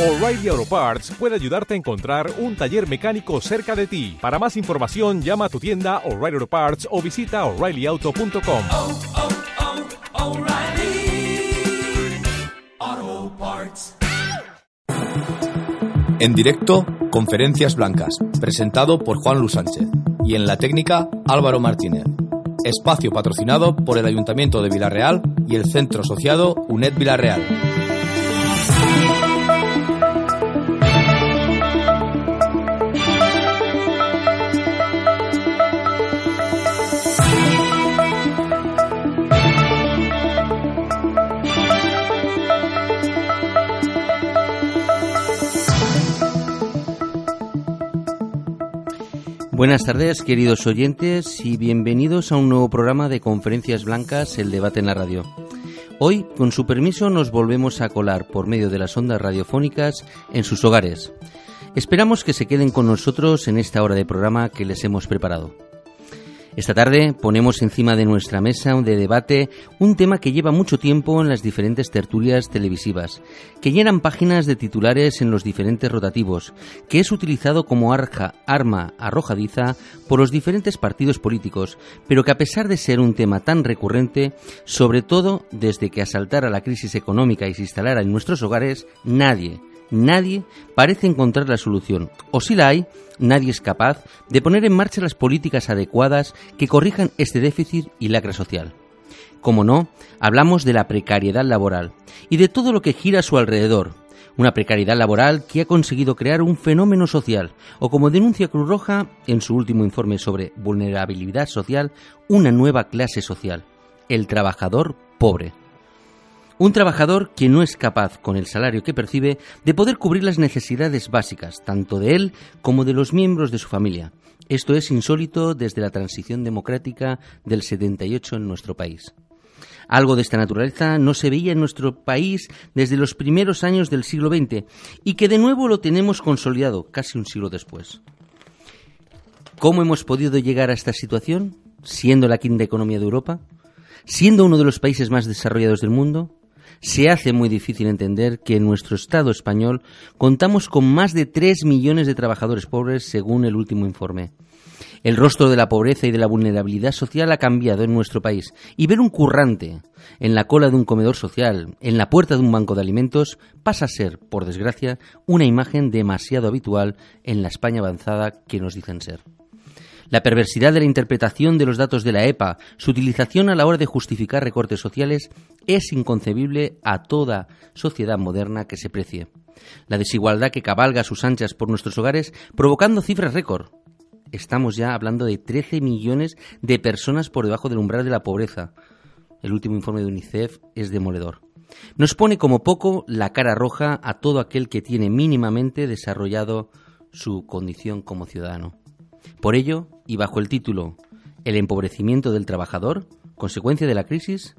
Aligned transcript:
O'Reilly 0.00 0.48
Auto 0.48 0.64
Parts 0.64 1.12
puede 1.18 1.34
ayudarte 1.34 1.74
a 1.74 1.76
encontrar 1.76 2.32
un 2.38 2.56
taller 2.56 2.88
mecánico 2.88 3.38
cerca 3.42 3.76
de 3.76 3.86
ti. 3.86 4.16
Para 4.18 4.38
más 4.38 4.56
información, 4.56 5.20
llama 5.20 5.44
a 5.44 5.48
tu 5.50 5.60
tienda 5.60 5.98
O'Reilly 6.06 6.36
Auto 6.36 6.46
Parts 6.46 6.88
o 6.90 7.02
visita 7.02 7.44
oreillyauto.com. 7.44 8.62
oh, 8.72 8.98
oh, 12.88 13.32
Parts. 13.38 13.96
En 16.18 16.34
directo, 16.34 16.86
Conferencias 17.10 17.74
Blancas, 17.76 18.16
presentado 18.40 19.00
por 19.00 19.18
Juan 19.18 19.38
Luis 19.38 19.52
Sánchez. 19.52 19.86
Y 20.24 20.34
en 20.34 20.46
la 20.46 20.56
técnica, 20.56 21.10
Álvaro 21.28 21.60
Martínez. 21.60 22.04
Espacio 22.64 23.10
patrocinado 23.10 23.76
por 23.76 23.98
el 23.98 24.06
Ayuntamiento 24.06 24.62
de 24.62 24.70
Villarreal 24.70 25.20
y 25.46 25.56
el 25.56 25.66
Centro 25.66 26.00
Asociado 26.00 26.54
UNED 26.68 26.94
Villarreal. 26.96 27.69
Buenas 49.60 49.84
tardes, 49.84 50.22
queridos 50.22 50.66
oyentes, 50.66 51.44
y 51.44 51.58
bienvenidos 51.58 52.32
a 52.32 52.36
un 52.38 52.48
nuevo 52.48 52.70
programa 52.70 53.10
de 53.10 53.20
Conferencias 53.20 53.84
Blancas, 53.84 54.38
el 54.38 54.50
debate 54.50 54.80
en 54.80 54.86
la 54.86 54.94
radio. 54.94 55.22
Hoy, 55.98 56.24
con 56.38 56.50
su 56.50 56.64
permiso, 56.64 57.10
nos 57.10 57.30
volvemos 57.30 57.82
a 57.82 57.90
colar 57.90 58.26
por 58.26 58.46
medio 58.46 58.70
de 58.70 58.78
las 58.78 58.96
ondas 58.96 59.20
radiofónicas 59.20 60.06
en 60.32 60.44
sus 60.44 60.64
hogares. 60.64 61.12
Esperamos 61.74 62.24
que 62.24 62.32
se 62.32 62.46
queden 62.46 62.70
con 62.70 62.86
nosotros 62.86 63.48
en 63.48 63.58
esta 63.58 63.82
hora 63.82 63.94
de 63.94 64.06
programa 64.06 64.48
que 64.48 64.64
les 64.64 64.82
hemos 64.82 65.06
preparado. 65.06 65.54
Esta 66.56 66.74
tarde 66.74 67.14
ponemos 67.14 67.62
encima 67.62 67.94
de 67.94 68.04
nuestra 68.04 68.40
mesa 68.40 68.74
de 68.82 68.96
debate 68.96 69.50
un 69.78 69.94
tema 69.94 70.18
que 70.18 70.32
lleva 70.32 70.50
mucho 70.50 70.78
tiempo 70.78 71.22
en 71.22 71.28
las 71.28 71.44
diferentes 71.44 71.92
tertulias 71.92 72.50
televisivas, 72.50 73.22
que 73.60 73.70
llenan 73.70 74.00
páginas 74.00 74.46
de 74.46 74.56
titulares 74.56 75.22
en 75.22 75.30
los 75.30 75.44
diferentes 75.44 75.90
rotativos, 75.90 76.52
que 76.88 76.98
es 76.98 77.12
utilizado 77.12 77.64
como 77.64 77.92
arja, 77.92 78.34
arma 78.46 78.94
arrojadiza 78.98 79.76
por 80.08 80.18
los 80.18 80.32
diferentes 80.32 80.76
partidos 80.76 81.20
políticos, 81.20 81.78
pero 82.08 82.24
que 82.24 82.32
a 82.32 82.38
pesar 82.38 82.66
de 82.66 82.76
ser 82.76 82.98
un 82.98 83.14
tema 83.14 83.38
tan 83.40 83.62
recurrente, 83.62 84.32
sobre 84.64 85.02
todo 85.02 85.46
desde 85.52 85.90
que 85.90 86.02
asaltara 86.02 86.50
la 86.50 86.62
crisis 86.62 86.96
económica 86.96 87.46
y 87.46 87.54
se 87.54 87.62
instalara 87.62 88.02
en 88.02 88.10
nuestros 88.10 88.42
hogares, 88.42 88.88
nadie, 89.04 89.60
nadie 89.90 90.42
parece 90.74 91.06
encontrar 91.06 91.48
la 91.48 91.56
solución, 91.56 92.10
o 92.30 92.40
si 92.40 92.54
la 92.54 92.68
hay, 92.68 92.86
nadie 93.18 93.50
es 93.50 93.60
capaz 93.60 94.04
de 94.28 94.42
poner 94.42 94.64
en 94.64 94.72
marcha 94.72 95.00
las 95.00 95.14
políticas 95.14 95.70
adecuadas 95.70 96.34
que 96.56 96.68
corrijan 96.68 97.10
este 97.18 97.40
déficit 97.40 97.88
y 97.98 98.08
lacra 98.08 98.32
social. 98.32 98.74
Como 99.40 99.64
no, 99.64 99.88
hablamos 100.18 100.64
de 100.64 100.74
la 100.74 100.86
precariedad 100.86 101.44
laboral 101.44 101.92
y 102.28 102.36
de 102.36 102.48
todo 102.48 102.72
lo 102.72 102.82
que 102.82 102.92
gira 102.92 103.20
a 103.20 103.22
su 103.22 103.38
alrededor. 103.38 103.92
Una 104.36 104.52
precariedad 104.52 104.96
laboral 104.96 105.44
que 105.44 105.62
ha 105.62 105.64
conseguido 105.64 106.14
crear 106.14 106.40
un 106.40 106.56
fenómeno 106.56 107.06
social, 107.06 107.52
o 107.78 107.90
como 107.90 108.10
denuncia 108.10 108.48
Cruz 108.48 108.68
Roja 108.68 109.08
en 109.26 109.40
su 109.40 109.54
último 109.54 109.84
informe 109.84 110.18
sobre 110.18 110.52
vulnerabilidad 110.56 111.46
social, 111.46 111.92
una 112.28 112.52
nueva 112.52 112.84
clase 112.84 113.22
social, 113.22 113.64
el 114.08 114.26
trabajador 114.26 114.94
pobre. 115.18 115.52
Un 116.60 116.74
trabajador 116.74 117.30
que 117.34 117.48
no 117.48 117.62
es 117.62 117.74
capaz, 117.74 118.18
con 118.18 118.36
el 118.36 118.44
salario 118.44 118.82
que 118.82 118.92
percibe, 118.92 119.38
de 119.64 119.72
poder 119.72 119.96
cubrir 119.96 120.22
las 120.22 120.38
necesidades 120.38 121.08
básicas, 121.08 121.64
tanto 121.64 121.98
de 121.98 122.14
él 122.14 122.32
como 122.60 122.84
de 122.84 122.92
los 122.92 123.14
miembros 123.14 123.50
de 123.50 123.56
su 123.56 123.66
familia. 123.66 124.12
Esto 124.46 124.74
es 124.74 124.90
insólito 124.90 125.54
desde 125.54 125.80
la 125.80 125.88
transición 125.88 126.44
democrática 126.44 127.18
del 127.46 127.62
78 127.62 128.36
en 128.36 128.46
nuestro 128.46 128.76
país. 128.76 129.14
Algo 129.88 130.16
de 130.16 130.20
esta 130.20 130.36
naturaleza 130.36 130.98
no 130.98 131.14
se 131.14 131.30
veía 131.30 131.52
en 131.52 131.60
nuestro 131.60 132.04
país 132.04 132.48
desde 132.74 132.98
los 132.98 133.14
primeros 133.14 133.64
años 133.64 133.88
del 133.88 134.04
siglo 134.04 134.28
XX 134.28 134.64
y 135.02 135.14
que 135.14 135.28
de 135.28 135.38
nuevo 135.38 135.66
lo 135.66 135.80
tenemos 135.80 136.20
consolidado 136.20 136.90
casi 136.90 137.16
un 137.16 137.24
siglo 137.24 137.48
después. 137.48 138.02
¿Cómo 139.58 139.80
hemos 139.80 140.04
podido 140.04 140.36
llegar 140.36 140.68
a 140.68 140.74
esta 140.74 140.92
situación? 140.92 141.56
Siendo 141.84 142.28
la 142.28 142.36
quinta 142.36 142.64
economía 142.64 142.98
de 142.98 143.04
Europa, 143.04 143.40
siendo 144.04 144.44
uno 144.44 144.58
de 144.58 144.64
los 144.64 144.78
países 144.78 145.08
más 145.08 145.24
desarrollados 145.24 145.80
del 145.80 145.88
mundo, 145.88 146.36
se 146.80 147.10
hace 147.10 147.32
muy 147.32 147.48
difícil 147.48 147.86
entender 147.86 148.40
que 148.40 148.56
en 148.56 148.64
nuestro 148.64 148.96
Estado 148.96 149.30
español 149.30 149.82
contamos 150.18 150.68
con 150.68 150.86
más 150.86 151.12
de 151.12 151.26
3 151.26 151.64
millones 151.64 152.06
de 152.06 152.14
trabajadores 152.14 152.66
pobres 152.66 153.04
según 153.04 153.44
el 153.44 153.56
último 153.56 153.86
informe. 153.86 154.32
El 155.02 155.16
rostro 155.16 155.48
de 155.48 155.56
la 155.56 155.68
pobreza 155.68 156.06
y 156.06 156.10
de 156.10 156.18
la 156.18 156.26
vulnerabilidad 156.26 156.92
social 156.92 157.32
ha 157.32 157.38
cambiado 157.38 157.84
en 157.84 157.94
nuestro 157.94 158.20
país 158.20 158.52
y 158.76 158.86
ver 158.86 159.00
un 159.00 159.08
currante 159.08 159.80
en 160.18 160.34
la 160.34 160.44
cola 160.44 160.68
de 160.68 160.76
un 160.76 160.84
comedor 160.84 161.16
social, 161.16 161.76
en 161.80 161.96
la 161.96 162.10
puerta 162.10 162.34
de 162.34 162.40
un 162.40 162.52
banco 162.52 162.74
de 162.74 162.82
alimentos, 162.82 163.38
pasa 163.62 163.86
a 163.86 163.88
ser, 163.88 164.18
por 164.18 164.44
desgracia, 164.44 164.98
una 165.26 165.44
imagen 165.44 165.90
demasiado 165.90 166.48
habitual 166.48 166.96
en 167.24 167.42
la 167.42 167.48
España 167.48 167.80
avanzada 167.80 168.42
que 168.46 168.60
nos 168.60 168.74
dicen 168.74 169.00
ser. 169.00 169.20
La 170.10 170.24
perversidad 170.24 170.72
de 170.72 170.80
la 170.80 170.86
interpretación 170.86 171.56
de 171.56 171.66
los 171.66 171.76
datos 171.76 172.02
de 172.02 172.10
la 172.10 172.26
EPA, 172.26 172.58
su 172.78 172.90
utilización 172.90 173.48
a 173.48 173.54
la 173.54 173.64
hora 173.64 173.78
de 173.78 173.86
justificar 173.86 174.42
recortes 174.42 174.80
sociales, 174.80 175.30
es 175.68 175.92
inconcebible 175.92 176.78
a 176.82 177.04
toda 177.04 177.46
sociedad 177.74 178.18
moderna 178.18 178.66
que 178.66 178.76
se 178.76 178.90
precie. 178.90 179.28
La 179.86 179.98
desigualdad 179.98 180.50
que 180.50 180.62
cabalga 180.62 181.02
a 181.02 181.04
sus 181.04 181.22
anchas 181.22 181.54
por 181.54 181.68
nuestros 181.68 181.96
hogares, 181.96 182.32
provocando 182.56 183.02
cifras 183.02 183.34
récord. 183.34 183.68
Estamos 184.32 184.74
ya 184.74 184.94
hablando 184.94 185.26
de 185.26 185.38
13 185.38 185.80
millones 185.80 186.36
de 186.60 186.80
personas 186.80 187.30
por 187.30 187.44
debajo 187.44 187.68
del 187.68 187.78
umbral 187.78 188.04
de 188.04 188.10
la 188.10 188.24
pobreza. 188.24 188.74
El 189.42 189.52
último 189.52 189.76
informe 189.76 190.00
de 190.00 190.08
UNICEF 190.08 190.58
es 190.74 190.90
demoledor. 190.90 191.40
Nos 191.94 192.16
pone 192.16 192.36
como 192.36 192.64
poco 192.64 193.04
la 193.06 193.32
cara 193.32 193.54
roja 193.54 194.00
a 194.02 194.18
todo 194.18 194.40
aquel 194.40 194.68
que 194.68 194.82
tiene 194.82 195.08
mínimamente 195.08 195.86
desarrollado 195.86 196.70
su 197.12 197.46
condición 197.46 198.02
como 198.02 198.26
ciudadano. 198.26 198.74
Por 199.40 199.54
ello, 199.54 199.88
y 200.10 200.16
bajo 200.16 200.40
el 200.40 200.48
título 200.48 200.96
El 201.44 201.54
empobrecimiento 201.54 202.32
del 202.32 202.44
trabajador, 202.44 203.06
consecuencia 203.36 203.86
de 203.86 203.94
la 203.94 204.02
crisis, 204.02 204.56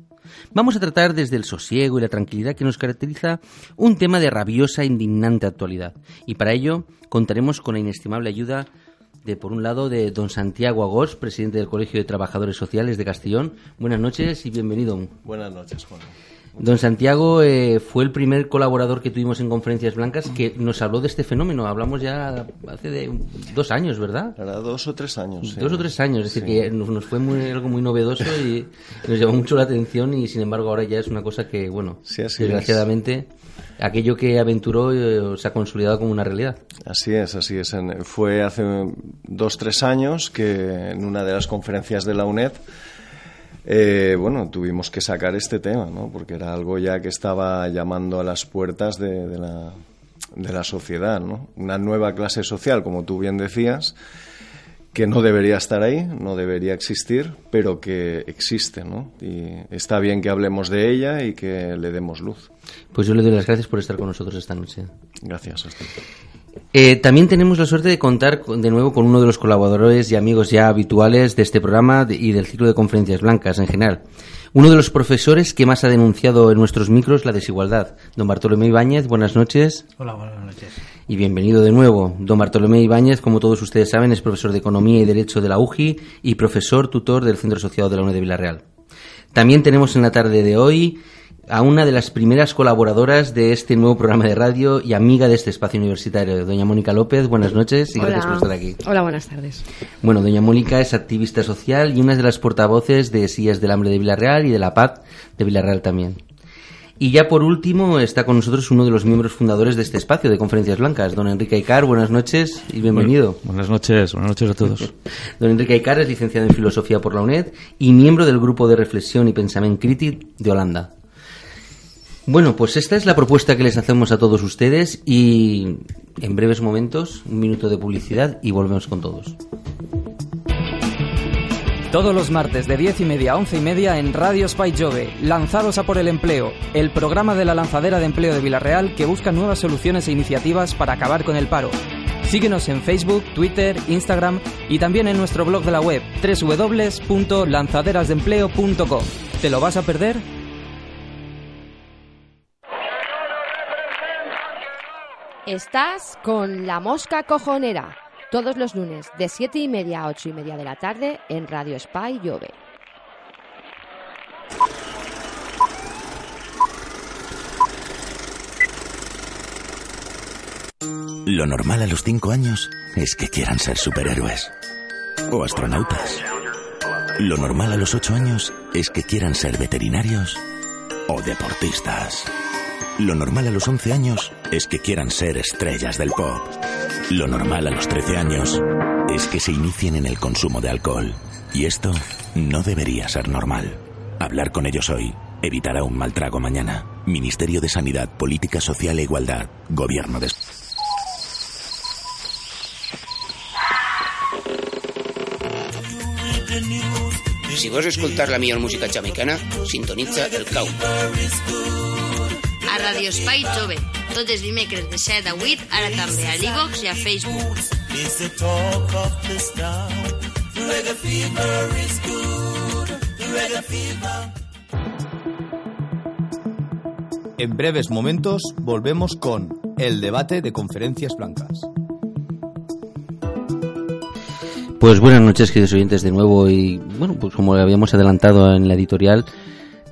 vamos 0.54 0.78
a 0.78 0.80
tratar 0.80 1.14
desde 1.14 1.36
el 1.36 1.44
sosiego 1.44 2.00
y 2.00 2.02
la 2.02 2.08
tranquilidad 2.08 2.56
que 2.56 2.64
nos 2.64 2.78
caracteriza 2.78 3.42
un 3.76 3.98
tema 3.98 4.22
de 4.22 4.30
rabiosa 4.30 4.84
e 4.84 4.86
indignante 4.86 5.46
actualidad. 5.46 5.94
Y 6.26 6.36
para 6.36 6.54
ello 6.54 6.86
contaremos 7.10 7.60
con 7.60 7.74
la 7.74 7.82
inestimable 7.82 8.30
ayuda 8.30 8.66
de, 9.26 9.36
por 9.36 9.52
un 9.52 9.62
lado, 9.62 9.90
de 9.90 10.12
don 10.12 10.30
Santiago 10.30 10.86
Agós, 10.86 11.18
presidente 11.18 11.58
del 11.58 11.68
Colegio 11.68 12.00
de 12.00 12.06
Trabajadores 12.06 12.56
Sociales 12.56 12.98
de 12.98 13.04
Castellón. 13.04 13.52
Buenas 13.78 14.00
noches 14.00 14.46
y 14.46 14.52
bienvenido. 14.52 15.06
Buenas 15.26 15.52
noches, 15.52 15.84
Juan. 15.84 16.00
Don 16.60 16.78
Santiago 16.78 17.42
eh, 17.42 17.80
fue 17.80 18.04
el 18.04 18.12
primer 18.12 18.50
colaborador 18.50 19.02
que 19.02 19.10
tuvimos 19.10 19.40
en 19.40 19.50
Conferencias 19.50 19.96
Blancas 19.96 20.30
que 20.36 20.54
nos 20.58 20.82
habló 20.82 21.00
de 21.02 21.08
este 21.08 21.24
fenómeno. 21.24 21.66
Hablamos 21.66 22.02
ya 22.02 22.46
hace 22.68 22.92
de 22.92 23.12
dos 23.56 23.72
años, 23.72 23.98
¿verdad? 23.98 24.36
Era 24.38 24.58
dos 24.58 24.86
o 24.88 24.94
tres 24.94 25.18
años. 25.18 25.50
sí. 25.54 25.60
Dos 25.60 25.72
o 25.72 25.78
tres 25.78 26.00
años, 26.02 26.20
es 26.26 26.34
decir, 26.34 26.44
Sí. 26.44 26.48
que 26.62 26.70
nos, 26.70 27.06
fue 27.06 27.20
muy, 27.20 27.50
algo 27.50 27.70
muy 27.70 27.82
novedoso 27.82 28.26
y 28.46 28.68
nos 29.08 29.18
llamó 29.18 29.34
mucho 29.34 29.56
la 29.56 29.64
atención 29.64 30.14
y 30.14 30.28
sin 30.28 30.42
embargo 30.42 30.70
ahora 30.70 30.84
ya 30.84 31.00
es 31.00 31.08
una 31.08 31.24
cosa 31.24 31.48
que, 31.48 31.70
bueno, 31.70 32.00
Sí, 32.04 32.22
desgraciadamente, 32.22 33.28
aquello 33.80 34.16
que 34.18 34.38
aventuró 34.38 34.92
eh, 34.94 35.38
se 35.38 35.48
ha 35.48 35.54
consolidado 35.54 36.00
como 36.00 36.12
una 36.12 36.24
realidad. 36.26 36.58
Así 36.86 37.14
es, 37.14 37.34
así 37.34 37.58
es. 37.58 37.74
En- 37.74 38.04
Fue 38.04 38.44
hace 38.44 38.64
dos, 39.24 39.58
tres 39.58 39.84
años 39.84 40.30
que 40.30 40.90
en 40.92 41.06
una 41.06 41.24
de 41.24 41.34
las 41.34 41.48
conferencias 41.48 42.04
de 42.04 42.14
la 42.14 42.26
UNED, 42.26 42.52
eh, 43.66 44.16
bueno, 44.18 44.50
tuvimos 44.50 44.90
que 44.90 45.02
sacar 45.02 45.36
este 45.36 45.60
tema, 45.60 45.86
¿no? 45.86 46.10
Porque 46.12 46.36
era 46.36 46.54
algo 46.54 46.78
ya 46.78 47.00
que 47.00 47.10
estaba 47.10 47.68
llamando 47.70 48.20
a 48.20 48.24
las 48.24 48.46
puertas 48.46 48.98
de, 48.98 49.28
de 49.28 49.38
la, 49.38 49.74
de 50.36 50.54
la 50.54 50.64
sociedad, 50.64 51.20
¿no? 51.20 51.50
Una 51.56 51.78
nueva 51.78 52.14
clase 52.16 52.44
social, 52.44 52.84
como 52.84 53.04
tú 53.04 53.20
bien 53.20 53.38
decías, 53.38 53.96
que 54.94 55.08
no 55.08 55.22
debería 55.22 55.58
estar 55.58 55.84
ahí, 55.84 56.04
no 56.06 56.36
debería 56.36 56.74
existir, 56.74 57.34
pero 57.50 57.80
que 57.80 58.24
existe, 58.28 58.84
¿no? 58.84 59.12
Y 59.22 59.64
está 59.74 60.00
bien 60.00 60.22
que 60.22 60.30
hablemos 60.30 60.70
de 60.70 60.92
ella 60.92 61.24
y 61.24 61.34
que 61.34 61.78
le 61.78 61.92
demos 61.92 62.20
luz. 62.20 62.52
Pues 62.92 63.08
yo 63.08 63.14
le 63.14 63.22
doy 63.22 63.32
las 63.32 63.46
gracias 63.46 63.68
por 63.68 63.80
estar 63.80 63.96
con 63.96 64.08
nosotros 64.08 64.36
esta 64.36 64.56
noche. 64.56 64.86
Gracias. 65.22 65.66
Hasta 65.66 65.86
Eh, 66.74 66.96
también 66.96 67.28
tenemos 67.28 67.60
la 67.60 67.66
suerte 67.66 67.90
de 67.90 68.00
contar 68.00 68.40
con- 68.40 68.62
de 68.62 68.72
nuevo 68.72 68.94
con 68.94 69.06
uno 69.06 69.20
de 69.20 69.28
los 69.28 69.38
colaboradores 69.38 70.10
y 70.12 70.16
amigos 70.16 70.50
ya 70.52 70.70
habituales 70.70 71.36
de 71.36 71.44
este 71.44 71.60
programa 71.60 72.08
y 72.10 72.32
del 72.32 72.46
ciclo 72.46 72.66
de 72.68 72.74
conferencias 72.74 73.20
blancas 73.20 73.60
en 73.60 73.68
general. 73.68 74.04
Uno 74.54 74.70
de 74.70 74.76
los 74.78 74.90
profesores 74.90 75.54
que 75.54 75.66
más 75.66 75.84
ha 75.84 75.90
denunciado 75.90 76.50
en 76.52 76.58
nuestros 76.58 76.90
micros 76.90 77.26
la 77.26 77.34
desigualdad. 77.34 77.96
Don 78.16 78.28
Bartolomé 78.28 78.68
Ibáñez, 78.68 79.08
buenas 79.08 79.36
noches. 79.36 79.86
Hola, 79.98 80.14
buenas 80.14 80.40
noches. 80.46 80.70
Y 81.10 81.18
bienvenido 81.18 81.62
de 81.62 81.72
nuevo. 81.74 82.16
Don 82.20 82.38
Bartolomé 82.38 82.82
Ibáñez, 82.82 83.20
como 83.20 83.42
todos 83.42 83.62
ustedes 83.62 83.90
saben, 83.90 84.14
es 84.14 84.22
profesor 84.22 84.54
de 84.54 84.60
Economía 84.60 85.02
y 85.02 85.06
Derecho 85.06 85.42
de 85.42 85.50
la 85.50 85.60
UJI 85.60 85.98
y 86.22 86.36
profesor 86.36 86.88
tutor 86.88 87.26
del 87.26 87.36
Centro 87.38 87.58
Asociado 87.58 87.90
de 87.90 87.98
la 87.98 88.04
UNED 88.04 88.14
de 88.14 88.22
Villarreal. 88.22 88.62
También 89.34 89.62
tenemos 89.64 89.96
en 89.98 90.04
la 90.04 90.12
tarde 90.12 90.42
de 90.44 90.56
hoy 90.58 91.00
a 91.48 91.62
una 91.62 91.86
de 91.86 91.92
las 91.92 92.12
primeras 92.12 92.54
colaboradoras 92.54 93.34
de 93.34 93.52
este 93.52 93.76
nuevo 93.76 93.98
programa 93.98 94.26
de 94.26 94.36
radio 94.36 94.82
y 94.82 94.94
amiga 94.94 95.28
de 95.28 95.36
este 95.36 95.50
espacio 95.50 95.80
universitario, 95.80 96.46
doña 96.46 96.66
Mónica 96.66 96.94
López. 96.94 97.28
Buenas 97.28 97.54
noches 97.54 97.96
y 97.96 98.00
gracias 98.00 98.26
por 98.26 98.36
estar 98.36 98.52
aquí. 98.52 98.76
Hola, 98.86 99.02
buenas 99.02 99.28
tardes. 99.28 99.64
Bueno, 100.02 100.22
doña 100.22 100.42
Mónica 100.42 100.80
es 100.80 100.94
activista 100.94 101.44
social 101.44 101.98
y 101.98 102.02
una 102.02 102.16
de 102.16 102.24
las 102.24 102.40
portavoces 102.40 103.12
de 103.12 103.28
Sillas 103.28 103.60
del 103.60 103.72
Hambre 103.72 103.90
de 103.90 104.00
Villarreal 104.00 104.46
y 104.46 104.50
de 104.50 104.60
La 104.60 104.74
Paz 104.74 105.02
de 105.38 105.44
Villarreal 105.44 105.82
también. 105.82 106.16
Y 107.00 107.10
ya 107.10 107.28
por 107.28 107.42
último 107.42 108.00
está 108.00 108.26
con 108.26 108.36
nosotros 108.36 108.70
uno 108.70 108.86
de 108.86 108.92
los 108.92 109.06
miembros 109.06 109.32
fundadores 109.32 109.76
de 109.76 109.82
este 109.82 109.98
espacio 109.98 110.30
de 110.30 110.38
Conferencias 110.38 110.78
Blancas, 110.78 111.16
don 111.16 111.28
Enrique 111.28 111.56
Aicar. 111.56 111.84
Buenas 111.84 112.12
noches 112.12 112.62
y 112.72 112.80
bienvenido. 112.80 113.40
Buenas 113.44 113.72
noches, 113.72 114.14
buenas 114.14 114.30
noches 114.30 114.52
a 114.52 114.54
todos. 114.54 114.94
don 115.40 115.50
Enrique 115.50 115.74
Aicar 115.74 116.00
es 116.00 116.08
licenciado 116.08 116.46
en 116.46 116.54
Filosofía 116.54 117.02
por 117.02 117.16
la 117.16 117.22
UNED 117.22 117.54
y 117.80 117.92
miembro 117.92 118.28
del 118.28 118.40
Grupo 118.40 118.68
de 118.68 118.76
Reflexión 118.76 119.28
y 119.28 119.34
Pensamiento 119.34 119.80
Crítico 119.80 120.28
de 120.38 120.52
Holanda. 120.52 120.92
Bueno, 122.32 122.56
pues 122.56 122.78
esta 122.78 122.96
es 122.96 123.06
la 123.06 123.14
propuesta 123.14 123.58
que 123.58 123.64
les 123.64 123.76
hacemos 123.76 124.14
a 124.14 124.18
todos 124.18 124.42
ustedes 124.42 125.04
y 125.06 125.76
en 126.22 126.36
breves 126.38 126.62
momentos, 126.62 127.24
un 127.30 127.42
minuto 127.42 127.68
de 127.68 127.78
publicidad 127.78 128.40
y 128.42 128.52
volvemos 128.52 128.88
con 128.88 129.02
todos. 129.02 129.36
Todos 131.92 132.16
los 132.16 132.32
martes 132.32 132.68
de 132.68 132.78
10 132.78 133.02
y 133.02 133.06
media 133.06 133.34
a 133.34 133.36
11 133.36 133.58
y 133.58 133.60
media 133.60 134.00
en 134.00 134.14
Radio 134.14 134.48
Spy 134.48 134.72
Jove, 134.72 135.10
Lanzados 135.22 135.78
a 135.78 135.84
por 135.84 135.98
el 135.98 136.08
empleo, 136.08 136.54
el 136.74 136.94
programa 136.94 137.36
de 137.36 137.44
la 137.44 137.54
lanzadera 137.54 138.00
de 138.00 138.06
empleo 138.06 138.34
de 138.34 138.40
Villarreal 138.40 138.96
que 138.96 139.06
busca 139.06 139.34
nuevas 139.34 139.60
soluciones 139.60 140.08
e 140.08 140.14
iniciativas 140.14 140.74
para 140.74 140.94
acabar 140.94 141.26
con 141.26 141.36
el 141.36 141.50
paro. 141.50 141.70
Síguenos 142.24 142.70
en 142.70 142.82
Facebook, 142.82 143.26
Twitter, 143.36 143.76
Instagram 143.90 144.40
y 144.70 144.80
también 144.80 145.10
en 145.10 145.18
nuestro 145.18 145.44
blog 145.44 145.66
de 145.66 145.72
la 145.72 145.82
web 145.82 146.02
www.lanzaderasdeempleo.com. 146.24 149.04
¿Te 149.42 149.50
lo 149.50 149.60
vas 149.60 149.76
a 149.76 149.82
perder? 149.82 150.41
Estás 155.48 156.20
con 156.24 156.68
La 156.68 156.80
Mosca 156.80 157.24
Cojonera 157.24 157.98
todos 158.30 158.58
los 158.58 158.76
lunes 158.76 159.08
de 159.18 159.28
7 159.28 159.58
y 159.58 159.68
media 159.68 160.02
a 160.04 160.08
8 160.10 160.30
y 160.30 160.34
media 160.34 160.56
de 160.56 160.64
la 160.64 160.76
tarde 160.76 161.20
en 161.30 161.48
Radio 161.48 161.80
Spy 161.80 162.20
Llove. 162.22 162.52
Lo 171.26 171.48
normal 171.48 171.82
a 171.82 171.88
los 171.88 172.04
5 172.04 172.32
años 172.32 172.70
es 172.96 173.16
que 173.16 173.28
quieran 173.28 173.58
ser 173.58 173.78
superhéroes 173.78 174.52
o 175.32 175.44
astronautas. 175.44 176.24
Lo 177.18 177.38
normal 177.38 177.74
a 177.74 177.78
los 177.78 177.96
8 177.96 178.14
años 178.14 178.54
es 178.76 178.92
que 178.92 179.02
quieran 179.02 179.34
ser 179.34 179.58
veterinarios 179.58 180.38
o 181.08 181.20
deportistas. 181.24 182.32
Lo 183.02 183.16
normal 183.16 183.48
a 183.48 183.52
los 183.52 183.68
11 183.68 183.94
años 183.94 184.32
es 184.52 184.68
que 184.68 184.78
quieran 184.78 185.10
ser 185.10 185.36
estrellas 185.36 185.98
del 185.98 186.12
pop. 186.12 186.40
Lo 187.10 187.26
normal 187.28 187.66
a 187.66 187.72
los 187.72 187.88
13 187.88 188.16
años 188.16 188.62
es 189.10 189.26
que 189.26 189.40
se 189.40 189.52
inicien 189.52 189.96
en 189.96 190.06
el 190.06 190.20
consumo 190.20 190.62
de 190.62 190.70
alcohol. 190.70 191.12
Y 191.52 191.66
esto 191.66 191.92
no 192.36 192.62
debería 192.62 193.08
ser 193.10 193.28
normal. 193.28 193.76
Hablar 194.20 194.52
con 194.52 194.68
ellos 194.68 194.92
hoy 194.92 195.16
evitará 195.42 195.84
un 195.84 195.98
mal 195.98 196.14
trago 196.14 196.40
mañana. 196.40 196.86
Ministerio 197.08 197.60
de 197.60 197.70
Sanidad, 197.70 198.08
Política 198.18 198.62
Social 198.62 199.00
e 199.00 199.04
Igualdad. 199.04 199.50
Gobierno 199.70 200.20
de... 200.20 200.30
Si 207.58 207.70
vols 207.70 207.88
escoltar 207.88 208.30
la 208.30 208.38
millor 208.38 208.60
música 208.60 208.88
jamaicana, 208.88 209.40
sintonitza 209.66 210.28
el 210.28 210.46
CAU. 210.46 210.68
Radio 212.82 213.10
Espai 213.10 213.44
Jove, 213.56 213.76
tots 214.16 214.32
els 214.34 214.42
dimecres 214.42 214.88
de 214.90 214.98
7 214.98 215.30
a 215.30 215.36
8, 215.38 215.68
ara 215.70 215.90
també 215.94 216.26
a 216.26 216.36
l'Ivox 216.42 216.82
i 216.82 216.90
a 216.90 216.96
Facebook. 216.98 217.60
It's 217.94 218.18
the 218.18 218.30
talk 218.40 218.96
of 218.98 219.12
this 219.28 219.52
town. 219.54 219.94
The 220.56 220.66
reggae 220.66 220.96
fever 220.98 221.54
is 221.78 222.00
good. 222.08 222.90
The 223.20 223.28
reggae 223.36 223.62
fever. 223.70 224.20
En 227.38 227.58
breves 227.58 227.90
momentos 227.90 228.42
volvemos 228.58 229.16
con 229.16 229.50
el 229.78 230.02
debate 230.02 230.42
de 230.42 230.52
conferencias 230.52 231.14
blancas. 231.16 231.62
Pues 234.80 235.00
buenas 235.00 235.22
noches, 235.22 235.52
queridos 235.52 235.74
oyentes, 235.74 236.02
de 236.02 236.12
nuevo. 236.12 236.50
Y 236.50 236.78
bueno, 236.98 237.16
pues 237.20 237.36
como 237.36 237.54
habíamos 237.54 237.94
adelantado 237.94 238.56
en 238.56 238.68
la 238.68 238.74
editorial, 238.74 239.26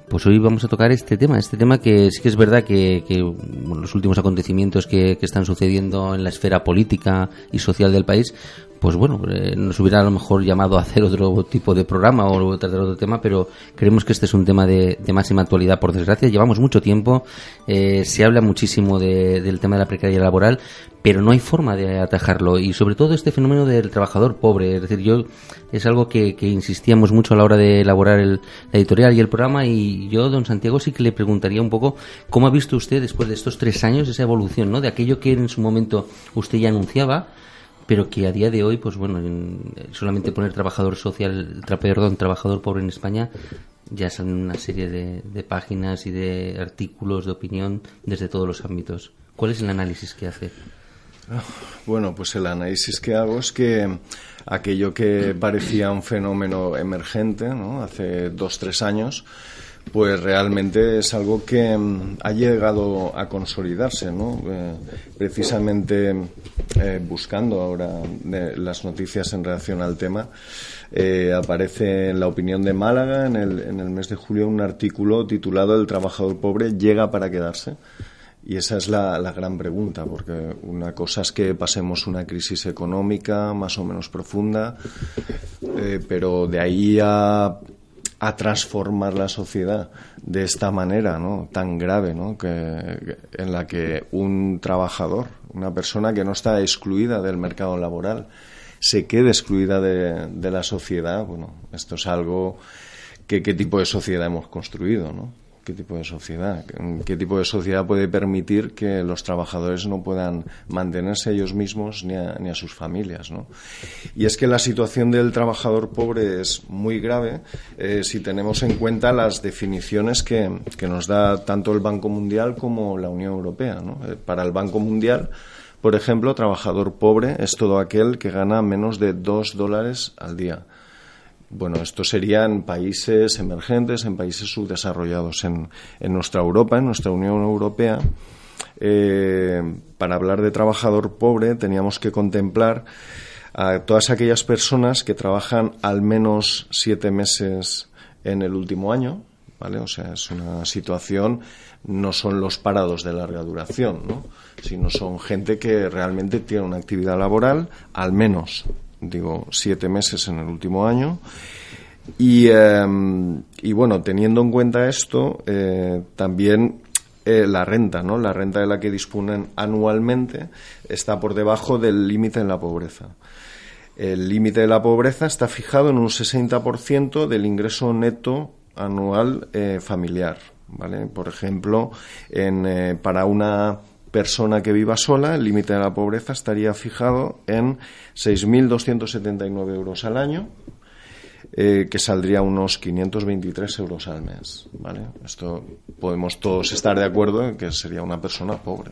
pues 0.10 0.26
hoy 0.26 0.40
vamos 0.40 0.64
a 0.64 0.68
tocar 0.68 0.92
este 0.92 1.18
tema. 1.18 1.38
Este 1.38 1.56
tema 1.56 1.80
que 1.80 2.10
sí 2.12 2.22
que 2.22 2.30
es 2.30 2.36
verdad 2.36 2.64
que, 2.64 3.04
bueno, 3.64 3.82
los 3.82 3.96
últimos 3.96 4.18
acontecimientos 4.18 4.88
que 4.88 5.18
están 5.22 5.46
sucediendo 5.46 6.16
en 6.16 6.24
la 6.24 6.30
esfera 6.30 6.64
política 6.64 7.30
y 7.52 7.60
social 7.60 7.92
del 7.92 8.06
país, 8.06 8.34
pues 8.80 8.96
bueno, 8.96 9.20
eh, 9.30 9.56
nos 9.58 9.80
hubiera 9.80 10.00
a 10.00 10.04
lo 10.04 10.12
mejor 10.12 10.44
llamado 10.44 10.78
a 10.78 10.82
hacer 10.82 11.04
otro 11.04 11.44
tipo 11.44 11.76
de 11.76 11.84
programa 11.84 12.26
o 12.28 12.58
tratar 12.58 12.80
otro 12.80 12.96
tema, 12.96 13.22
pero 13.22 13.50
creemos 13.76 14.06
que 14.06 14.14
este 14.14 14.26
es 14.26 14.34
un 14.34 14.46
tema 14.46 14.66
de, 14.66 14.98
de 15.04 15.14
máxima 15.14 15.42
actualidad, 15.42 15.80
por 15.80 15.92
desgracia. 15.92 16.30
Llevamos 16.30 16.60
mucho 16.60 16.82
tiempo, 16.82 17.24
eh, 17.68 18.04
se 18.06 18.24
habla 18.24 18.42
muchísimo 18.42 18.98
de- 18.98 19.42
del 19.42 19.60
tema 19.60 19.76
de 19.76 19.80
la 19.82 19.88
precariedad 19.88 20.24
laboral, 20.24 20.60
pero 21.02 21.22
no 21.22 21.32
hay 21.32 21.40
forma 21.40 21.76
de 21.76 22.00
atajarlo. 22.00 22.58
Y 22.60 22.74
sobre 22.74 22.96
todo 22.96 23.14
este 23.14 23.32
fenómeno 23.32 23.66
del 23.66 23.90
trabajador 23.90 24.38
pobre. 24.38 24.76
Es 24.76 24.82
decir, 24.82 25.00
yo 25.00 25.24
es 25.72 25.86
algo 25.86 26.08
que, 26.08 26.36
que 26.36 26.48
insistíamos 26.48 27.12
mucho 27.12 27.34
a 27.34 27.38
la 27.38 27.44
hora 27.44 27.58
de 27.58 27.82
elaborar 27.82 28.20
el, 28.20 28.40
la 28.72 28.80
editorial 28.80 29.14
y 29.14 29.20
el 29.20 29.30
programa. 29.30 29.66
Y 29.66 30.08
yo, 30.10 30.30
don 30.30 30.46
Santiago, 30.46 30.80
sí 30.80 30.92
que 30.92 31.04
le 31.04 31.12
preguntaría 31.12 31.62
un 31.62 31.70
poco 31.70 31.96
cómo 32.30 32.48
ha 32.48 32.50
visto 32.50 32.76
usted 32.78 33.02
después 33.02 33.28
de 33.30 33.36
estos 33.36 33.58
tres 33.58 33.84
años 33.84 34.08
esa 34.08 34.24
evolución, 34.24 34.72
¿no? 34.72 34.82
De 34.82 34.88
aquello 34.88 35.20
que 35.20 35.34
en 35.34 35.50
su 35.50 35.62
momento 35.62 36.08
usted 36.36 36.58
ya 36.60 36.70
anunciaba 36.70 37.28
pero 37.90 38.08
que 38.08 38.28
a 38.28 38.32
día 38.32 38.52
de 38.52 38.64
hoy, 38.64 38.78
pues 38.78 38.98
bueno, 38.98 39.18
en- 39.18 39.74
solamente 39.94 40.32
poner 40.32 40.54
trabajador 40.54 40.96
social, 40.96 41.62
tra- 41.66 41.80
perdón, 41.80 42.18
trabajador 42.18 42.62
pobre 42.62 42.84
en 42.84 42.90
España, 42.90 43.32
ya 43.90 44.12
salen 44.12 44.36
una 44.36 44.54
serie 44.54 44.88
de, 44.88 45.24
de 45.24 45.44
páginas 45.44 46.06
y 46.06 46.12
de 46.12 46.56
artículos 46.62 47.26
de 47.26 47.32
opinión 47.32 47.82
desde 48.04 48.28
todos 48.30 48.46
los 48.48 48.64
ámbitos. 48.64 49.12
¿Cuál 49.36 49.52
es 49.52 49.62
el 49.62 49.70
análisis 49.72 50.14
que 50.14 50.28
hace? 50.28 50.52
Bueno, 51.88 52.14
pues 52.14 52.36
el 52.36 52.46
análisis 52.46 53.00
que 53.00 53.16
hago 53.16 53.40
es 53.40 53.52
que 53.52 53.98
aquello 54.46 54.94
que 54.94 55.36
parecía 55.40 55.92
un 55.92 56.04
fenómeno 56.04 56.78
emergente, 56.78 57.50
¿no? 57.50 57.82
Hace 57.84 58.30
dos, 58.30 58.58
tres 58.60 58.82
años, 58.84 59.26
pues 59.92 60.22
realmente 60.22 61.00
es 61.00 61.14
algo 61.14 61.44
que 61.44 61.78
mm, 61.78 62.18
ha 62.22 62.32
llegado 62.32 63.18
a 63.18 63.28
consolidarse, 63.28 64.12
¿no? 64.12 64.42
Eh, 64.48 64.74
precisamente 65.18 66.14
eh, 66.80 67.02
buscando 67.08 67.62
ahora 67.62 68.02
de 68.24 68.58
las 68.58 68.86
noticias 68.86 69.32
en 69.34 69.44
relación 69.44 69.82
al 69.82 69.98
tema, 69.98 70.30
eh, 70.92 71.34
aparece 71.34 72.10
en 72.10 72.20
la 72.20 72.28
opinión 72.28 72.62
de 72.64 72.74
Málaga 72.74 73.28
en 73.28 73.36
el, 73.36 73.60
en 73.60 73.80
el 73.80 73.90
mes 73.90 74.10
de 74.10 74.16
julio 74.16 74.48
un 74.48 74.62
artículo 74.62 75.26
titulado 75.28 75.80
El 75.80 75.88
trabajador 75.88 76.40
pobre 76.40 76.78
llega 76.78 77.12
para 77.12 77.30
quedarse. 77.30 77.76
Y 78.46 78.56
esa 78.56 78.78
es 78.78 78.88
la, 78.88 79.20
gran 79.32 79.58
pregunta, 79.58 80.06
porque 80.06 80.56
una 80.64 80.96
cosa 80.96 81.22
es 81.22 81.32
que 81.32 81.54
pasemos 81.54 82.08
una 82.08 82.26
crisis 82.26 82.66
económica 82.66 83.54
más 83.54 83.78
o 83.78 83.84
menos 83.84 84.10
profunda, 84.10 84.78
eh, 85.78 86.00
pero 86.08 86.48
de 86.48 86.60
ahí 86.60 87.00
a, 87.00 87.60
a 88.20 88.36
transformar 88.36 89.14
la 89.14 89.30
sociedad 89.30 89.92
de 90.22 90.44
esta 90.44 90.72
manera, 90.72 91.18
¿no? 91.20 91.50
Tan 91.52 91.78
grave, 91.78 92.14
¿no? 92.14 92.38
Que, 92.38 93.18
en 93.34 93.52
la 93.52 93.66
que 93.66 94.06
un 94.12 94.60
trabajador, 94.62 95.28
una 95.54 95.74
persona 95.74 96.14
que 96.14 96.26
no 96.26 96.34
está 96.34 96.60
excluida 96.60 97.22
del 97.22 97.38
mercado 97.38 97.78
laboral, 97.78 98.28
se 98.80 99.08
quede 99.08 99.30
excluida 99.30 99.80
de, 99.80 100.28
de 100.28 100.52
la 100.52 100.64
sociedad, 100.64 101.26
bueno, 101.26 101.54
esto 101.72 101.96
es 101.96 102.08
algo 102.08 102.58
que 103.28 103.42
qué 103.42 103.54
tipo 103.54 103.80
de 103.80 103.86
sociedad 103.86 104.26
hemos 104.26 104.48
construido, 104.48 105.14
¿no? 105.14 105.34
¿Qué 105.70 105.76
tipo 105.76 105.98
de 105.98 106.04
sociedad? 106.04 106.66
¿Qué 107.06 107.16
tipo 107.16 107.38
de 107.38 107.46
sociedad 107.46 107.86
puede 107.86 108.08
permitir 108.08 108.74
que 108.74 109.04
los 109.04 109.22
trabajadores 109.22 109.86
no 109.86 110.02
puedan 110.02 110.44
mantenerse 110.68 111.30
ellos 111.30 111.54
mismos 111.54 112.04
ni 112.04 112.16
a, 112.16 112.38
ni 112.40 112.50
a 112.50 112.56
sus 112.56 112.74
familias? 112.74 113.30
¿no? 113.30 113.46
Y 114.16 114.26
es 114.26 114.36
que 114.36 114.48
la 114.48 114.58
situación 114.58 115.12
del 115.12 115.32
trabajador 115.32 115.90
pobre 115.90 116.42
es 116.42 116.64
muy 116.70 117.00
grave 117.00 117.42
eh, 117.78 118.04
si 118.04 118.20
tenemos 118.20 118.64
en 118.64 118.78
cuenta 118.78 119.14
las 119.14 119.44
definiciones 119.44 120.24
que, 120.24 120.50
nos 120.88 121.06
da 121.06 121.46
tanto 121.46 121.72
el 121.72 121.82
Banco 121.82 122.10
Mundial 122.10 122.56
como 122.56 122.98
la 122.98 123.10
Unión 123.10 123.34
Europea. 123.34 123.80
Eh, 124.08 124.16
para 124.16 124.42
el 124.42 124.52
Banco 124.52 124.80
Mundial, 124.80 125.30
por 125.82 125.94
ejemplo, 125.94 126.34
trabajador 126.34 126.94
pobre 126.94 127.36
es 127.38 127.56
todo 127.56 127.78
aquel 127.78 128.18
que 128.18 128.32
gana 128.32 128.64
menos 128.64 128.98
de 128.98 129.14
dos 129.14 129.56
dólares 129.56 130.14
al 130.18 130.36
día. 130.36 130.66
Bueno, 131.50 131.78
esto 131.78 132.04
sería 132.04 132.46
en 132.46 132.64
países 132.64 133.40
emergentes, 133.40 134.06
en 134.06 134.16
países 134.16 134.52
subdesarrollados. 134.52 135.44
En, 135.44 135.70
en 136.00 136.14
nuestra 136.14 136.42
Europa, 136.42 136.78
en 136.78 136.86
nuestra 136.86 137.12
Unión 137.12 137.42
Europea, 137.42 138.00
eh, 138.80 139.62
para 139.98 140.16
hablar 140.16 140.42
de 140.42 140.52
trabajador 140.52 141.18
pobre 141.18 141.56
teníamos 141.56 142.00
que 142.00 142.12
contemplar 142.12 142.86
a 143.54 143.80
todas 143.80 144.10
aquellas 144.10 144.44
personas 144.44 145.04
que 145.04 145.14
trabajan 145.14 145.74
al 145.82 146.02
menos 146.02 146.68
siete 146.72 147.12
meses 147.12 147.90
en 148.24 148.42
el 148.42 148.54
último 148.54 148.94
año, 148.94 149.24
¿vale? 149.60 149.80
O 149.80 149.88
sea, 149.88 150.14
es 150.14 150.32
una 150.32 150.66
situación, 150.66 151.42
no 151.84 152.14
son 152.14 152.40
los 152.40 152.58
parados 152.58 153.04
de 153.04 153.14
larga 153.14 153.42
duración, 153.42 154.04
¿no? 154.08 154.24
Sino 154.62 154.90
son 154.90 155.20
gente 155.20 155.58
que 155.58 155.90
realmente 155.90 156.40
tiene 156.40 156.64
una 156.64 156.78
actividad 156.78 157.18
laboral, 157.18 157.70
al 157.94 158.14
menos, 158.14 158.66
digo, 159.02 159.48
siete 159.52 159.90
meses 159.90 160.28
en 160.28 160.40
el 160.40 160.48
último 160.48 160.86
año. 160.86 161.20
Y, 162.18 162.48
em, 162.48 163.44
y 163.62 163.74
bueno, 163.74 164.02
teniendo 164.02 164.42
en 164.42 164.52
cuenta 164.52 164.88
esto, 164.88 165.44
eh, 165.46 166.02
también 166.16 166.82
eh, 167.26 167.46
la 167.48 167.66
renta, 167.66 168.02
¿no? 168.02 168.18
La 168.18 168.34
renta 168.34 168.60
de 168.60 168.68
la 168.68 168.80
que 168.80 168.90
disponen 168.90 169.50
anualmente 169.56 170.50
está 170.88 171.20
por 171.20 171.34
debajo 171.34 171.78
del 171.78 172.08
límite 172.08 172.40
en 172.40 172.48
la 172.48 172.60
pobreza. 172.60 173.10
El 173.96 174.30
límite 174.30 174.62
de 174.62 174.68
la 174.68 174.82
pobreza 174.82 175.26
está 175.26 175.48
fijado 175.48 175.90
en 175.90 175.98
un 175.98 176.08
60% 176.08 177.28
del 177.28 177.46
ingreso 177.46 177.94
neto 177.94 178.52
anual 178.76 179.50
eh, 179.54 179.80
familiar. 179.82 180.38
¿vale? 180.70 181.06
Por 181.08 181.28
ejemplo, 181.28 181.92
en, 182.30 182.98
para 183.02 183.26
una 183.26 183.80
persona 184.12 184.62
que 184.62 184.74
viva 184.74 184.98
sola, 184.98 185.36
el 185.36 185.44
límite 185.44 185.74
de 185.74 185.80
la 185.80 185.94
pobreza 185.94 186.34
estaría 186.34 186.74
fijado 186.74 187.40
en 187.48 187.78
6.279 188.16 189.76
euros 189.76 190.06
al 190.06 190.18
año, 190.18 190.50
eh, 191.52 191.88
que 191.90 192.00
saldría 192.00 192.42
unos 192.42 192.78
523 192.78 193.80
euros 193.80 194.08
al 194.08 194.22
mes. 194.22 194.68
¿vale? 194.74 195.02
Esto 195.24 195.64
podemos 196.00 196.40
todos 196.40 196.72
estar 196.72 196.98
de 196.98 197.06
acuerdo 197.06 197.48
en 197.48 197.58
que 197.58 197.72
sería 197.72 198.02
una 198.02 198.22
persona 198.22 198.58
pobre. 198.58 198.92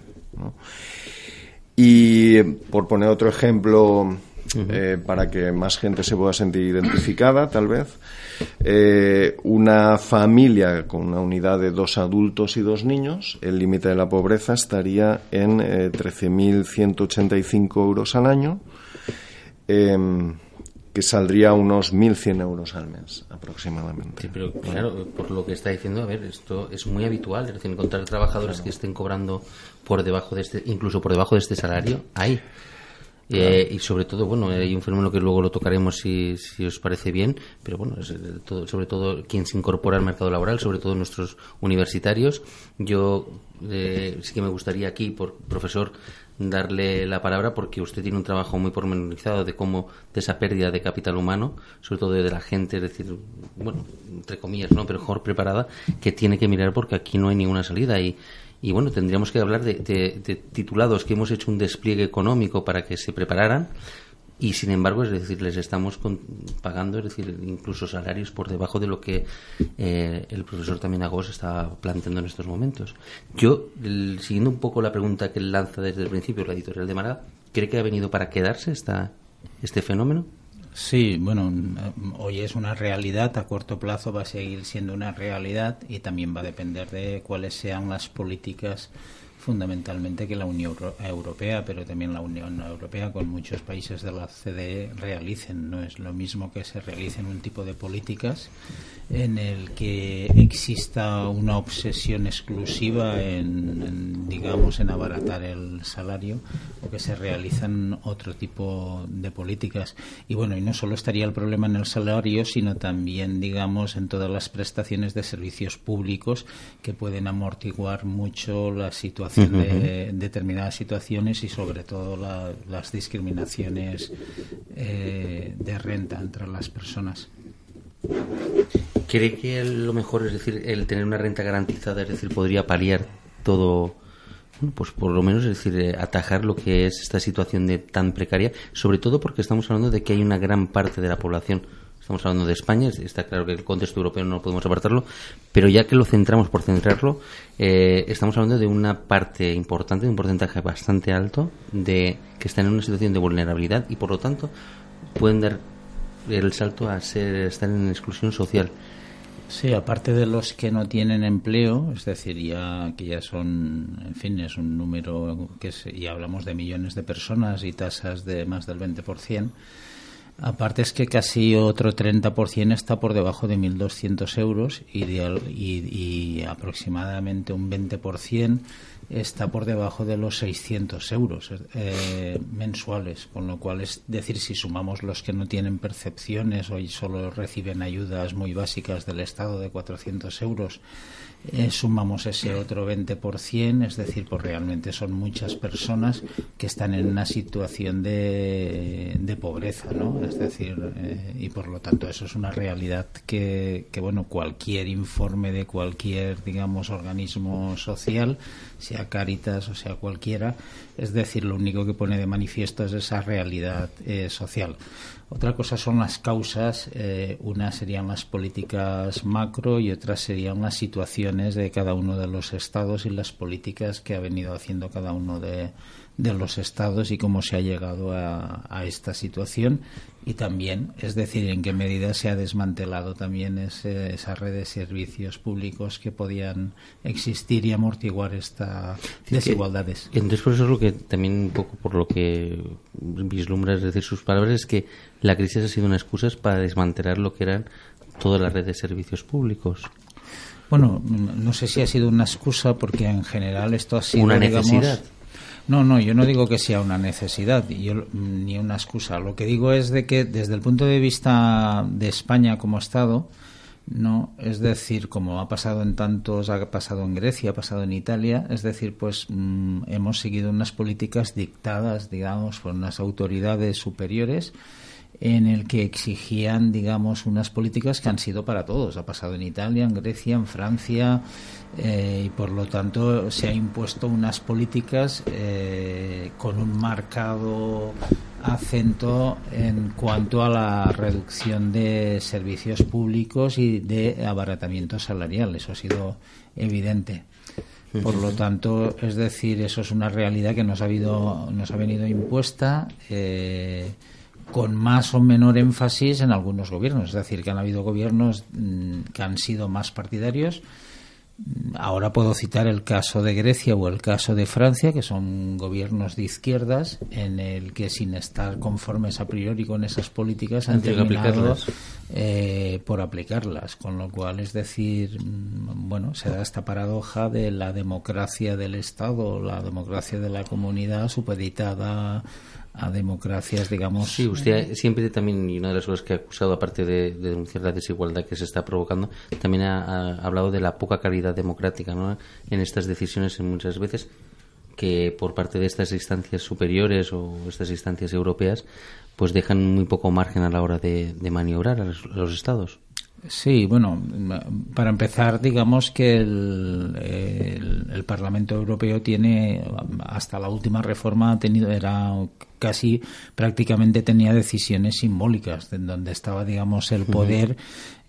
Y 1.75 2.41
por 2.41 2.87
poner 2.87 3.09
otro 3.09 3.29
ejemplo 3.29 4.17
eh, 4.55 4.97
para 5.03 5.29
que 5.29 5.51
más 5.51 5.77
gente 5.77 6.03
se 6.03 6.15
pueda 6.15 6.33
sentir 6.33 6.63
identificada, 6.63 7.49
tal 7.49 7.67
vez. 7.67 7.97
Eh, 8.63 9.37
una 9.43 9.97
familia 9.97 10.87
con 10.87 11.07
una 11.07 11.19
unidad 11.19 11.59
de 11.59 11.71
dos 11.71 11.97
adultos 11.97 12.57
y 12.57 12.61
dos 12.61 12.83
niños, 12.83 13.37
el 13.41 13.57
límite 13.59 13.89
de 13.89 13.95
la 13.95 14.09
pobreza 14.09 14.53
estaría 14.53 15.21
en 15.31 15.61
eh, 15.61 15.91
13.185 15.91 17.77
euros 17.77 18.15
al 18.15 18.25
año, 18.27 18.59
em, 19.67 20.35
que 20.93 21.01
saldría 21.01 21.53
unos 21.53 21.93
1.100 21.93 22.41
euros 22.41 22.73
al 22.75 22.87
mes 22.87 23.25
aproximadamente. 23.29 24.23
Sí, 24.23 24.29
pero 24.33 24.51
claro, 24.51 25.05
por 25.15 25.29
lo 25.29 25.45
que 25.45 25.53
está 25.53 25.69
diciendo, 25.69 26.01
a 26.01 26.05
ver, 26.05 26.23
esto 26.23 26.69
es 26.71 26.87
muy 26.87 27.05
habitual, 27.05 27.45
es 27.45 27.53
decir, 27.53 27.69
encontrar 27.69 28.03
trabajadores 28.05 28.61
que 28.61 28.69
estén 28.69 28.93
cobrando 28.93 29.43
por 29.83 30.03
debajo 30.03 30.35
de 30.35 30.41
este, 30.41 30.63
incluso 30.65 30.99
por 31.01 31.11
debajo 31.11 31.35
de 31.35 31.39
este 31.39 31.55
salario, 31.55 32.01
hay. 32.15 32.41
Eh, 33.29 33.67
y 33.71 33.79
sobre 33.79 34.05
todo, 34.05 34.25
bueno, 34.25 34.49
hay 34.49 34.73
un 34.73 34.81
fenómeno 34.81 35.11
que 35.11 35.19
luego 35.19 35.41
lo 35.41 35.51
tocaremos 35.51 35.97
si, 35.97 36.37
si 36.37 36.65
os 36.65 36.79
parece 36.79 37.11
bien, 37.11 37.37
pero 37.61 37.77
bueno, 37.77 37.95
es, 37.99 38.11
eh, 38.11 38.17
todo- 38.45 38.65
sobre 38.67 38.85
todo 38.85 39.23
quien 39.23 39.45
se 39.45 39.57
incorpora 39.57 39.97
al 39.97 40.03
mercado 40.05 40.31
laboral, 40.31 40.59
sobre 40.59 40.79
todo 40.79 40.95
nuestros 40.95 41.35
universitarios. 41.59 42.41
Yo 42.77 43.27
eh, 43.69 44.19
sí 44.21 44.33
que 44.33 44.41
me 44.41 44.47
gustaría 44.47 44.87
aquí, 44.87 45.09
por 45.09 45.33
profesor, 45.35 45.91
darle 46.39 47.05
la 47.07 47.21
palabra 47.21 47.53
porque 47.53 47.81
usted 47.81 48.03
tiene 48.03 48.17
un 48.17 48.23
trabajo 48.23 48.59
muy 48.59 48.71
pormenorizado 48.71 49.43
de 49.43 49.55
cómo 49.55 49.87
de 50.13 50.19
esa 50.19 50.37
pérdida 50.39 50.69
de 50.71 50.81
capital 50.81 51.17
humano, 51.17 51.55
sobre 51.81 51.99
todo 51.99 52.11
de 52.11 52.29
la 52.29 52.39
gente, 52.41 52.77
es 52.77 52.83
decir, 52.83 53.13
bueno, 53.55 53.83
entre 54.09 54.37
comillas, 54.37 54.71
¿no? 54.71 54.85
Pero 54.85 54.99
mejor 54.99 55.23
preparada, 55.23 55.67
que 55.99 56.11
tiene 56.11 56.37
que 56.37 56.47
mirar 56.47 56.73
porque 56.73 56.95
aquí 56.95 57.17
no 57.17 57.29
hay 57.29 57.35
ninguna 57.35 57.63
salida 57.63 57.99
y 57.99 58.15
y 58.61 58.71
bueno, 58.71 58.91
tendríamos 58.91 59.31
que 59.31 59.39
hablar 59.39 59.63
de, 59.63 59.75
de- 59.75 60.35
titulados 60.35 61.05
que 61.05 61.13
hemos 61.13 61.31
hecho 61.31 61.51
un 61.51 61.57
despliegue 61.57 62.03
económico 62.03 62.63
para 62.65 62.83
que 62.85 62.97
se 62.97 63.13
prepararan 63.13 63.69
y 64.39 64.53
sin 64.53 64.69
embargo, 64.69 65.03
es 65.03 65.09
decir, 65.11 65.41
les 65.41 65.57
estamos 65.57 65.97
con- 65.97 66.19
pagando, 66.61 66.99
es 66.99 67.05
decir, 67.05 67.39
incluso 67.43 67.87
salarios 67.87 68.29
por 68.31 68.47
debajo 68.49 68.79
de 68.79 68.85
lo 68.87 69.01
que 69.01 69.25
eh, 69.79 70.25
el 70.29 70.43
profesor 70.43 70.77
también 70.79 71.01
Agos 71.03 71.29
está 71.29 71.69
planteando 71.81 72.19
en 72.19 72.27
estos 72.27 72.45
momentos. 72.45 72.93
Yo, 73.35 73.69
siguiendo 74.19 74.49
un 74.51 74.57
poco 74.59 74.81
la 74.81 74.91
pregunta 74.91 75.31
que 75.31 75.39
lanza 75.39 75.81
desde 75.81 76.03
el 76.03 76.09
principio, 76.09 76.45
la 76.45 76.53
editorial 76.53 76.85
de 76.87 76.93
Málaga, 76.93 77.21
¿cree 77.51 77.67
que 77.67 77.79
ha 77.79 77.83
venido 77.83 78.11
para 78.11 78.29
quedarse 78.29 78.71
esta, 78.71 79.11
este 79.63 79.81
fenómeno? 79.81 80.25
Sí, 80.79 81.17
bueno, 81.19 81.49
mm, 81.49 82.13
hoy 82.19 82.41
es 82.41 82.55
una 82.55 82.75
realidad, 82.75 83.35
a 83.39 83.47
corto 83.47 83.79
plazo 83.79 84.13
va 84.13 84.21
a 84.21 84.25
seguir 84.25 84.63
siendo 84.63 84.93
una 84.93 85.11
realidad 85.11 85.79
y 85.89 85.99
también 85.99 86.35
va 86.35 86.41
a 86.41 86.43
depender 86.43 86.91
de 86.91 87.23
cuáles 87.25 87.55
sean 87.55 87.89
las 87.89 88.09
políticas 88.09 88.91
fundamentalmente 89.51 90.27
que 90.27 90.35
la 90.35 90.43
Unión 90.45 90.71
Euro- 90.73 90.95
Europea, 90.99 91.63
pero 91.63 91.85
también 91.85 92.11
la 92.13 92.19
Unión 92.19 92.59
Europea 92.61 93.13
con 93.13 93.29
muchos 93.29 93.61
países 93.61 94.01
de 94.01 94.11
la 94.11 94.27
CDE 94.27 94.91
realicen. 94.97 95.69
No 95.71 95.81
es 95.81 95.99
lo 95.99 96.11
mismo 96.11 96.51
que 96.51 96.65
se 96.65 96.81
realicen 96.81 97.25
un 97.27 97.39
tipo 97.39 97.63
de 97.63 97.73
políticas 97.73 98.49
en 99.09 99.37
el 99.37 99.71
que 99.71 100.25
exista 100.35 101.29
una 101.29 101.57
obsesión 101.57 102.27
exclusiva 102.27 103.23
en, 103.23 103.81
en, 103.87 104.27
digamos, 104.27 104.81
en 104.81 104.89
abaratar 104.89 105.43
el 105.43 105.79
salario 105.85 106.41
o 106.85 106.89
que 106.89 106.99
se 106.99 107.15
realizan 107.15 107.99
otro 108.03 108.33
tipo 108.35 109.05
de 109.07 109.31
políticas. 109.31 109.95
Y 110.27 110.35
bueno, 110.35 110.57
y 110.57 110.61
no 110.61 110.73
solo 110.73 110.93
estaría 110.93 111.23
el 111.23 111.31
problema 111.31 111.67
en 111.67 111.77
el 111.77 111.85
salario, 111.85 112.43
sino 112.43 112.75
también, 112.75 113.39
digamos, 113.39 113.95
en 113.95 114.09
todas 114.09 114.29
las 114.29 114.49
prestaciones 114.49 115.13
de 115.13 115.23
servicios 115.23 115.77
públicos 115.77 116.45
que 116.81 116.93
pueden 116.93 117.27
amortiguar 117.27 118.03
mucho 118.03 118.71
la 118.71 118.91
situación 118.91 119.36
De 119.37 120.11
determinadas 120.13 120.75
situaciones 120.75 121.43
y 121.43 121.49
sobre 121.49 121.83
todo 121.83 122.17
la- 122.17 122.51
las 122.69 122.91
discriminaciones 122.91 124.11
eh, 124.75 125.53
de 125.57 125.77
renta 125.79 126.19
entre 126.19 126.47
las 126.47 126.69
personas. 126.69 127.27
¿Cree 129.07 129.35
que 129.35 129.63
lo 129.63 129.93
mejor, 129.93 130.25
es 130.27 130.33
decir, 130.33 130.61
el 130.65 130.85
tener 130.85 131.05
una 131.05 131.17
renta 131.17 131.43
garantizada, 131.43 132.01
es 132.01 132.09
decir, 132.09 132.29
podría 132.29 132.67
paliar 132.67 133.05
todo, 133.43 133.95
pues 134.75 134.91
por 134.91 135.11
lo 135.11 135.21
menos, 135.23 135.43
es 135.45 135.49
decir, 135.63 135.79
eh, 135.79 135.95
atajar 135.97 136.43
lo 136.43 136.55
que 136.55 136.85
es 136.87 137.01
esta 137.01 137.19
situación 137.19 137.67
de 137.67 137.77
tan 137.77 138.11
precaria, 138.13 138.51
sobre 138.73 138.97
todo 138.97 139.19
porque 139.19 139.41
estamos 139.41 139.69
hablando 139.69 139.91
de 139.91 140.03
que 140.03 140.13
hay 140.13 140.21
una 140.21 140.37
gran 140.37 140.67
parte 140.67 140.99
de 141.01 141.07
la 141.07 141.17
población, 141.17 141.61
estamos 142.07 142.25
hablando 142.25 142.45
de 142.45 142.53
España, 142.53 142.87
es- 142.87 142.99
está 142.99 143.25
claro 143.25 143.45
que 143.45 143.51
el 143.51 143.65
contexto 143.65 143.99
europeo 143.99 144.23
no 144.23 144.41
podemos 144.41 144.65
apartarlo, 144.65 145.03
pero 145.51 145.67
ya 145.67 145.85
que 145.85 145.95
lo 145.97 146.05
centramos 146.05 146.47
por 146.47 146.61
centrarlo, 146.61 147.19
eh, 147.59 148.05
estamos 148.07 148.37
hablando 148.37 148.57
de 148.57 148.65
una 148.65 149.01
parte 149.01 149.53
importante, 149.53 150.05
de 150.05 150.09
un 150.11 150.15
porcentaje 150.15 150.61
bastante 150.61 151.11
alto, 151.11 151.51
de 151.73 152.17
que 152.39 152.47
están 152.47 152.65
en 152.67 152.71
una 152.73 152.81
situación 152.81 153.11
de 153.11 153.19
vulnerabilidad 153.19 153.85
y 153.89 153.97
por 153.97 154.09
lo 154.09 154.19
tanto 154.19 154.49
pueden 155.19 155.41
dar 155.41 155.59
el 156.29 156.53
salto 156.53 156.89
a 156.89 157.01
ser, 157.01 157.35
estar 157.35 157.69
en 157.69 157.89
exclusión 157.89 158.31
social. 158.31 158.69
Sí, 159.49 159.73
aparte 159.73 160.11
de 160.13 160.25
los 160.25 160.53
que 160.53 160.71
no 160.71 160.87
tienen 160.87 161.23
empleo, 161.23 161.91
es 161.93 162.03
decir, 162.05 162.37
ya 162.37 162.93
que 162.97 163.05
ya 163.05 163.21
son, 163.21 164.01
en 164.05 164.15
fin, 164.15 164.39
es 164.39 164.57
un 164.57 164.77
número 164.77 165.49
que 165.59 165.69
es, 165.69 165.85
y 165.87 166.07
hablamos 166.07 166.43
de 166.45 166.53
millones 166.53 166.95
de 166.95 167.03
personas 167.03 167.63
y 167.63 167.71
tasas 167.73 168.25
de 168.25 168.45
más 168.45 168.65
del 168.65 168.77
20%, 168.79 169.49
aparte 170.39 170.81
es 170.81 170.93
que 170.93 171.07
casi 171.07 171.55
otro 171.55 171.95
30% 171.95 172.73
está 172.73 172.99
por 172.99 173.13
debajo 173.13 173.47
de 173.47 173.57
1.200 173.57 174.37
euros 174.37 174.83
y, 174.91 175.05
de 175.05 175.41
y, 175.49 176.43
aproximadamente 176.43 177.53
un 177.53 177.69
20% 177.69 178.59
está 179.09 179.47
por 179.47 179.65
debajo 179.65 180.05
de 180.05 180.17
los 180.17 180.37
600 180.39 181.11
euros 181.13 181.51
eh, 181.73 182.39
mensuales, 182.51 183.29
con 183.31 183.47
lo 183.47 183.57
cual 183.57 183.81
es 183.81 184.03
decir, 184.07 184.37
si 184.37 184.53
sumamos 184.53 185.01
los 185.01 185.23
que 185.23 185.33
no 185.33 185.47
tienen 185.47 185.79
percepciones 185.79 186.69
o 186.69 186.79
solo 186.87 187.31
reciben 187.31 187.81
ayudas 187.81 188.33
muy 188.33 188.53
básicas 188.53 189.05
del 189.05 189.21
Estado 189.21 189.59
de 189.59 189.69
400 189.69 190.41
euros, 190.41 190.81
eh, 191.51 191.71
sumamos 191.71 192.25
ese 192.25 192.53
otro 192.55 192.89
20%, 192.89 193.85
es 193.85 193.97
decir, 193.97 194.25
pues 194.29 194.41
realmente 194.41 194.91
son 194.91 195.13
muchas 195.13 195.55
personas 195.55 196.23
que 196.57 196.67
están 196.67 196.93
en 196.93 197.07
una 197.07 197.25
situación 197.25 198.03
de, 198.03 199.15
de 199.19 199.35
pobreza, 199.35 199.91
¿no? 199.91 200.23
Es 200.23 200.37
decir, 200.37 200.77
eh, 200.97 201.33
y 201.39 201.49
por 201.49 201.67
lo 201.67 201.79
tanto 201.79 202.09
eso 202.09 202.25
es 202.25 202.35
una 202.35 202.51
realidad 202.51 203.07
que, 203.25 203.87
que, 203.91 203.99
bueno, 203.99 204.23
cualquier 204.23 204.87
informe 204.87 205.51
de 205.51 205.65
cualquier, 205.65 206.43
digamos, 206.43 206.89
organismo 206.89 207.77
social, 207.77 208.37
sea 208.77 209.09
Cáritas 209.09 209.69
o 209.69 209.75
sea 209.75 209.95
cualquiera, 209.95 210.55
es 210.97 211.13
decir, 211.13 211.43
lo 211.45 211.55
único 211.55 211.85
que 211.85 211.93
pone 211.93 212.17
de 212.17 212.27
manifiesto 212.27 212.83
es 212.83 212.93
esa 212.93 213.21
realidad 213.21 213.89
eh, 214.05 214.29
social. 214.29 214.75
Otra 215.29 215.57
cosa 215.57 215.75
son 215.75 215.99
las 215.99 216.19
causas, 216.19 216.89
eh, 216.93 217.37
unas 217.41 217.75
serían 217.75 218.07
las 218.07 218.23
políticas 218.23 219.25
macro 219.25 219.77
y 219.81 219.91
otras 219.91 220.21
serían 220.21 220.61
las 220.61 220.75
situaciones 220.75 221.53
de 221.53 221.69
cada 221.69 221.93
uno 221.93 222.17
de 222.17 222.27
los 222.27 222.53
estados 222.53 223.05
y 223.05 223.09
las 223.09 223.33
políticas 223.33 223.99
que 223.99 224.15
ha 224.15 224.21
venido 224.21 224.53
haciendo 224.53 224.89
cada 224.89 225.11
uno 225.11 225.41
de, 225.41 225.71
de 226.15 226.33
los 226.33 226.57
estados 226.57 227.11
y 227.11 227.17
cómo 227.17 227.41
se 227.41 227.57
ha 227.57 227.59
llegado 227.59 228.13
a, 228.13 228.63
a 228.69 228.85
esta 228.85 229.13
situación 229.13 229.81
y 230.29 230.33
también, 230.33 230.91
es 230.99 231.15
decir, 231.15 231.49
en 231.49 231.61
qué 231.61 231.71
medida 231.71 232.13
se 232.13 232.27
ha 232.29 232.35
desmantelado 232.35 233.13
también 233.13 233.57
ese- 233.57 234.13
esa 234.13 234.35
red 234.35 234.51
de 234.51 234.65
servicios 234.65 235.37
públicos 235.39 235.99
que 235.99 236.11
podían 236.11 236.73
existir 237.05 237.65
y 237.65 237.71
amortiguar 237.71 238.33
estas 238.33 238.99
desigualdades. 239.29 240.09
Entonces, 240.11 240.41
por 240.41 240.51
eso 240.53 240.65
es 240.65 240.69
lo 240.69 240.79
que 240.79 240.91
también 240.91 241.33
un 241.33 241.49
poco 241.51 241.77
por 241.77 241.95
lo 241.95 242.07
que 242.07 242.61
vislumbra, 242.93 243.75
es 243.75 243.81
decir, 243.83 244.03
sus 244.03 244.21
palabras, 244.23 244.51
es 244.53 244.65
que 244.65 244.85
la 245.21 245.37
crisis 245.37 245.63
ha 245.63 245.67
sido 245.69 245.85
una 245.87 245.95
excusa 245.95 246.27
para 246.41 246.59
desmantelar 246.59 247.17
lo 247.17 247.33
que 247.33 247.45
eran 247.45 247.69
toda 248.19 248.37
la 248.37 248.49
red 248.49 248.65
de 248.65 248.73
servicios 248.73 249.23
públicos. 249.23 249.83
Bueno, 250.69 251.01
no 251.05 251.53
sé 251.53 251.67
si 251.67 251.79
ha 251.81 251.87
sido 251.87 252.09
una 252.09 252.25
excusa 252.25 252.77
porque 252.77 253.05
en 253.07 253.23
general 253.23 253.73
esto 253.73 253.95
ha 253.95 254.01
sido 254.01 254.25
Una 254.25 254.37
digamos, 254.37 254.69
necesidad. 254.73 254.99
No, 255.67 255.83
no, 255.83 255.99
yo 255.99 256.13
no 256.13 256.25
digo 256.25 256.47
que 256.47 256.59
sea 256.59 256.81
una 256.81 256.97
necesidad 256.97 257.67
yo, 257.67 258.05
ni 258.13 258.57
una 258.57 258.75
excusa. 258.75 259.19
Lo 259.19 259.35
que 259.35 259.45
digo 259.45 259.71
es 259.71 259.89
de 259.89 260.05
que 260.05 260.23
desde 260.25 260.53
el 260.53 260.61
punto 260.61 260.85
de 260.85 260.99
vista 260.99 261.85
de 261.89 262.07
España 262.07 262.57
como 262.57 262.77
Estado, 262.77 263.29
no, 263.85 264.33
es 264.37 264.59
decir, 264.59 265.07
como 265.09 265.39
ha 265.39 265.47
pasado 265.47 265.81
en 265.81 265.95
tantos, 265.95 266.49
ha 266.49 266.71
pasado 266.71 267.03
en 267.03 267.15
Grecia, 267.15 267.51
ha 267.51 267.53
pasado 267.53 267.83
en 267.83 267.93
Italia, 267.93 268.45
es 268.49 268.61
decir, 268.61 268.97
pues 268.97 269.27
mm, 269.29 269.83
hemos 269.87 270.19
seguido 270.19 270.49
unas 270.49 270.71
políticas 270.71 271.35
dictadas, 271.35 272.09
digamos, 272.09 272.59
por 272.59 272.73
unas 272.73 272.99
autoridades 272.99 273.77
superiores 273.77 274.53
en 275.19 275.47
el 275.47 275.67
que 275.67 275.83
exigían, 275.83 276.71
digamos, 276.71 277.25
unas 277.25 277.49
políticas 277.49 278.01
que 278.01 278.09
han 278.09 278.19
sido 278.19 278.45
para 278.45 278.65
todos. 278.65 278.97
Ha 278.97 279.05
pasado 279.05 279.33
en 279.33 279.41
Italia, 279.41 279.83
en 279.83 279.93
Grecia, 279.93 280.35
en 280.35 280.45
Francia, 280.45 281.21
eh, 281.77 282.23
y 282.25 282.29
por 282.29 282.51
lo 282.51 282.65
tanto 282.65 283.31
se 283.31 283.47
ha 283.47 283.53
impuesto 283.53 284.07
unas 284.07 284.39
políticas 284.39 285.23
eh, 285.25 286.31
con 286.37 286.59
un 286.59 286.77
marcado 286.77 287.93
acento 288.43 289.39
en 289.51 289.93
cuanto 289.95 290.43
a 290.43 290.49
la 290.49 290.91
reducción 290.91 291.71
de 291.71 292.19
servicios 292.21 292.83
públicos 292.83 293.57
y 293.57 293.79
de 293.79 294.25
abaratamiento 294.25 294.99
salarial. 294.99 295.55
Eso 295.55 295.71
ha 295.71 295.75
sido 295.75 296.17
evidente. 296.55 297.23
Por 298.03 298.15
lo 298.15 298.31
tanto, 298.31 298.95
es 299.01 299.15
decir, 299.15 299.61
eso 299.61 299.81
es 299.81 299.91
una 299.91 300.09
realidad 300.09 300.53
que 300.53 300.63
nos 300.63 300.81
ha, 300.81 300.85
habido, 300.85 301.49
nos 301.51 301.71
ha 301.71 301.77
venido 301.77 302.05
impuesta. 302.05 302.87
eh, 303.09 303.91
con 304.51 304.75
más 304.75 305.13
o 305.13 305.19
menor 305.19 305.57
énfasis 305.57 306.21
en 306.21 306.31
algunos 306.31 306.71
gobiernos. 306.71 307.09
Es 307.09 307.15
decir, 307.15 307.43
que 307.43 307.51
han 307.51 307.57
habido 307.57 307.83
gobiernos 307.83 308.43
mm, 308.53 309.01
que 309.13 309.23
han 309.23 309.37
sido 309.37 309.67
más 309.69 309.91
partidarios. 309.91 310.61
Mm, 311.37 311.75
Ahora 311.77 312.11
puedo 312.13 312.33
citar 312.33 312.65
el 312.65 312.83
caso 312.83 313.21
de 313.21 313.35
Grecia 313.35 313.75
o 313.75 313.87
el 313.87 314.01
caso 314.01 314.33
de 314.33 314.45
Francia, 314.47 314.91
que 314.93 315.03
son 315.03 315.57
gobiernos 315.57 316.15
de 316.15 316.23
izquierdas, 316.23 316.97
en 317.11 317.39
el 317.39 317.73
que 317.73 317.89
sin 317.91 318.15
estar 318.15 318.57
conformes 318.57 319.19
a 319.19 319.27
priori 319.27 319.63
con 319.65 319.83
esas 319.83 320.09
políticas 320.09 320.67
han 320.69 320.75
Han 320.75 320.81
tenido 320.81 321.03
que 321.03 321.09
terminado 321.13 321.51
aplicarlas. 321.51 321.75
eh, 322.13 322.81
por 322.85 323.01
aplicarlas. 323.01 323.75
Con 323.75 323.97
lo 323.99 324.09
cual, 324.09 324.39
es 324.39 324.53
decir, 324.53 325.21
mm, 325.21 325.89
bueno, 325.89 326.15
se 326.15 326.29
da 326.29 326.41
esta 326.41 326.65
paradoja 326.65 327.29
de 327.29 327.51
la 327.51 327.71
democracia 327.73 328.57
del 328.57 328.73
Estado, 328.73 329.39
la 329.39 329.61
democracia 329.61 330.19
de 330.19 330.29
la 330.29 330.43
comunidad 330.45 331.07
supeditada 331.09 332.23
a 332.77 332.91
democracias, 332.91 333.69
digamos. 333.69 334.09
Sí, 334.09 334.27
usted 334.27 334.73
siempre 334.75 335.09
también, 335.09 335.49
y 335.49 335.57
una 335.57 335.69
de 335.69 335.75
las 335.75 335.85
cosas 335.85 336.05
que 336.05 336.13
ha 336.13 336.15
acusado, 336.17 336.53
aparte 336.53 336.85
de, 336.85 337.11
de 337.11 337.29
denunciar 337.29 337.63
la 337.63 337.71
desigualdad 337.71 338.25
que 338.25 338.35
se 338.35 338.43
está 338.43 338.63
provocando, 338.63 339.09
también 339.41 339.63
ha, 339.63 340.15
ha 340.15 340.25
hablado 340.25 340.51
de 340.51 340.59
la 340.59 340.77
poca 340.77 340.99
calidad 340.99 341.35
democrática 341.35 341.95
¿no? 341.95 342.17
en 342.49 342.59
estas 342.59 342.85
decisiones 342.85 343.39
en 343.39 343.49
muchas 343.49 343.79
veces 343.79 344.09
que 344.75 345.13
por 345.17 345.33
parte 345.33 345.59
de 345.59 345.65
estas 345.65 345.91
instancias 345.91 346.43
superiores 346.43 347.11
o 347.11 347.35
estas 347.47 347.71
instancias 347.71 348.13
europeas 348.13 348.63
pues 349.15 349.33
dejan 349.33 349.73
muy 349.73 349.85
poco 349.85 350.11
margen 350.11 350.43
a 350.43 350.49
la 350.49 350.61
hora 350.61 350.77
de, 350.77 351.15
maniobrar 351.31 351.81
a 351.81 351.85
los 351.85 352.33
estados. 352.33 352.79
Sí, 353.27 353.65
bueno, 353.65 354.01
para 354.75 354.89
empezar, 354.91 355.41
digamos 355.41 355.91
que 355.91 356.17
el, 356.17 356.95
el- 357.01 357.87
el 357.91 358.03
Parlamento 358.05 358.55
Europeo 358.55 359.01
tiene, 359.01 359.63
hasta 360.05 360.39
la 360.39 360.49
última 360.49 360.81
reforma, 360.81 361.31
ha 361.31 361.39
tenido, 361.39 361.71
era 361.71 362.11
casi 362.59 363.01
prácticamente 363.35 364.01
tenía 364.03 364.33
decisiones 364.33 364.97
simbólicas, 364.99 365.71
en 365.73 365.87
donde 365.87 366.11
estaba, 366.11 366.45
digamos, 366.45 366.91
el 366.91 367.05
poder, 367.05 367.57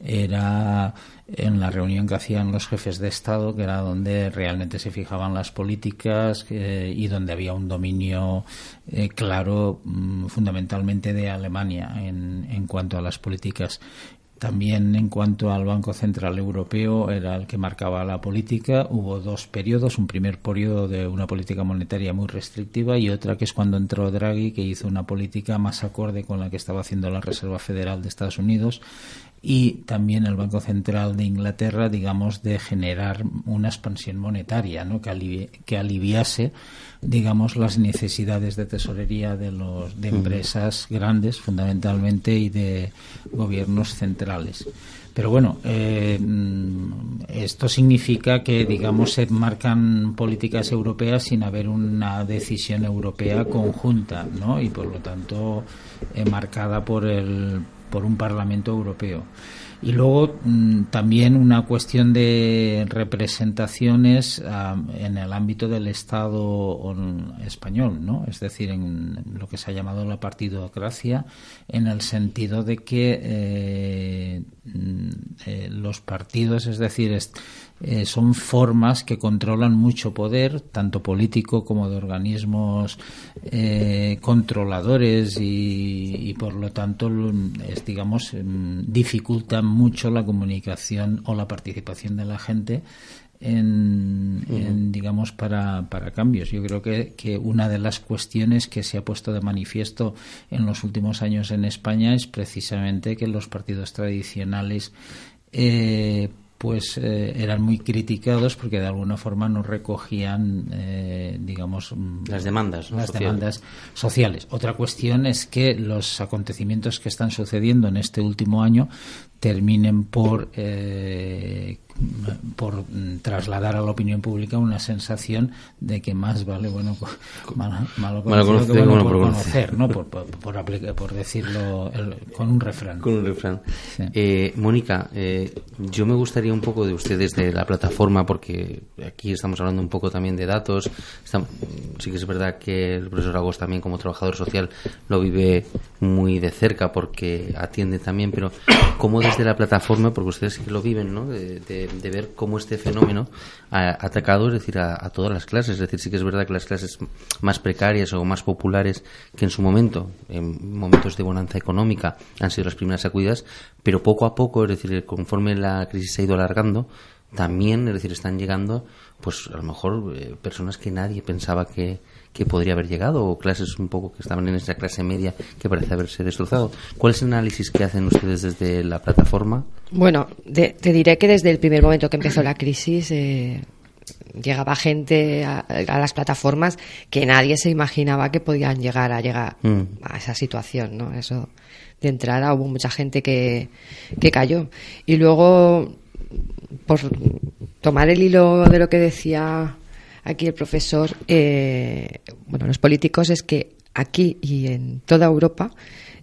era 0.01 0.95
en 1.27 1.61
la 1.61 1.71
reunión 1.71 2.07
que 2.07 2.15
hacían 2.15 2.53
los 2.53 2.67
jefes 2.69 2.99
de 2.99 3.09
Estado, 3.09 3.55
que 3.57 3.63
era 3.65 3.79
donde 3.81 4.31
realmente 4.31 4.79
se 4.79 4.91
fijaban 4.91 5.35
las 5.35 5.51
políticas 5.51 6.47
eh, 6.51 6.93
y 6.97 7.09
donde 7.09 7.33
había 7.33 7.53
un 7.53 7.69
dominio 7.69 8.45
eh, 8.91 9.09
claro, 9.09 9.81
mm, 9.85 10.27
fundamentalmente 10.27 11.13
de 11.13 11.29
Alemania 11.31 11.95
en, 11.99 12.47
en 12.51 12.67
cuanto 12.67 12.97
a 12.97 13.03
las 13.03 13.19
políticas. 13.19 13.81
También 14.39 14.95
en 14.95 15.09
cuanto 15.09 15.51
al 15.51 15.65
Banco 15.65 15.93
Central 15.93 16.39
Europeo 16.39 17.11
era 17.11 17.35
el 17.35 17.49
que 17.49 17.59
marcaba 17.59 18.05
la 18.05 18.21
política. 18.21 18.87
Hubo 18.89 19.19
dos 19.19 19.49
periodos, 19.49 19.99
un 19.99 20.07
primer 20.07 20.39
periodo 20.39 20.87
de 20.87 21.09
una 21.09 21.27
política 21.27 21.65
monetaria 21.65 22.13
muy 22.13 22.29
restrictiva 22.29 22.97
y 22.99 23.11
otra 23.11 23.37
que 23.37 23.45
es 23.45 23.53
cuando 23.53 23.77
entró 23.77 24.13
Draghi, 24.13 24.53
que 24.53 24.63
hizo 24.63 24.87
una 24.87 25.05
política 25.05 25.59
más 25.59 25.83
acorde 25.83 26.23
con 26.23 26.39
la 26.39 26.51
que 26.51 26.57
estaba 26.57 26.83
haciendo 26.83 27.11
la 27.11 27.21
Reserva 27.21 27.59
Federal 27.59 28.01
de 28.01 28.09
Estados 28.09 28.39
Unidos 28.39 28.81
y 29.41 29.83
también 29.87 30.27
el 30.27 30.35
Banco 30.35 30.61
Central 30.61 31.17
de 31.17 31.25
Inglaterra, 31.25 31.89
digamos, 31.89 32.43
de 32.43 32.59
generar 32.59 33.25
una 33.47 33.69
expansión 33.69 34.17
monetaria, 34.19 34.85
¿no? 34.85 35.01
que, 35.01 35.11
alivi- 35.11 35.49
que 35.65 35.79
aliviase, 35.79 36.53
digamos, 37.01 37.57
las 37.57 37.79
necesidades 37.79 38.57
de 38.57 38.67
tesorería 38.67 39.37
de 39.37 39.53
los 39.53 40.01
de 40.01 40.09
empresas 40.09 40.87
grandes, 40.91 41.39
fundamentalmente, 41.39 42.37
y 42.37 42.49
de 42.49 42.93
gobiernos 43.33 43.95
centrales. 43.95 44.69
Pero 45.15 45.31
bueno, 45.31 45.59
eh, 45.65 46.19
mm, 46.21 47.23
esto 47.29 47.69
significa 47.69 48.43
que, 48.45 48.65
digamos, 48.65 49.13
se 49.13 49.27
marcan 49.27 50.15
políticas 50.15 50.71
europeas 50.73 51.25
sin 51.25 51.43
haber 51.43 51.69
una 51.69 52.25
decisión 52.25 52.85
europea 52.85 53.45
conjunta, 53.45 54.27
¿no? 54.39 54.61
Y 54.61 54.69
por 54.69 54.87
lo 54.87 54.99
tanto, 54.99 55.65
eh, 56.15 56.25
marcada 56.25 56.85
por 56.85 57.05
el 57.07 57.61
por 57.91 58.05
un 58.05 58.17
Parlamento 58.17 58.71
Europeo. 58.73 59.25
Y 59.81 59.93
luego 59.93 60.35
mm, 60.45 60.85
también 60.91 61.37
una 61.37 61.65
cuestión 61.65 62.13
de 62.13 62.85
representaciones 62.89 64.43
ah, 64.45 64.77
en 64.99 65.17
el 65.19 65.33
ámbito 65.33 65.69
del 65.69 65.87
Estado 65.87 66.95
español, 67.47 68.05
¿no? 68.05 68.25
Es 68.27 68.41
decir, 68.41 68.71
en 68.71 69.23
lo 69.39 69.47
que 69.49 69.57
se 69.57 69.71
ha 69.71 69.75
llamado 69.75 70.05
la 70.05 70.19
partidocracia, 70.19 71.27
en 71.69 71.87
el 71.87 72.01
sentido 72.01 72.65
de 72.65 72.79
que 72.79 73.21
eh, 73.23 74.43
mm, 74.65 75.11
eh, 75.47 75.69
los 75.71 76.01
partidos, 76.01 76.67
es 76.67 76.79
decir, 76.79 77.13
est- 77.13 77.37
eh, 77.81 78.07
son 78.07 78.35
formas 78.35 79.05
que 79.05 79.19
controlan 79.19 79.75
mucho 79.75 80.13
poder, 80.13 80.61
tanto 80.61 81.03
político 81.03 81.65
como 81.65 81.89
de 81.89 81.97
organismos 81.97 82.99
eh, 83.45 84.19
controladores 84.21 85.39
y, 85.41 86.29
y, 86.29 86.35
por 86.35 86.55
lo 86.55 86.73
tanto 86.73 87.09
es, 87.69 87.85
digamos 87.85 88.35
em, 88.35 88.85
dificultan 88.87 89.65
mucho 89.65 90.11
la 90.11 90.25
comunicación 90.25 91.23
o 91.27 91.35
la 91.35 91.47
participación 91.47 92.17
de 92.17 92.25
la 92.25 92.39
gente 92.39 92.83
en, 93.41 94.45
en, 94.49 94.91
digamos 94.91 95.31
para, 95.33 95.89
para 95.89 96.11
cambios. 96.11 96.51
Yo 96.51 96.63
creo 96.63 96.83
que, 96.83 97.15
que 97.17 97.39
una 97.39 97.69
de 97.69 97.79
las 97.79 98.01
cuestiones 98.01 98.67
que 98.67 98.83
se 98.83 98.99
ha 98.99 99.05
puesto 99.05 99.33
de 99.33 99.41
manifiesto 99.41 100.15
en 100.51 100.67
los 100.67 100.83
últimos 100.83 101.23
años 101.23 101.51
en 101.53 101.65
España 101.65 102.15
es 102.15 102.27
precisamente 102.27 103.17
que 103.17 103.29
los 103.29 103.49
partidos 103.49 103.93
tradicionales 103.93 104.93
eh, 105.53 106.31
pues 106.59 106.99
eh, 106.99 107.35
eran 107.37 107.63
muy 107.63 107.79
criticados 107.79 108.57
porque 108.57 108.81
de 108.81 108.87
alguna 108.89 109.17
forma 109.17 109.49
no 109.49 109.63
recogían, 109.63 110.67
eh, 110.73 111.39
digamos, 111.41 111.93
mm, 111.97 112.25
Las 112.29 112.43
demandas, 112.43 112.91
¿no? 112.91 112.97
las 112.97 113.07
sociales. 113.07 113.27
demandas 113.29 113.63
sociales. 113.95 114.49
Otra 114.51 114.75
cuestión 114.75 115.27
es 115.27 115.47
que 115.47 115.75
los 115.75 116.21
acontecimientos 116.21 116.99
que 116.99 117.09
están 117.09 117.31
sucediendo 117.31 117.87
en 117.87 117.97
este 117.97 118.21
último 118.21 118.63
año 118.65 118.89
terminen 119.39 120.03
por 120.03 120.51
eh, 120.55 121.79
por 122.57 122.85
trasladar 123.23 123.75
a 123.77 123.81
la 123.81 123.91
opinión 123.91 124.21
pública 124.21 124.57
una 124.59 124.79
sensación 124.79 125.53
de 125.81 126.01
que 126.01 126.15
más 126.15 126.45
vale 126.45 126.69
bueno 126.69 126.97
malo, 127.57 127.79
malo 127.97 128.23
que 128.23 128.29
bueno 128.29 128.45
bueno 128.45 129.03
por 129.03 129.13
conocer, 129.21 129.71
conocer. 129.71 129.79
¿no? 129.79 129.89
Por, 129.89 130.07
por, 130.07 130.27
por 130.27 130.57
aplica- 130.59 130.95
por 130.95 131.13
decirlo 131.13 131.91
el- 131.93 132.15
con 132.37 132.49
un 132.51 132.61
refrán. 132.61 133.01
Con 133.01 133.15
un 133.19 133.25
refrán. 133.27 133.61
Eh, 134.15 134.53
Mónica, 134.57 135.09
eh, 135.15 135.53
yo 135.79 136.07
me 136.07 136.15
gustaría 136.15 136.53
un 136.53 136.61
poco 136.61 136.87
de 136.87 136.95
ustedes 136.95 137.33
de 137.35 137.53
la 137.53 137.65
plataforma, 137.67 138.25
porque 138.25 138.83
aquí 139.05 139.33
estamos 139.33 139.61
hablando 139.61 139.83
un 139.83 139.89
poco 139.89 140.11
también 140.11 140.37
de 140.37 140.47
datos. 140.47 140.89
Sí 141.99 142.11
que 142.11 142.17
es 142.17 142.27
verdad 142.27 142.59
que 142.59 142.97
el 142.97 143.09
profesor 143.11 143.37
Agos 143.37 143.59
también 143.59 143.81
como 143.83 143.99
trabajador 143.99 144.37
social 144.37 144.69
lo 145.09 145.21
vive 145.21 145.67
muy 146.01 146.39
de 146.39 146.51
cerca 146.51 146.93
porque 146.93 147.55
atiende 147.57 147.99
también, 147.99 148.31
pero 148.31 148.53
cómo 148.99 149.21
desde 149.21 149.45
la 149.45 149.57
plataforma, 149.57 150.13
porque 150.13 150.29
ustedes 150.31 150.55
sí 150.55 150.63
que 150.63 150.71
lo 150.71 150.81
viven, 150.83 151.13
¿no? 151.13 151.27
De, 151.27 151.61
de- 151.61 151.88
de 152.01 152.11
ver 152.11 152.31
cómo 152.35 152.59
este 152.59 152.79
fenómeno 152.79 153.29
ha 153.71 153.91
atacado, 154.05 154.49
es 154.49 154.55
decir, 154.55 154.79
a, 154.79 154.97
todas 155.11 155.33
las 155.33 155.47
clases. 155.47 155.75
Es 155.75 155.81
decir, 155.81 155.99
sí 156.01 156.11
que 156.11 156.17
es 156.17 156.25
verdad 156.25 156.47
que 156.47 156.53
las 156.53 156.67
clases 156.67 156.99
más 157.41 157.59
precarias 157.59 158.13
o 158.13 158.25
más 158.25 158.43
populares 158.43 159.05
que 159.37 159.45
en 159.45 159.51
su 159.51 159.63
momento, 159.63 160.11
en 160.29 160.77
momentos 160.77 161.17
de 161.17 161.23
bonanza 161.23 161.59
económica, 161.59 162.17
han 162.41 162.51
sido 162.51 162.67
las 162.67 162.75
primeras 162.75 163.03
sacudidas, 163.03 163.45
pero 163.83 164.03
poco 164.03 164.27
a 164.27 164.35
poco, 164.35 164.65
es 164.65 164.71
decir, 164.71 165.05
conforme 165.05 165.55
la 165.55 165.87
crisis 165.89 166.15
se 166.15 166.23
ha 166.23 166.25
ido 166.25 166.35
alargando, 166.35 166.89
también, 167.35 167.87
es 167.89 167.95
decir, 167.95 168.13
están 168.13 168.39
llegando, 168.39 168.87
pues 169.21 169.49
a 169.53 169.57
lo 169.57 169.63
mejor 169.63 170.17
eh, 170.17 170.35
personas 170.41 170.79
que 170.79 170.91
nadie 170.91 171.23
pensaba 171.23 171.67
que, 171.67 172.01
que 172.39 172.47
podría 172.47 172.75
haber 172.75 172.87
llegado 172.87 173.25
o 173.27 173.37
clases 173.37 173.79
un 173.81 173.89
poco 173.89 174.13
que 174.13 174.23
estaban 174.23 174.47
en 174.47 174.55
esa 174.55 174.75
clase 174.75 175.03
media 175.03 175.35
que 175.61 175.69
parece 175.69 175.93
haberse 175.93 176.23
destrozado. 176.23 176.71
¿Cuál 176.97 177.13
es 177.13 177.23
el 177.23 177.33
análisis 177.33 177.71
que 177.73 177.83
hacen 177.83 178.07
ustedes 178.07 178.43
desde 178.43 178.85
la 178.85 179.03
plataforma? 179.03 179.65
Bueno, 179.91 180.29
de- 180.47 180.71
te 180.81 180.93
diré 180.93 181.19
que 181.19 181.27
desde 181.27 181.51
el 181.51 181.59
primer 181.59 181.83
momento 181.83 182.09
que 182.09 182.17
empezó 182.17 182.43
la 182.45 182.55
crisis 182.55 183.11
eh, 183.11 183.61
llegaba 184.41 184.77
gente 184.77 185.45
a, 185.45 185.59
a 185.61 185.99
las 185.99 186.13
plataformas 186.13 186.79
que 187.11 187.27
nadie 187.27 187.57
se 187.57 187.71
imaginaba 187.71 188.31
que 188.31 188.39
podían 188.41 188.81
llegar 188.81 189.11
a 189.11 189.21
llegar 189.21 189.57
Mm. 189.63 189.83
a 190.03 190.17
esa 190.17 190.35
situación, 190.35 190.97
¿no? 190.97 191.13
Eso 191.15 191.49
de 192.01 192.09
entrada 192.09 192.55
hubo 192.55 192.69
mucha 192.69 192.89
gente 192.91 193.21
que, 193.23 193.69
que 194.21 194.31
cayó. 194.31 194.69
Y 195.07 195.17
luego, 195.17 195.93
por 196.87 197.01
tomar 197.81 198.09
el 198.09 198.23
hilo 198.23 198.65
de 198.67 198.79
lo 198.79 198.89
que 198.89 198.99
decía 198.99 199.75
aquí 200.29 200.47
el 200.47 200.55
profesor, 200.55 201.11
eh, 201.27 202.21
bueno, 202.47 202.67
los 202.67 202.79
políticos 202.79 203.31
es 203.31 203.43
que 203.43 203.77
aquí 203.95 204.39
y 204.41 204.69
en 204.69 205.01
toda 205.01 205.27
Europa 205.27 205.71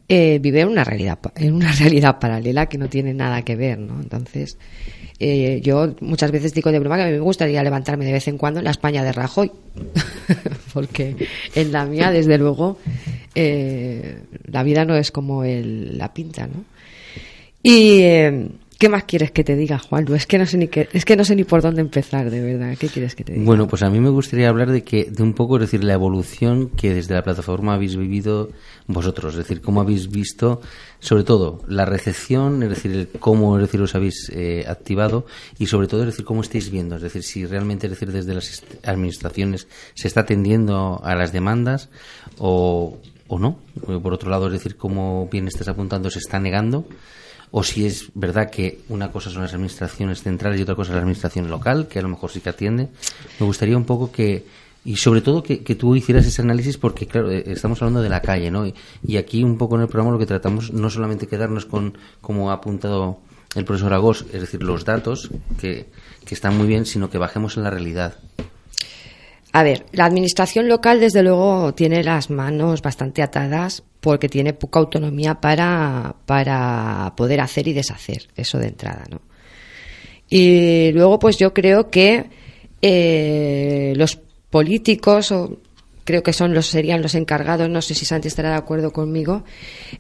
eh, 0.08 0.40
viven 0.42 0.68
una 0.68 0.84
realidad 0.84 1.20
en 1.36 1.54
una 1.54 1.72
realidad 1.80 2.20
paralela 2.20 2.68
que 2.68 2.78
no 2.78 2.88
tiene 2.88 3.14
nada 3.14 3.42
que 3.42 3.56
ver, 3.56 3.80
¿no? 3.80 4.00
Entonces, 4.00 4.58
eh, 5.20 5.62
yo 5.64 5.96
muchas 6.02 6.32
veces 6.32 6.54
digo 6.54 6.72
de 6.72 6.80
broma 6.80 6.98
que 6.98 7.12
me 7.12 7.20
gustaría 7.20 7.64
levantarme 7.64 8.06
de 8.06 8.12
vez 8.12 8.28
en 8.28 8.38
cuando 8.38 8.60
en 8.60 8.66
la 8.66 8.72
España 8.72 9.04
de 9.04 9.12
Rajoy, 9.12 9.52
porque 10.74 11.16
en 11.56 11.72
la 11.72 11.86
mía, 11.86 12.12
desde 12.12 12.38
luego, 12.38 12.78
eh, 13.34 14.20
la 14.46 14.64
vida 14.64 14.86
no 14.86 14.96
es 14.96 15.12
como 15.12 15.44
él 15.44 15.98
la 15.98 16.14
pinta, 16.14 16.48
¿no? 16.48 16.66
Y 17.64 18.02
eh, 18.02 18.50
¿qué 18.78 18.90
más 18.90 19.04
quieres 19.06 19.32
que 19.32 19.44
te 19.44 19.56
diga, 19.56 19.80
Juan? 19.80 20.06
Es 20.14 20.26
que 20.26 20.38
no 20.38 20.46
sé 20.46 20.58
ni 20.58 20.70
es 20.74 21.06
que 21.06 21.16
no 21.16 21.24
sé 21.24 21.36
ni 21.36 21.44
por 21.44 21.62
dónde 21.62 21.82
empezar, 21.82 22.30
de 22.30 22.42
verdad. 22.42 22.76
¿Qué 22.78 22.88
quieres 22.88 23.16
que 23.16 23.24
te 23.24 23.34
diga? 23.34 23.46
Bueno, 23.46 23.68
pues 23.68 23.84
a 23.84 23.90
mí 23.90 24.00
me 24.00 24.10
gustaría 24.10 24.50
hablar 24.50 24.72
de 24.72 24.84
que 24.84 25.06
de 25.06 25.24
un 25.24 25.34
poco, 25.34 25.58
es 25.58 25.62
decir, 25.62 25.84
la 25.84 25.94
evolución 25.94 26.70
que 26.70 26.94
desde 26.94 27.14
la 27.14 27.24
plataforma 27.24 27.74
habéis 27.74 27.96
vivido 27.96 28.50
vosotros, 28.88 29.34
es 29.34 29.40
decir, 29.40 29.62
cómo 29.62 29.82
habéis 29.82 30.10
visto, 30.10 30.62
sobre 31.00 31.24
todo, 31.24 31.64
la 31.68 31.86
recepción, 31.86 32.62
es 32.64 32.70
decir, 32.70 32.92
el 32.92 33.08
cómo, 33.20 33.58
es 33.58 33.64
decir, 33.64 33.82
os 33.82 33.96
habéis 33.96 34.30
eh, 34.34 34.66
activado 34.68 35.26
y 35.58 35.68
sobre 35.68 35.88
todo, 35.88 36.02
es 36.02 36.08
decir, 36.08 36.26
cómo 36.26 36.42
estáis 36.42 36.70
viendo, 36.70 36.96
es 36.96 37.02
decir, 37.02 37.24
si 37.24 37.46
realmente, 37.46 37.88
es 37.88 37.92
decir, 37.92 38.12
desde 38.12 38.34
las 38.34 38.64
administraciones 38.84 39.68
se 39.94 40.08
está 40.08 40.22
atendiendo 40.22 41.02
a 41.04 41.16
las 41.16 41.32
demandas 41.32 41.90
o, 42.38 42.98
o 43.28 43.40
no. 43.40 43.60
Por 44.02 44.14
otro 44.14 44.30
lado, 44.30 44.48
es 44.48 44.54
decir, 44.54 44.76
cómo 44.76 45.28
bien 45.32 45.48
estás 45.48 45.68
apuntando, 45.68 46.10
se 46.10 46.20
está 46.20 46.40
negando 46.40 46.86
o 47.58 47.64
si 47.64 47.86
es 47.86 48.12
verdad 48.16 48.52
que 48.52 48.80
una 48.90 49.14
cosa 49.14 49.30
son 49.30 49.44
las 49.44 49.54
administraciones 49.54 50.22
centrales 50.22 50.60
y 50.60 50.64
otra 50.64 50.76
cosa 50.76 50.92
es 50.92 50.96
la 50.96 51.00
administración 51.04 51.50
local, 51.50 51.88
que 51.88 52.00
a 52.00 52.02
lo 52.02 52.10
mejor 52.10 52.30
sí 52.30 52.42
que 52.42 52.50
atiende. 52.50 52.90
Me 53.40 53.46
gustaría 53.46 53.78
un 53.78 53.86
poco 53.86 54.12
que, 54.12 54.46
y 54.84 54.98
sobre 54.98 55.22
todo 55.22 55.42
que, 55.42 55.64
que 55.64 55.74
tú 55.74 55.96
hicieras 55.96 56.26
ese 56.26 56.42
análisis 56.42 56.78
porque, 56.78 57.08
claro, 57.08 57.32
eh, 57.32 57.46
estamos 57.48 57.82
hablando 57.82 58.02
de 58.02 58.10
la 58.10 58.22
calle, 58.22 58.52
¿no? 58.52 58.68
Y, 58.68 58.74
y 59.08 59.16
aquí 59.16 59.42
un 59.42 59.58
poco 59.58 59.78
en 59.78 59.84
el 59.84 59.88
programa 59.88 60.12
lo 60.12 60.20
que 60.20 60.26
tratamos 60.26 60.74
no 60.74 60.90
solamente 60.90 61.28
quedarnos 61.28 61.66
con, 61.66 61.98
como 62.20 62.52
ha 62.52 62.56
apuntado 62.56 63.20
el 63.56 63.64
profesor 63.64 63.94
Agos, 63.94 64.26
es 64.34 64.42
decir, 64.42 64.62
los 64.62 64.84
datos, 64.84 65.30
que, 65.58 65.86
que 66.26 66.36
están 66.36 66.58
muy 66.58 66.68
bien, 66.68 66.86
sino 66.86 67.10
que 67.10 67.18
bajemos 67.18 67.56
en 67.56 67.64
la 67.64 67.70
realidad. 67.70 68.16
A 69.56 69.64
ver, 69.64 69.86
la 69.94 70.04
administración 70.04 70.68
local, 70.68 71.00
desde 71.00 71.24
luego, 71.24 71.74
tiene 71.74 72.04
las 72.04 72.30
manos 72.30 72.82
bastante 72.82 73.22
atadas 73.22 73.84
porque 74.02 74.28
tiene 74.28 74.52
poca 74.52 74.80
autonomía 74.80 75.36
para, 75.36 76.18
para 76.26 77.14
poder 77.16 77.40
hacer 77.40 77.70
y 77.70 77.72
deshacer, 77.72 78.28
eso 78.36 78.58
de 78.58 78.68
entrada, 78.68 79.06
¿no? 79.10 79.22
Y 80.28 80.92
luego, 80.92 81.20
pues 81.20 81.38
yo 81.38 81.54
creo 81.54 81.90
que 81.90 82.26
eh, 82.82 83.94
los 83.96 84.20
políticos, 84.50 85.32
o 85.32 85.58
creo 86.04 86.22
que 86.22 86.34
son 86.34 86.54
los 86.54 86.66
serían 86.66 87.02
los 87.02 87.16
encargados, 87.16 87.70
no 87.70 87.82
sé 87.82 87.96
si 87.96 88.04
Santi 88.04 88.28
estará 88.28 88.50
de 88.50 88.58
acuerdo 88.58 88.92
conmigo, 88.92 89.46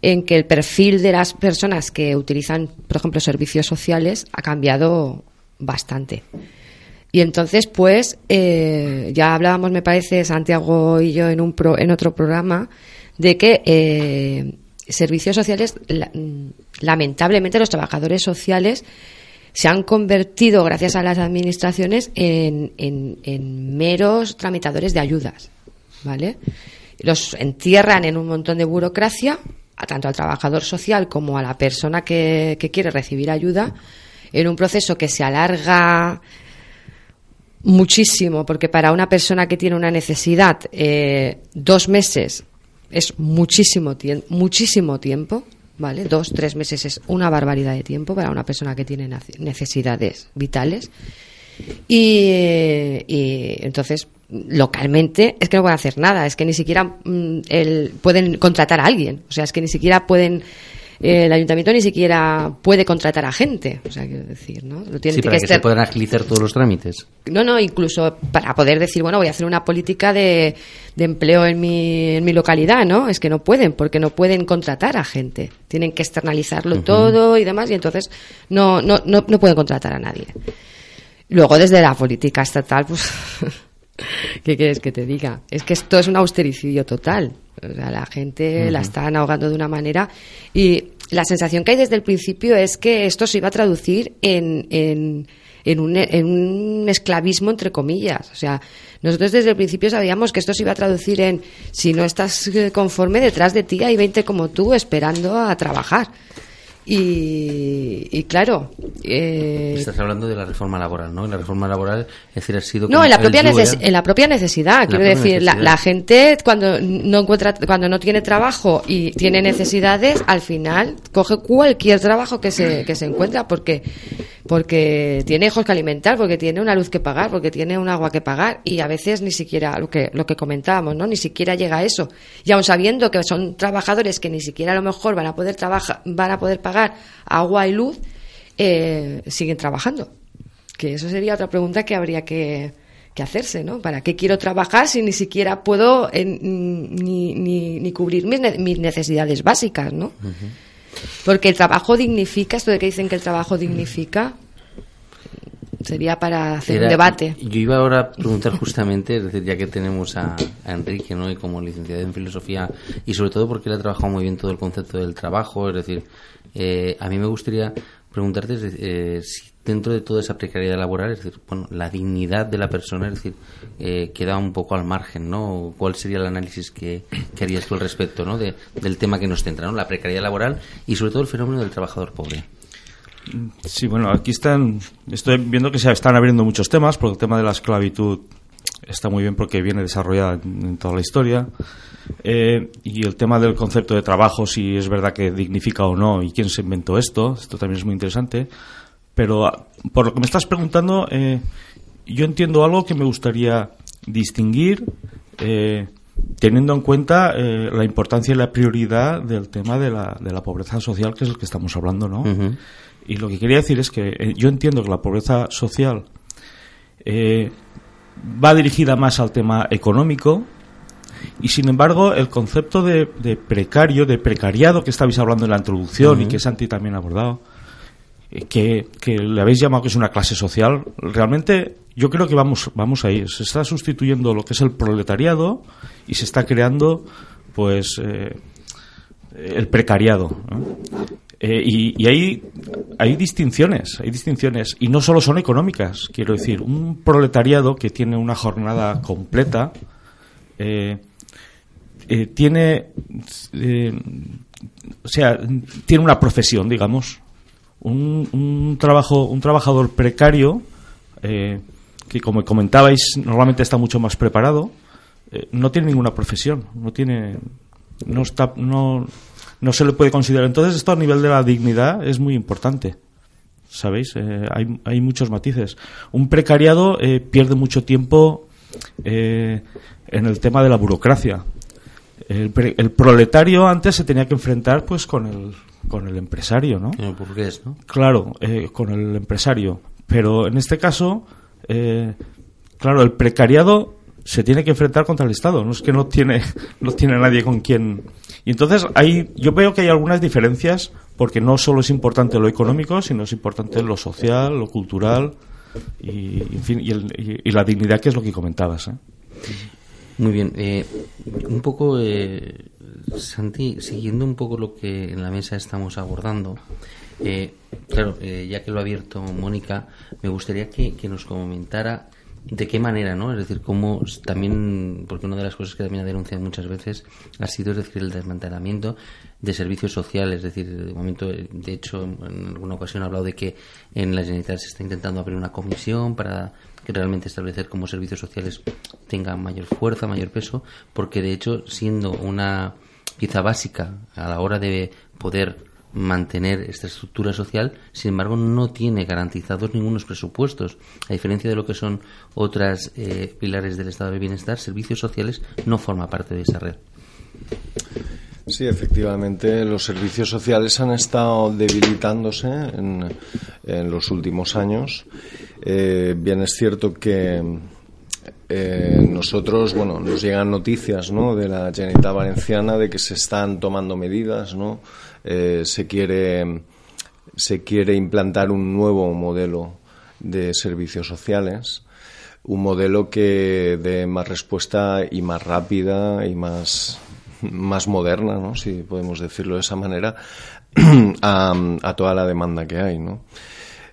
en 0.01 0.23
que 0.23 0.35
el 0.35 0.45
perfil 0.45 1.01
de 1.01 1.13
las 1.13 1.33
personas 1.33 1.91
que 1.91 2.17
utilizan, 2.17 2.67
por 2.89 2.97
ejemplo, 2.97 3.21
servicios 3.21 3.67
sociales 3.67 4.25
ha 4.33 4.41
cambiado 4.41 5.23
bastante. 5.59 6.23
Y 7.15 7.21
entonces, 7.21 7.65
pues, 7.67 8.17
eh, 8.27 9.11
ya 9.13 9.35
hablábamos, 9.35 9.71
me 9.71 9.81
parece, 9.81 10.25
Santiago 10.25 10.99
y 10.99 11.13
yo 11.13 11.29
en, 11.29 11.39
un 11.39 11.53
pro- 11.53 11.79
en 11.79 11.89
otro 11.89 12.13
programa, 12.13 12.67
de 13.17 13.37
que 13.37 13.61
eh, 13.65 14.53
servicios 14.89 15.33
sociales, 15.33 15.75
mm, 16.13 16.47
lamentablemente 16.81 17.57
los 17.57 17.69
trabajadores 17.69 18.21
sociales 18.21 18.83
se 19.53 19.69
han 19.69 19.83
convertido, 19.83 20.65
gracias 20.65 20.97
a 20.97 21.03
las 21.03 21.17
administraciones, 21.17 22.11
en, 22.15 22.73
en- 22.77 23.17
en 23.23 23.77
meros 23.77 24.35
tramitadores 24.35 24.93
de 24.93 24.99
ayudas, 24.99 25.49
¿vale? 26.03 26.35
Los 26.99 27.33
entierran 27.35 28.03
en 28.03 28.17
un 28.17 28.27
montón 28.27 28.57
de 28.57 28.65
burocracia, 28.65 29.39
tanto 29.87 30.09
al 30.09 30.15
trabajador 30.15 30.65
social 30.65 31.07
como 31.07 31.37
a 31.37 31.41
la 31.41 31.57
persona 31.57 32.01
que, 32.03 32.57
que 32.59 32.71
quiere 32.71 32.91
recibir 32.91 33.31
ayuda, 33.31 33.73
en 34.33 34.49
un 34.49 34.57
proceso 34.57 34.97
que 34.97 35.07
se 35.07 35.23
alarga 35.23 36.19
muchísimo, 37.65 38.45
porque 38.45 38.69
para 38.69 38.91
una 38.93 39.09
persona 39.09 39.47
que 39.47 39.57
tiene 39.57 39.75
una 39.75 39.91
necesidad, 39.91 40.59
eh, 40.71 41.39
dos 41.53 41.89
meses 41.89 42.43
es 42.91 43.13
muchísimo, 43.19 43.97
muchísimo 44.29 44.99
tiempo, 44.99 45.43
¿vale? 45.77 46.05
Dos, 46.05 46.31
tres 46.33 46.55
meses 46.55 46.85
es 46.85 47.01
una 47.07 47.29
barbaridad 47.29 47.73
de 47.75 47.83
tiempo 47.83 48.15
para 48.15 48.29
una 48.31 48.45
persona 48.45 48.75
que 48.75 48.85
tiene 48.85 49.09
necesidades 49.39 50.29
vitales. 50.35 50.89
Y, 51.87 53.03
y 53.07 53.55
entonces, 53.61 54.07
localmente, 54.29 55.35
es 55.39 55.49
que 55.49 55.57
no 55.57 55.63
pueden 55.63 55.75
hacer 55.75 55.97
nada, 55.97 56.25
es 56.25 56.35
que 56.35 56.45
ni 56.45 56.53
siquiera 56.53 56.83
mm, 57.03 57.39
el- 57.49 57.93
pueden 58.01 58.37
contratar 58.37 58.79
a 58.79 58.85
alguien, 58.85 59.21
o 59.29 59.31
sea, 59.31 59.43
es 59.43 59.51
que 59.53 59.61
ni 59.61 59.67
siquiera 59.67 60.05
pueden. 60.07 60.43
El 60.99 61.31
ayuntamiento 61.31 61.71
ni 61.73 61.81
siquiera 61.81 62.51
puede 62.61 62.85
contratar 62.85 63.25
a 63.25 63.31
gente, 63.31 63.81
o 63.87 63.91
sea, 63.91 64.05
quiero 64.07 64.23
decir, 64.25 64.63
¿no? 64.63 64.79
Lo 64.89 64.99
tienen 64.99 65.15
Sí, 65.15 65.21
para 65.21 65.37
que 65.37 65.45
estar- 65.45 65.57
se 65.57 65.61
puedan 65.61 65.79
agilizar 65.79 66.23
todos 66.23 66.39
los 66.41 66.53
trámites. 66.53 67.05
no, 67.27 67.43
no, 67.43 67.59
incluso 67.59 68.17
para 68.31 68.53
poder 68.55 68.79
decir, 68.79 69.01
bueno, 69.03 69.17
voy 69.17 69.27
a 69.27 69.31
hacer 69.31 69.45
una 69.45 69.63
política 69.65 70.13
de, 70.13 70.55
de 70.95 71.03
empleo 71.03 71.45
en 71.45 71.59
mi, 71.59 72.15
en 72.15 72.23
mi 72.23 72.33
localidad, 72.33 72.85
¿no? 72.85 73.09
Es 73.09 73.19
que 73.19 73.29
no 73.29 73.43
pueden, 73.43 73.73
porque 73.73 73.99
no 73.99 74.09
pueden 74.11 74.45
contratar 74.45 74.95
a 74.97 75.03
gente. 75.03 75.51
Tienen 75.67 75.91
que 75.91 76.03
externalizarlo 76.03 76.81
todo 76.81 77.37
y 77.37 77.43
demás, 77.43 77.69
y 77.71 77.73
entonces 77.73 78.09
no, 78.49 78.81
no, 78.81 78.99
no, 79.05 79.25
no 79.27 79.39
pueden 79.39 79.55
contratar 79.55 79.93
a 79.93 79.99
nadie. 79.99 80.25
Luego, 81.29 81.57
desde 81.57 81.81
la 81.81 81.93
política 81.95 82.43
estatal, 82.43 82.85
pues, 82.87 83.01
¿qué 84.43 84.57
quieres 84.57 84.79
que 84.79 84.91
te 84.91 85.05
diga? 85.05 85.41
Es 85.49 85.63
que 85.63 85.73
esto 85.73 85.97
es 85.99 86.07
un 86.07 86.15
austericidio 86.15 86.85
total. 86.85 87.31
O 87.61 87.73
sea, 87.73 87.89
la 87.89 88.05
gente 88.05 88.69
la 88.69 88.81
están 88.81 89.15
ahogando 89.15 89.49
de 89.49 89.55
una 89.55 89.67
manera 89.67 90.09
y 90.53 90.83
la 91.11 91.23
sensación 91.23 91.63
que 91.63 91.71
hay 91.71 91.77
desde 91.77 91.95
el 91.95 92.03
principio 92.03 92.55
es 92.55 92.77
que 92.77 93.05
esto 93.05 93.27
se 93.27 93.37
iba 93.37 93.47
a 93.47 93.51
traducir 93.51 94.13
en, 94.21 94.67
en, 94.69 95.27
en, 95.63 95.79
un, 95.79 95.95
en 95.95 96.25
un 96.25 96.89
esclavismo 96.89 97.51
entre 97.51 97.71
comillas. 97.71 98.29
O 98.31 98.35
sea, 98.35 98.61
nosotros 99.01 99.31
desde 99.31 99.51
el 99.51 99.55
principio 99.55 99.89
sabíamos 99.89 100.31
que 100.33 100.39
esto 100.39 100.53
se 100.53 100.63
iba 100.63 100.71
a 100.71 100.75
traducir 100.75 101.21
en 101.21 101.41
si 101.71 101.93
no 101.93 102.03
estás 102.03 102.47
eh, 102.47 102.71
conforme 102.71 103.19
detrás 103.19 103.53
de 103.53 103.63
ti 103.63 103.83
hay 103.83 103.95
20 103.95 104.23
como 104.25 104.49
tú 104.49 104.73
esperando 104.73 105.37
a 105.37 105.55
trabajar. 105.55 106.07
Y, 106.87 108.07
y 108.11 108.23
claro, 108.25 108.71
eh, 109.03 109.73
Estás 109.75 109.97
hablando 109.97 110.27
de 110.27 110.35
la 110.35 110.45
reforma 110.45 110.77
laboral, 110.77 111.15
¿no? 111.15 111.25
La 111.25 111.37
reforma 111.37 111.67
laboral, 111.67 112.05
es 112.29 112.35
decir, 112.35 112.55
ha 112.55 112.61
sido... 112.61 112.87
no, 112.87 113.03
en 113.03 113.09
la 113.09 113.17
propia, 113.17 113.41
en 113.41 113.91
la 113.91 114.03
propia 114.03 114.27
necesidad. 114.27 114.81
La 114.81 114.87
Quiero 114.87 115.03
propia 115.03 115.15
decir, 115.23 115.41
la, 115.41 115.55
la 115.55 115.77
gente 115.77 116.37
cuando 116.43 116.79
no 116.79 117.19
encuentra, 117.19 117.55
cuando 117.65 117.89
no 117.89 117.99
tiene 117.99 118.21
trabajo 118.21 118.83
y 118.85 119.11
tiene 119.13 119.41
necesidades, 119.41 120.23
al 120.27 120.41
final 120.41 120.95
coge 121.11 121.37
cualquier 121.37 121.99
trabajo 121.99 122.39
que 122.39 122.51
se, 122.51 122.85
que 122.85 122.93
se 122.93 123.05
encuentra 123.05 123.47
porque, 123.47 123.81
porque 124.47 125.23
tiene 125.25 125.47
hijos 125.47 125.65
que 125.65 125.71
alimentar, 125.71 126.17
porque 126.17 126.37
tiene 126.37 126.61
una 126.61 126.75
luz 126.75 126.89
que 126.89 126.99
pagar, 126.99 127.31
porque 127.31 127.49
tiene 127.51 127.77
un 127.77 127.89
agua 127.89 128.11
que 128.11 128.21
pagar 128.21 128.61
y 128.63 128.79
a 128.79 128.87
veces 128.87 129.21
ni 129.21 129.31
siquiera 129.31 129.79
lo 129.79 129.89
que, 129.89 130.11
lo 130.13 130.25
que 130.25 130.35
comentábamos, 130.35 130.95
¿no? 130.95 131.07
Ni 131.07 131.17
siquiera 131.17 131.55
llega 131.55 131.77
a 131.77 131.83
eso. 131.83 132.09
Y 132.43 132.51
aun 132.51 132.63
sabiendo 132.63 133.09
que 133.09 133.23
son 133.23 133.55
trabajadores 133.57 134.19
que 134.19 134.29
ni 134.29 134.41
siquiera 134.41 134.73
a 134.73 134.75
lo 134.75 134.81
mejor 134.83 135.15
van 135.15 135.25
a 135.25 135.35
poder 135.35 135.55
trabajar, 135.55 136.01
van 136.05 136.31
a 136.31 136.39
poder 136.39 136.61
pagar 136.61 136.93
agua 137.25 137.67
y 137.67 137.71
luz, 137.71 137.97
eh, 138.57 139.21
siguen 139.27 139.57
trabajando. 139.57 140.09
Que 140.77 140.93
eso 140.93 141.09
sería 141.09 141.33
otra 141.33 141.49
pregunta 141.49 141.83
que 141.83 141.95
habría 141.95 142.23
que, 142.23 142.73
que 143.13 143.23
hacerse, 143.23 143.63
¿no? 143.63 143.79
¿Para 143.79 144.01
qué 144.01 144.15
quiero 144.15 144.37
trabajar 144.37 144.87
si 144.87 145.01
ni 145.01 145.11
siquiera 145.13 145.63
puedo 145.63 146.09
en- 146.13 146.93
ni, 146.93 147.33
ni, 147.33 147.79
ni 147.79 147.91
cubrir 147.93 148.25
mis, 148.27 148.39
ne- 148.41 148.57
mis 148.59 148.77
necesidades 148.77 149.41
básicas, 149.41 149.91
¿no? 149.93 150.11
Porque 151.25 151.49
el 151.49 151.55
trabajo 151.55 151.97
dignifica, 151.97 152.57
esto 152.57 152.71
de 152.71 152.79
que 152.79 152.85
dicen 152.87 153.09
que 153.09 153.15
el 153.15 153.21
trabajo 153.21 153.57
dignifica, 153.57 154.33
sería 155.83 156.19
para 156.19 156.55
hacer 156.55 156.77
Era- 156.77 156.85
un 156.85 156.89
debate. 156.89 157.35
Yo 157.41 157.59
iba 157.59 157.77
ahora 157.77 157.99
a 157.99 158.11
preguntar 158.11 158.57
justamente, 158.57 159.17
es 159.17 159.23
decir, 159.25 159.43
ya 159.43 159.55
que 159.57 159.67
tenemos 159.67 160.15
a, 160.17 160.35
a 160.65 160.71
Enrique, 160.73 161.13
¿no? 161.15 161.29
Y 161.29 161.35
como 161.35 161.61
licenciado 161.61 162.01
en 162.01 162.13
filosofía, 162.13 162.69
y 163.05 163.13
sobre 163.13 163.29
todo 163.29 163.47
porque 163.47 163.69
él 163.69 163.75
ha 163.75 163.79
trabajado 163.79 164.11
muy 164.11 164.23
bien 164.23 164.37
todo 164.37 164.51
el 164.51 164.57
concepto 164.57 164.97
del 164.97 165.13
trabajo, 165.13 165.69
es 165.69 165.75
decir, 165.75 166.03
Eh, 166.57 166.95
a 167.01 167.09
mí 167.09 167.17
me 167.19 167.25
gustaría 167.25 167.73
preguntarte 168.13 168.55
eh, 168.79 169.21
si 169.21 169.51
dentro 169.65 169.91
de 169.91 170.01
toda 170.01 170.21
esa 170.21 170.37
precariedad 170.37 170.77
laboral, 170.77 171.11
es 171.11 171.23
decir, 171.23 171.41
bueno, 171.49 171.67
la 171.71 171.89
dignidad 171.89 172.45
de 172.45 172.57
la 172.57 172.69
persona, 172.69 173.07
es 173.07 173.15
decir, 173.15 173.33
eh, 173.79 174.11
queda 174.13 174.37
un 174.37 174.53
poco 174.53 174.75
al 174.75 174.85
margen, 174.85 175.29
¿no? 175.29 175.73
¿Cuál 175.77 175.95
sería 175.95 176.17
el 176.17 176.25
análisis 176.25 176.71
que, 176.71 177.03
harías 177.41 177.65
tú 177.65 177.73
al 177.73 177.79
respecto, 177.79 178.23
¿no? 178.25 178.37
De, 178.37 178.53
del 178.75 178.97
tema 178.97 179.19
que 179.19 179.27
nos 179.27 179.43
centra, 179.43 179.67
¿no? 179.67 179.73
La 179.73 179.87
precariedad 179.87 180.21
laboral 180.21 180.59
y 180.85 180.95
sobre 180.95 181.11
todo 181.11 181.23
el 181.23 181.27
fenómeno 181.27 181.59
del 181.61 181.71
trabajador 181.71 182.13
pobre. 182.13 182.45
Sí, 183.63 183.87
bueno, 183.87 184.11
aquí 184.11 184.31
están, 184.31 184.79
estoy 185.11 185.37
viendo 185.37 185.71
que 185.71 185.79
se 185.79 185.91
están 185.91 186.15
abriendo 186.15 186.45
muchos 186.45 186.69
temas, 186.69 186.97
porque 186.97 187.13
el 187.13 187.17
tema 187.17 187.37
de 187.37 187.43
la 187.43 187.51
esclavitud 187.51 188.19
está 188.87 189.09
muy 189.09 189.23
bien 189.23 189.35
porque 189.35 189.63
viene 189.63 189.81
desarrollada 189.81 190.39
en, 190.43 190.77
toda 190.77 190.93
la 190.93 191.01
historia. 191.01 191.47
Eh, 192.23 192.71
y 192.83 193.03
el 193.03 193.15
tema 193.15 193.39
del 193.39 193.55
concepto 193.55 193.95
de 193.95 194.03
trabajo, 194.03 194.45
si 194.45 194.77
es 194.77 194.87
verdad 194.89 195.11
que 195.11 195.31
dignifica 195.31 195.85
o 195.85 195.95
no, 195.95 196.21
y 196.21 196.31
quién 196.31 196.49
se 196.49 196.61
inventó 196.61 196.99
esto, 196.99 197.33
esto 197.33 197.57
también 197.57 197.79
es 197.79 197.85
muy 197.85 197.93
interesante. 197.93 198.47
Pero 199.15 199.47
ah, 199.47 199.67
por 199.93 200.05
lo 200.05 200.13
que 200.13 200.19
me 200.19 200.25
estás 200.25 200.45
preguntando, 200.45 201.07
eh, 201.09 201.41
yo 202.05 202.25
entiendo 202.25 202.63
algo 202.63 202.85
que 202.85 202.93
me 202.93 203.05
gustaría 203.05 203.71
distinguir, 204.05 204.85
eh, 205.39 205.87
teniendo 206.39 206.73
en 206.73 206.81
cuenta 206.81 207.33
la 207.33 207.83
importancia 207.83 208.33
y 208.33 208.37
la 208.37 208.51
prioridad 208.51 209.21
del 209.21 209.49
tema 209.49 209.77
de 209.77 209.89
la, 209.89 210.15
de 210.19 210.31
la 210.31 210.43
pobreza 210.43 210.79
social, 210.79 211.13
que 211.13 211.25
es 211.25 211.29
el 211.29 211.37
que 211.37 211.45
estamos 211.45 211.75
hablando, 211.75 212.07
¿no? 212.07 212.23
Y 213.05 213.17
lo 213.17 213.27
que 213.27 213.37
quería 213.37 213.57
decir 213.57 213.79
es 213.79 213.91
que 213.91 214.33
yo 214.37 214.47
entiendo 214.47 214.81
que 214.81 214.89
la 214.89 215.01
pobreza 215.01 215.47
social 215.49 216.05
va 218.43 218.53
dirigida 218.53 218.95
más 218.95 219.19
al 219.19 219.31
tema 219.31 219.67
económico 219.69 220.43
y 221.41 221.49
sin 221.49 221.69
embargo 221.69 222.13
el 222.13 222.29
concepto 222.29 222.81
de, 222.81 223.05
precario, 223.35 224.05
de 224.05 224.17
precariado 224.17 224.83
que 224.83 224.89
estabais 224.89 225.17
hablando 225.19 225.45
en 225.45 225.51
la 225.51 225.57
introducción 225.57 226.21
y 226.21 226.27
que 226.27 226.39
Santi 226.39 226.67
también 226.67 226.95
ha 226.95 226.97
abordado, 226.97 227.41
eh, 228.31 228.45
que, 228.99 229.17
le 229.17 229.41
habéis 229.41 229.59
llamado 229.59 229.83
que 229.83 229.89
es 229.89 229.95
una 229.95 230.09
clase 230.09 230.35
social, 230.35 230.83
realmente 230.97 231.77
yo 231.95 232.09
creo 232.09 232.27
que 232.27 232.35
vamos, 232.35 232.71
vamos 232.75 233.05
ahí. 233.05 233.25
Se 233.27 233.43
está 233.43 233.63
sustituyendo 233.63 234.33
lo 234.33 234.43
que 234.43 234.53
es 234.53 234.61
el 234.61 234.71
proletariado 234.71 235.63
y 236.07 236.15
se 236.15 236.25
está 236.25 236.45
creando 236.45 237.05
pues 237.53 238.01
eh, 238.03 238.35
el 239.35 239.67
precariado. 239.67 240.37
Eh, 241.39 241.61
y, 241.63 242.07
hay, 242.07 242.41
hay 242.97 243.15
distinciones, 243.15 243.99
hay 243.99 244.09
distinciones, 244.09 244.75
y 244.79 244.87
no 244.87 245.01
solo 245.01 245.21
son 245.21 245.37
económicas, 245.37 246.09
quiero 246.11 246.33
decir, 246.33 246.61
un 246.61 247.01
proletariado 247.03 247.75
que 247.75 247.89
tiene 247.89 248.17
una 248.17 248.35
jornada 248.35 249.01
completa, 249.01 249.73
tiene, 252.33 252.87
o 255.03 255.07
sea, 255.07 255.37
tiene 255.85 256.03
una 256.03 256.19
profesión, 256.19 256.69
digamos, 256.69 257.19
un, 257.85 258.27
un 258.31 258.77
trabajo, 258.79 259.25
un 259.25 259.39
trabajador 259.39 259.91
precario, 259.91 260.61
que 261.21 262.21
como 262.21 262.43
comentabais, 262.45 263.17
normalmente 263.17 263.63
está 263.63 263.77
mucho 263.77 263.99
más 263.99 264.15
preparado, 264.15 264.69
no 265.51 265.71
tiene 265.71 265.87
ninguna 265.87 266.13
profesión, 266.13 266.65
no 266.75 266.93
tiene, 266.93 267.37
no 268.05 268.21
está, 268.21 268.53
no, 268.55 269.07
no 269.61 269.73
se 269.73 269.85
le 269.85 269.93
puede 269.93 270.11
considerar. 270.11 270.45
Entonces, 270.45 270.75
esto 270.75 270.91
a 270.91 270.95
nivel 270.95 271.21
de 271.21 271.29
la 271.29 271.43
dignidad 271.43 272.05
es 272.07 272.19
muy 272.19 272.35
importante. 272.35 272.95
¿Sabéis? 273.69 274.13
Eh, 274.15 274.45
hay, 274.51 274.79
hay, 274.85 275.01
muchos 275.01 275.29
matices. 275.29 275.77
Un 276.11 276.29
precariado 276.29 276.97
eh, 277.01 277.19
pierde 277.19 277.55
mucho 277.55 277.83
tiempo 277.83 278.47
eh, 279.03 279.63
en 280.07 280.25
el 280.25 280.39
tema 280.39 280.63
de 280.63 280.69
la 280.69 280.77
burocracia. 280.77 281.43
El, 282.29 282.51
proletario 282.51 283.67
antes 283.67 283.95
se 283.95 284.03
tenía 284.03 284.27
que 284.27 284.33
enfrentar 284.33 284.85
pues 284.85 285.05
con 285.05 285.27
el, 285.27 285.53
con 285.87 286.07
el 286.07 286.17
empresario, 286.17 286.79
¿no? 286.79 286.91
El 286.97 287.13
burgués, 287.13 287.61
¿no? 287.65 287.77
Claro, 287.85 288.33
con 288.71 288.89
el 288.91 289.15
empresario. 289.15 289.81
Pero 290.07 290.47
en 290.47 290.57
este 290.57 290.77
caso, 290.77 291.25
claro, 292.77 293.01
el 293.01 293.11
precariado 293.13 293.95
se 294.23 294.43
tiene 294.43 294.63
que 294.63 294.71
enfrentar 294.71 295.05
contra 295.05 295.25
el 295.25 295.31
Estado. 295.31 295.63
No 295.63 295.71
es 295.71 295.81
que 295.81 295.93
no 295.93 296.07
tiene, 296.07 296.41
no 296.79 296.91
tiene 296.91 297.17
nadie 297.17 297.43
con 297.43 297.59
quien 297.59 298.03
y 298.45 298.51
entonces 298.51 298.85
hay, 298.93 299.31
yo 299.35 299.51
veo 299.51 299.73
que 299.73 299.81
hay 299.81 299.87
algunas 299.87 300.21
diferencias 300.21 300.91
porque 301.17 301.41
no 301.41 301.57
solo 301.57 301.79
es 301.79 301.89
importante 301.89 302.39
lo 302.39 302.47
económico, 302.47 303.01
sino 303.01 303.23
es 303.23 303.31
importante 303.31 303.81
lo 303.81 303.97
social, 303.97 304.57
lo 304.57 304.67
cultural 304.67 305.33
y, 305.99 306.41
en 306.41 306.63
fin, 306.63 306.79
y, 306.79 307.51
la 307.51 307.63
dignidad 307.63 307.99
que 307.99 308.09
es 308.09 308.15
lo 308.15 308.21
que 308.21 308.31
comentabas. 308.31 308.87
¿eh? 308.87 308.93
Muy 310.17 310.31
bien. 310.31 310.53
Eh, 310.55 310.85
un 311.47 311.61
poco, 311.61 311.99
eh, 311.99 312.65
Santi, 313.17 313.81
siguiendo 313.81 314.25
un 314.25 314.35
poco 314.35 314.57
lo 314.57 314.75
que 314.75 315.11
en 315.11 315.21
la 315.21 315.31
mesa 315.31 315.55
estamos 315.55 315.97
abordando, 315.97 316.57
claro, 317.89 318.19
ya 318.19 318.63
que 318.63 318.71
lo 318.71 318.79
ha 318.79 318.81
abierto 318.81 319.21
Mónica, 319.21 319.87
me 320.21 320.29
gustaría 320.29 320.69
que, 320.69 320.95
que 320.95 321.07
nos 321.07 321.25
comentara 321.25 322.09
de 322.45 322.67
qué 322.67 322.79
manera, 322.79 323.15
¿no? 323.15 323.31
Es 323.31 323.39
decir, 323.39 323.61
cómo 323.61 324.03
también, 324.23 325.05
porque 325.07 325.25
una 325.25 325.35
de 325.35 325.43
las 325.43 325.55
cosas 325.55 325.75
que 325.75 325.83
también 325.83 326.03
ha 326.03 326.07
denunciado 326.07 326.43
muchas 326.43 326.67
veces 326.67 327.03
ha 327.39 327.47
sido, 327.47 327.71
es 327.71 327.77
decir, 327.77 328.03
el 328.03 328.11
desmantelamiento 328.11 328.95
de 329.41 329.53
servicios 329.53 329.91
sociales, 329.91 330.37
es 330.37 330.43
decir, 330.43 330.85
de 330.85 330.93
momento, 330.93 331.27
de 331.27 331.73
hecho, 331.73 332.03
en 332.03 332.47
alguna 332.47 332.75
ocasión 332.75 333.03
ha 333.03 333.07
hablado 333.07 333.23
de 333.23 333.33
que 333.33 333.55
en 333.95 334.15
la 334.15 334.21
Generalitat 334.21 334.59
se 334.59 334.67
está 334.67 334.83
intentando 334.83 335.19
abrir 335.19 335.35
una 335.35 335.51
comisión 335.51 336.15
para 336.15 336.53
que 336.85 336.93
realmente 336.93 337.27
establecer 337.27 337.67
cómo 337.67 337.87
servicios 337.87 338.19
sociales 338.19 338.61
tengan 339.07 339.43
mayor 339.43 339.65
fuerza, 339.65 340.07
mayor 340.07 340.29
peso, 340.29 340.63
porque 340.93 341.21
de 341.21 341.33
hecho, 341.33 341.67
siendo 341.67 342.11
una 342.11 342.75
pieza 343.17 343.41
básica 343.41 343.95
a 344.15 344.29
la 344.29 344.39
hora 344.39 344.59
de 344.59 344.91
poder 345.17 345.57
mantener 345.93 346.61
esta 346.61 346.87
estructura 346.87 347.33
social, 347.33 347.73
sin 347.93 348.09
embargo, 348.09 348.35
no 348.35 348.69
tiene 348.69 349.05
garantizados 349.05 349.73
ningunos 349.73 350.05
presupuestos. 350.05 350.77
A 351.09 351.13
diferencia 351.13 351.49
de 351.49 351.55
lo 351.55 351.65
que 351.65 351.73
son 351.73 352.01
otras 352.33 352.91
eh, 352.95 353.33
pilares 353.39 353.77
del 353.77 353.87
estado 353.87 354.11
de 354.11 354.19
bienestar, 354.19 354.59
servicios 354.59 354.99
sociales 354.99 355.41
no 355.65 355.77
forma 355.77 356.09
parte 356.09 356.35
de 356.35 356.41
esa 356.41 356.59
red. 356.59 356.75
Sí, 358.47 358.67
efectivamente, 358.67 359.65
los 359.65 359.83
servicios 359.83 360.29
sociales 360.29 360.79
han 360.79 360.91
estado 360.91 361.51
debilitándose 361.51 362.47
en, 362.47 363.09
en 363.65 363.89
los 363.89 364.11
últimos 364.11 364.55
años. 364.55 365.05
Eh, 365.63 366.13
bien 366.15 366.41
es 366.43 366.51
cierto 366.51 366.93
que 366.93 367.41
eh, 368.47 369.07
nosotros, 369.09 369.73
bueno, 369.73 369.99
nos 369.99 370.21
llegan 370.21 370.51
noticias, 370.51 371.11
¿no? 371.11 371.35
De 371.35 371.49
la 371.49 371.71
Generalitat 371.73 372.13
Valenciana 372.13 372.77
de 372.77 372.87
que 372.87 372.99
se 372.99 373.15
están 373.15 373.59
tomando 373.59 373.97
medidas, 373.97 374.53
¿no? 374.53 374.79
Eh, 375.23 375.63
se 375.65 375.87
quiere 375.87 376.61
se 377.35 377.63
quiere 377.63 377.95
implantar 377.95 378.51
un 378.51 378.75
nuevo 378.75 379.11
modelo 379.13 379.73
de 380.19 380.53
servicios 380.53 381.07
sociales, 381.07 381.83
un 382.43 382.61
modelo 382.61 383.09
que 383.09 383.79
dé 383.81 384.05
más 384.05 384.27
respuesta 384.27 385.01
y 385.09 385.21
más 385.21 385.43
rápida 385.43 386.25
y 386.27 386.35
más 386.35 386.99
más 387.41 387.87
moderna, 387.87 388.37
¿no? 388.37 388.55
si 388.55 388.83
podemos 388.83 389.19
decirlo 389.19 389.55
de 389.55 389.61
esa 389.61 389.75
manera, 389.75 390.15
a, 391.21 391.93
toda 391.95 392.13
la 392.13 392.25
demanda 392.25 392.65
que 392.65 392.77
hay. 392.77 392.99
¿no? 392.99 393.21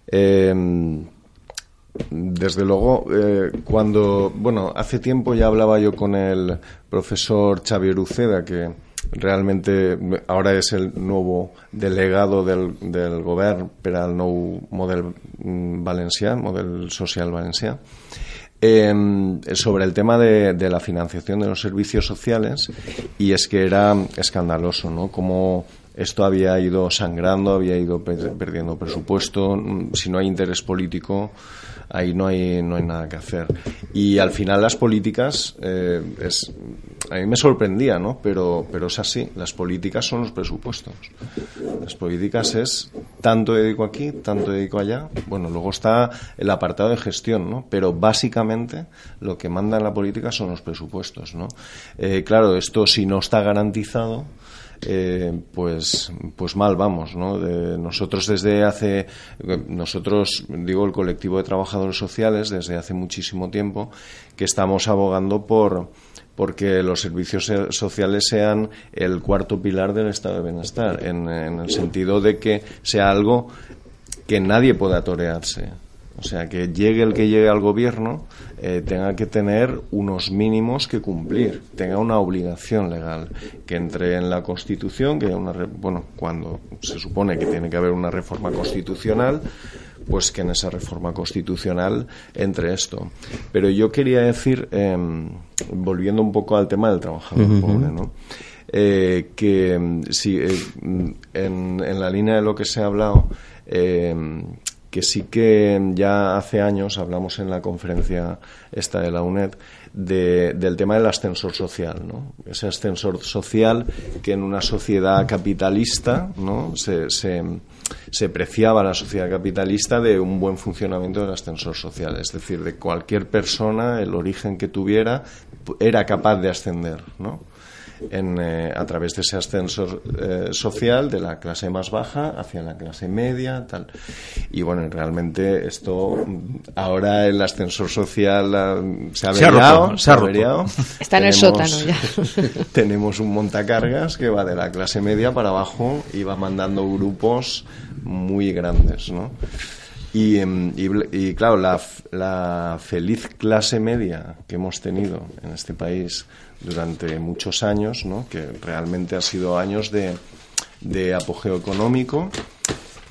Eh, 0.07 0.55
desde 2.11 2.65
luego, 2.65 3.07
eh, 3.13 3.53
cuando, 3.65 4.33
bueno, 4.35 4.73
hace 4.75 4.99
tiempo 4.99 5.35
ya 5.35 5.47
hablaba 5.47 5.79
yo 5.79 5.95
con 5.95 6.15
el 6.15 6.59
profesor 6.89 7.63
Xavier 7.63 7.99
Uceda, 7.99 8.45
que 8.45 8.71
realmente 9.11 9.99
ahora 10.27 10.55
es 10.55 10.73
el 10.73 10.93
nuevo 10.95 11.53
delegado 11.71 12.45
del, 12.45 12.77
del 12.81 13.23
govern 13.23 13.69
para 13.83 14.07
el 14.07 14.17
nou 14.17 14.63
model 14.71 15.11
valencià, 15.85 16.37
model 16.39 16.89
social 16.91 17.33
valencià, 17.35 17.75
eh, 18.63 18.95
sobre 19.55 19.85
el 19.85 19.93
tema 19.93 20.17
de, 20.17 20.55
de, 20.55 20.71
la 20.71 20.79
financiación 20.79 21.41
de 21.41 21.49
los 21.49 21.61
servicios 21.61 22.07
sociales 22.07 22.71
y 23.19 23.33
es 23.33 23.49
que 23.49 23.67
era 23.67 23.97
escandaloso, 24.17 24.89
¿no? 24.89 25.09
Como 25.09 25.67
esto 25.97 26.25
había 26.25 26.59
ido 26.59 26.91
sangrando, 26.91 27.53
había 27.53 27.77
ido 27.77 28.03
perdiendo 28.03 28.77
presupuesto, 28.77 29.61
si 29.93 30.11
no 30.11 30.19
hay 30.19 30.27
interés 30.27 30.63
político 30.63 31.33
ahí 31.93 32.15
no 32.15 32.27
hay, 32.27 32.63
no 32.63 32.77
hay 32.77 32.83
nada 32.83 33.09
que 33.09 33.17
hacer. 33.17 33.47
Y 33.93 34.19
al 34.19 34.31
final 34.31 34.61
las 34.61 34.77
políticas, 34.77 35.55
eh, 35.61 36.03
es, 36.21 36.51
a 37.11 37.17
mí 37.17 37.27
me 37.27 37.37
sorprendía, 37.37 37.99
¿no? 37.99 38.19
Pero, 38.23 38.67
pero 38.73 38.87
es 38.87 38.99
así, 38.99 39.29
las 39.37 39.53
políticas 39.53 40.07
son 40.07 40.23
los 40.23 40.33
presupuestos. 40.33 40.95
Las 41.81 41.95
políticas 41.95 42.55
es 42.55 42.91
tanto 43.21 43.55
dedico 43.55 43.85
aquí, 43.85 44.13
tanto 44.13 44.51
dedico 44.51 44.79
allá. 44.79 45.09
Bueno, 45.27 45.51
luego 45.51 45.71
está 45.71 46.11
el 46.39 46.49
apartado 46.49 46.89
de 46.89 46.97
gestión, 46.97 47.51
¿no? 47.51 47.67
Pero 47.69 47.93
básicamente 47.93 48.87
lo 49.21 49.37
que 49.37 49.51
manda 49.51 49.77
en 49.77 49.85
la 49.85 49.93
política 49.93 50.33
son 50.33 50.51
los 50.51 50.63
presupuestos, 50.63 51.35
¿no? 51.35 51.49
Eh, 51.99 52.25
claro, 52.25 52.57
esto 52.57 52.87
si 52.87 53.05
no 53.05 53.19
está 53.19 53.43
garantizado, 53.43 54.25
eh, 54.87 55.33
pues, 55.53 56.13
pues 56.37 56.57
mal 56.57 56.77
vamos, 56.77 57.15
¿no? 57.15 57.39
nosotros 57.39 58.27
desde 58.27 58.65
hace, 58.65 59.07
nosotros, 59.69 60.45
digo, 60.49 60.85
el 60.85 60.93
colectivo 60.93 61.39
de 61.39 61.45
trabajadores 61.45 61.97
sociales, 61.97 62.51
desde 62.51 62.77
hace 62.77 62.95
muchísimo 62.95 63.51
tiempo, 63.51 63.91
que 64.37 64.45
estamos 64.45 64.89
abogando 64.89 65.47
por, 65.47 65.91
porque 66.35 66.83
los 66.83 67.01
servicios 67.01 67.49
eh, 67.51 67.67
sociales 67.71 68.25
sean 68.29 68.71
el 68.93 69.21
cuarto 69.21 69.61
pilar 69.61 69.93
del 69.93 70.09
estado 70.09 70.37
de 70.37 70.51
bienestar, 70.51 71.05
en, 71.05 71.29
en 71.29 71.61
el 71.61 71.71
sentido 71.71 72.21
de 72.21 72.39
que 72.39 72.63
sea 72.83 73.11
algo 73.11 73.49
que 74.27 74.41
nadie 74.41 74.75
pueda 74.75 75.05
torearse. 75.05 75.82
O 76.23 76.25
sea, 76.25 76.49
que 76.49 76.69
llegue 76.69 77.03
el 77.03 77.15
que 77.15 77.27
llegue 77.27 77.49
al 77.49 77.59
gobierno, 77.59 78.27
eh, 78.59 78.81
tenga 78.87 79.17
que 79.17 79.27
tener 79.27 79.81
unos 79.91 80.31
mínimos 80.31 80.87
que 80.87 81.01
cumplir, 81.01 81.61
tenga 81.75 81.99
una 81.99 82.17
obligación 82.19 82.91
legal, 82.91 83.29
que 83.67 83.75
entre 83.75 84.17
en 84.17 84.31
la 84.31 84.45
Constitución, 84.45 85.19
que 85.19 85.27
una, 85.27 85.53
bueno, 85.53 86.05
cuando 86.15 86.61
se 86.81 87.01
supone 87.01 87.37
que 87.39 87.47
tiene 87.47 87.69
que 87.69 87.77
haber 87.77 87.91
una 87.91 88.09
reforma 88.09 88.53
constitucional, 88.53 89.43
pues 90.09 90.31
que 90.31 90.43
en 90.43 90.51
esa 90.51 90.71
reforma 90.71 91.13
constitucional 91.13 92.07
entre 92.35 92.73
esto. 92.73 93.11
Pero 93.51 93.69
yo 93.69 93.91
quería 93.91 94.21
decir, 94.21 94.69
em, 94.71 95.29
volviendo 95.73 96.23
un 96.23 96.31
poco 96.31 96.57
al 96.57 96.69
tema 96.69 96.89
del 96.93 97.01
trabajador 97.01 97.61
pobre, 97.61 97.91
¿no? 97.91 98.13
Eh, 98.69 99.33
que 99.35 99.77
mm, 99.77 100.03
sí, 100.11 100.39
eh, 100.39 100.57
en, 101.35 101.83
en 101.85 102.01
la 102.01 102.09
línea 102.11 102.37
de 102.37 102.43
lo 102.43 102.55
que 102.55 102.65
se 102.65 102.81
ha 102.81 102.87
hablado, 102.87 103.29
eh, 103.67 104.15
que 104.93 105.01
sí 105.03 105.23
que 105.23 105.81
ya 105.95 106.37
hace 106.37 106.61
años 106.61 106.99
hablamos 106.99 107.39
en 107.39 107.49
la 107.49 107.63
conferencia 107.63 108.39
esta 108.71 109.01
de 109.01 109.11
la 109.11 109.23
UNED 109.23 109.53
de- 109.95 110.53
del 110.55 110.77
tema 110.77 110.95
del 110.97 111.07
ascensor 111.07 111.55
social, 111.55 112.03
¿no? 112.07 112.35
Ese 112.45 112.67
ascensor 112.69 113.19
social 113.23 113.87
que 114.23 114.33
en 114.33 114.43
una 114.43 114.61
sociedad 114.61 115.27
capitalista, 115.27 116.29
¿no? 116.37 116.75
Se, 116.77 117.09
se, 117.09 118.29
preciaba 118.29 118.83
la 118.83 118.93
sociedad 118.95 119.31
capitalista 119.31 119.99
de 120.01 120.21
un 120.21 120.39
buen 120.39 120.59
funcionamiento 120.59 121.23
del 121.23 121.33
ascensor 121.33 121.75
social, 121.75 122.17
es 122.21 122.31
decir, 122.33 122.63
de 122.63 122.77
cualquier 122.77 123.27
persona, 123.29 124.01
el 124.03 124.15
origen 124.15 124.59
que 124.59 124.69
tuviera, 124.69 125.25
era 125.81 126.05
capaz 126.05 126.37
de 126.37 126.51
ascender, 126.51 127.03
¿no? 127.19 127.41
En, 128.11 128.39
eh, 128.41 128.73
a 128.75 128.85
través 128.87 129.15
de 129.15 129.23
ese 129.23 129.37
ascensor 129.37 130.03
eh, 130.21 130.49
social 130.53 131.11
de 131.11 131.21
la 131.21 131.39
clase 131.39 131.71
más 131.71 131.91
baja 131.91 132.31
hacia 132.31 132.63
la 132.63 132.77
clase 132.77 133.09
media, 133.09 133.67
tal. 133.67 133.87
Y 134.51 134.63
bueno, 134.63 134.89
realmente 134.89 135.67
esto, 135.67 136.25
mm, 136.27 136.57
ahora 136.75 137.27
el 137.27 137.41
ascensor 137.41 137.89
social 137.89 138.55
ah, 138.55 138.83
se 139.13 139.29
ha 139.29 139.35
Se 139.35 139.45
ha 139.45 139.49
averiado, 139.49 139.87
roto, 139.87 139.99
se 139.99 140.11
ha 140.11 140.15
roto. 140.15 140.25
averiado. 140.25 140.65
Está 141.01 141.19
en 141.19 141.25
el 141.25 141.33
sótano 141.33 141.81
ya. 141.81 141.97
tenemos 142.73 143.21
un 143.21 143.33
montacargas 143.33 144.17
que 144.17 144.29
va 144.29 144.45
de 144.45 144.55
la 144.55 144.71
clase 144.71 145.01
media 145.01 145.33
para 145.33 145.51
abajo 145.51 146.03
y 146.13 146.23
va 146.23 146.37
mandando 146.37 146.91
grupos 146.91 147.65
muy 148.03 148.53
grandes, 148.53 149.11
¿no? 149.11 149.31
Y, 150.15 150.39
em, 150.39 150.73
y 150.77 150.89
y, 151.11 151.35
claro, 151.35 151.57
la, 151.57 151.81
la 152.11 152.79
feliz 152.79 153.29
clase 153.39 153.81
media 153.81 154.37
que 154.47 154.57
hemos 154.57 154.81
tenido 154.81 155.27
en 155.43 155.53
este 155.53 155.73
país 155.73 156.27
durante 156.61 157.19
muchos 157.19 157.63
años, 157.63 158.05
¿no? 158.05 158.27
que 158.29 158.53
realmente 158.61 159.17
ha 159.17 159.23
sido 159.23 159.59
años 159.59 159.91
de, 159.91 160.15
de 160.81 161.15
apogeo 161.15 161.57
económico, 161.57 162.31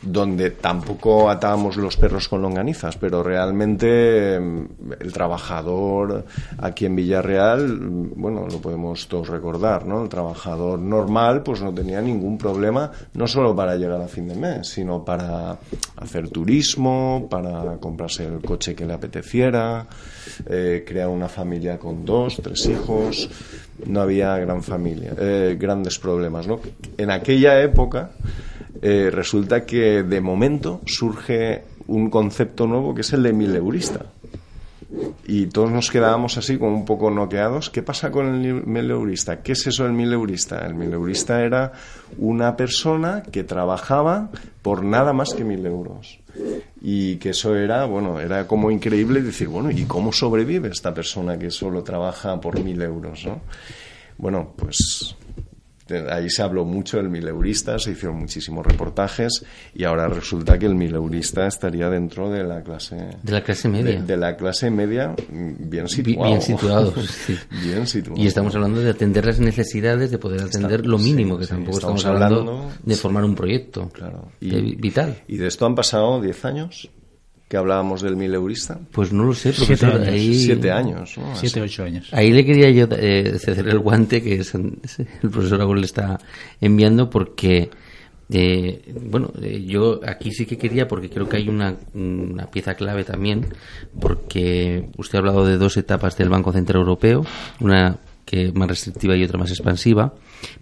donde 0.01 0.51
tampoco 0.51 1.29
atábamos 1.29 1.77
los 1.77 1.95
perros 1.95 2.27
con 2.27 2.41
longanizas, 2.41 2.97
pero 2.97 3.21
realmente 3.21 4.35
em, 4.35 4.67
el 4.99 5.13
trabajador 5.13 6.25
aquí 6.57 6.85
en 6.85 6.95
Villarreal, 6.95 7.77
bueno, 8.15 8.47
lo 8.47 8.59
podemos 8.59 9.07
todos 9.07 9.27
recordar, 9.27 9.85
¿no? 9.85 10.01
El 10.03 10.09
trabajador 10.09 10.79
normal 10.79 11.43
pues 11.43 11.61
no 11.61 11.73
tenía 11.73 12.01
ningún 12.01 12.37
problema, 12.37 12.91
no 13.13 13.27
solo 13.27 13.55
para 13.55 13.75
llegar 13.75 14.01
a 14.01 14.07
fin 14.07 14.27
de 14.27 14.35
mes, 14.35 14.67
sino 14.67 15.05
para 15.05 15.57
hacer 15.97 16.29
turismo, 16.29 17.27
para 17.29 17.77
comprarse 17.77 18.25
el 18.25 18.41
coche 18.41 18.73
que 18.73 18.85
le 18.85 18.93
apeteciera, 18.93 19.85
eh, 20.49 20.83
crear 20.85 21.09
una 21.09 21.29
familia 21.29 21.77
con 21.77 22.03
dos, 22.03 22.39
tres 22.41 22.65
hijos, 22.65 23.29
no 23.85 24.01
había 24.01 24.35
gran 24.37 24.63
familia, 24.63 25.13
eh, 25.19 25.57
grandes 25.59 25.99
problemas, 25.99 26.47
¿no? 26.47 26.59
En 26.97 27.11
aquella 27.11 27.61
época 27.61 28.11
eh, 28.81 29.09
resulta 29.11 29.65
que 29.65 30.03
de 30.03 30.21
momento 30.21 30.81
surge 30.85 31.63
un 31.87 32.09
concepto 32.09 32.67
nuevo 32.67 32.95
que 32.95 33.01
es 33.01 33.13
el 33.13 33.23
de 33.23 33.33
mileurista. 33.33 34.05
Y 35.25 35.45
todos 35.45 35.71
nos 35.71 35.89
quedábamos 35.89 36.37
así 36.37 36.57
como 36.57 36.75
un 36.75 36.83
poco 36.83 37.09
noqueados. 37.11 37.69
¿Qué 37.69 37.81
pasa 37.81 38.11
con 38.11 38.43
el 38.43 38.65
mileurista? 38.65 39.41
¿Qué 39.41 39.53
es 39.53 39.65
eso 39.67 39.83
del 39.83 39.93
mileurista? 39.93 40.65
El 40.65 40.75
mileurista 40.75 41.41
era 41.41 41.71
una 42.17 42.57
persona 42.57 43.23
que 43.23 43.43
trabajaba 43.43 44.29
por 44.61 44.83
nada 44.83 45.13
más 45.13 45.33
que 45.33 45.45
mil 45.45 45.65
euros. 45.65 46.19
Y 46.81 47.17
que 47.17 47.29
eso 47.29 47.55
era, 47.55 47.85
bueno, 47.85 48.19
era 48.19 48.47
como 48.47 48.71
increíble 48.71 49.21
decir, 49.21 49.47
bueno, 49.47 49.71
¿y 49.71 49.83
cómo 49.83 50.11
sobrevive 50.11 50.69
esta 50.69 50.93
persona 50.93 51.37
que 51.37 51.51
solo 51.51 51.83
trabaja 51.83 52.39
por 52.41 52.61
mil 52.61 52.81
euros? 52.81 53.25
¿no? 53.25 53.41
Bueno, 54.17 54.53
pues 54.55 55.15
ahí 56.09 56.29
se 56.29 56.41
habló 56.41 56.63
mucho 56.65 56.97
del 56.97 57.09
mileurista, 57.09 57.77
se 57.79 57.91
hicieron 57.91 58.17
muchísimos 58.19 58.65
reportajes 58.65 59.43
y 59.73 59.83
ahora 59.83 60.07
resulta 60.07 60.57
que 60.57 60.65
el 60.65 60.75
mileurista 60.75 61.47
estaría 61.47 61.89
dentro 61.89 62.29
de 62.29 62.43
la 62.43 62.61
clase 62.63 62.95
De 63.23 63.31
la 63.31 63.43
clase 63.43 63.67
media. 63.69 63.99
de, 63.99 64.05
de 64.05 64.17
la 64.17 64.35
clase 64.37 64.69
media 64.71 65.09
mm, 65.09 65.69
bien 65.69 65.85
Bi- 65.85 65.89
situado. 65.89 66.29
Bien 66.29 66.41
situados. 66.41 67.05
sí. 67.25 67.37
bien 67.63 67.87
situado. 67.87 68.21
Y 68.21 68.27
estamos 68.27 68.55
hablando 68.55 68.79
de 68.81 68.89
atender 68.89 69.25
las 69.25 69.39
necesidades, 69.39 70.11
de 70.11 70.17
poder 70.17 70.41
atender 70.43 70.85
lo 70.85 70.97
mínimo, 70.97 71.37
que 71.37 71.45
sí, 71.45 71.49
tampoco 71.51 71.77
estamos 71.77 72.01
estamos, 72.01 72.05
hablando, 72.23 72.51
hablando- 72.51 72.73
de 72.83 72.95
formar 72.95 73.23
un 73.25 73.35
proyecto 73.35 73.89
Claro. 73.89 74.31
vi- 74.39 74.75
vital. 74.75 75.23
Y 75.27 75.37
de 75.37 75.47
esto 75.47 75.65
han 75.65 75.75
pasado 75.75 76.21
10 76.21 76.45
años 76.45 76.89
que 77.51 77.57
hablábamos 77.57 78.01
del 78.01 78.15
mileurista. 78.15 78.79
Pues 78.93 79.11
no 79.11 79.25
lo 79.25 79.33
sé, 79.33 79.51
Siete 79.51 79.75
profesor. 79.75 79.95
años. 80.01 80.07
Ahí, 80.07 80.33
Siete 80.35 80.71
años, 80.71 81.17
¿no? 81.17 81.35
Siete, 81.35 81.59
ocho 81.61 81.83
años. 81.83 82.07
ahí 82.13 82.31
le 82.31 82.45
quería 82.45 82.69
yo 82.69 82.87
eh, 82.97 83.35
ceder 83.39 83.67
el 83.67 83.79
guante 83.79 84.23
que 84.23 84.35
es- 84.35 84.55
el 84.55 85.29
profesor 85.29 85.59
Agol 85.59 85.81
le 85.81 85.85
está 85.85 86.17
enviando 86.61 87.09
porque, 87.09 87.69
eh, 88.29 88.81
bueno, 89.01 89.33
eh, 89.41 89.65
yo 89.67 89.99
aquí 90.07 90.31
sí 90.31 90.45
que 90.45 90.57
quería 90.57 90.87
porque 90.87 91.09
creo 91.09 91.27
que 91.27 91.35
hay 91.35 91.49
una, 91.49 91.75
una 91.93 92.45
pieza 92.47 92.75
clave 92.75 93.03
también 93.03 93.47
porque 93.99 94.87
usted 94.97 95.17
ha 95.17 95.19
hablado 95.19 95.45
de 95.45 95.57
dos 95.57 95.75
etapas 95.75 96.17
del 96.17 96.29
Banco 96.29 96.53
Central 96.53 96.79
Europeo, 96.79 97.25
una 97.59 97.97
que 98.25 98.53
más 98.53 98.69
restrictiva 98.69 99.17
y 99.17 99.23
otra 99.25 99.37
más 99.37 99.49
expansiva, 99.49 100.13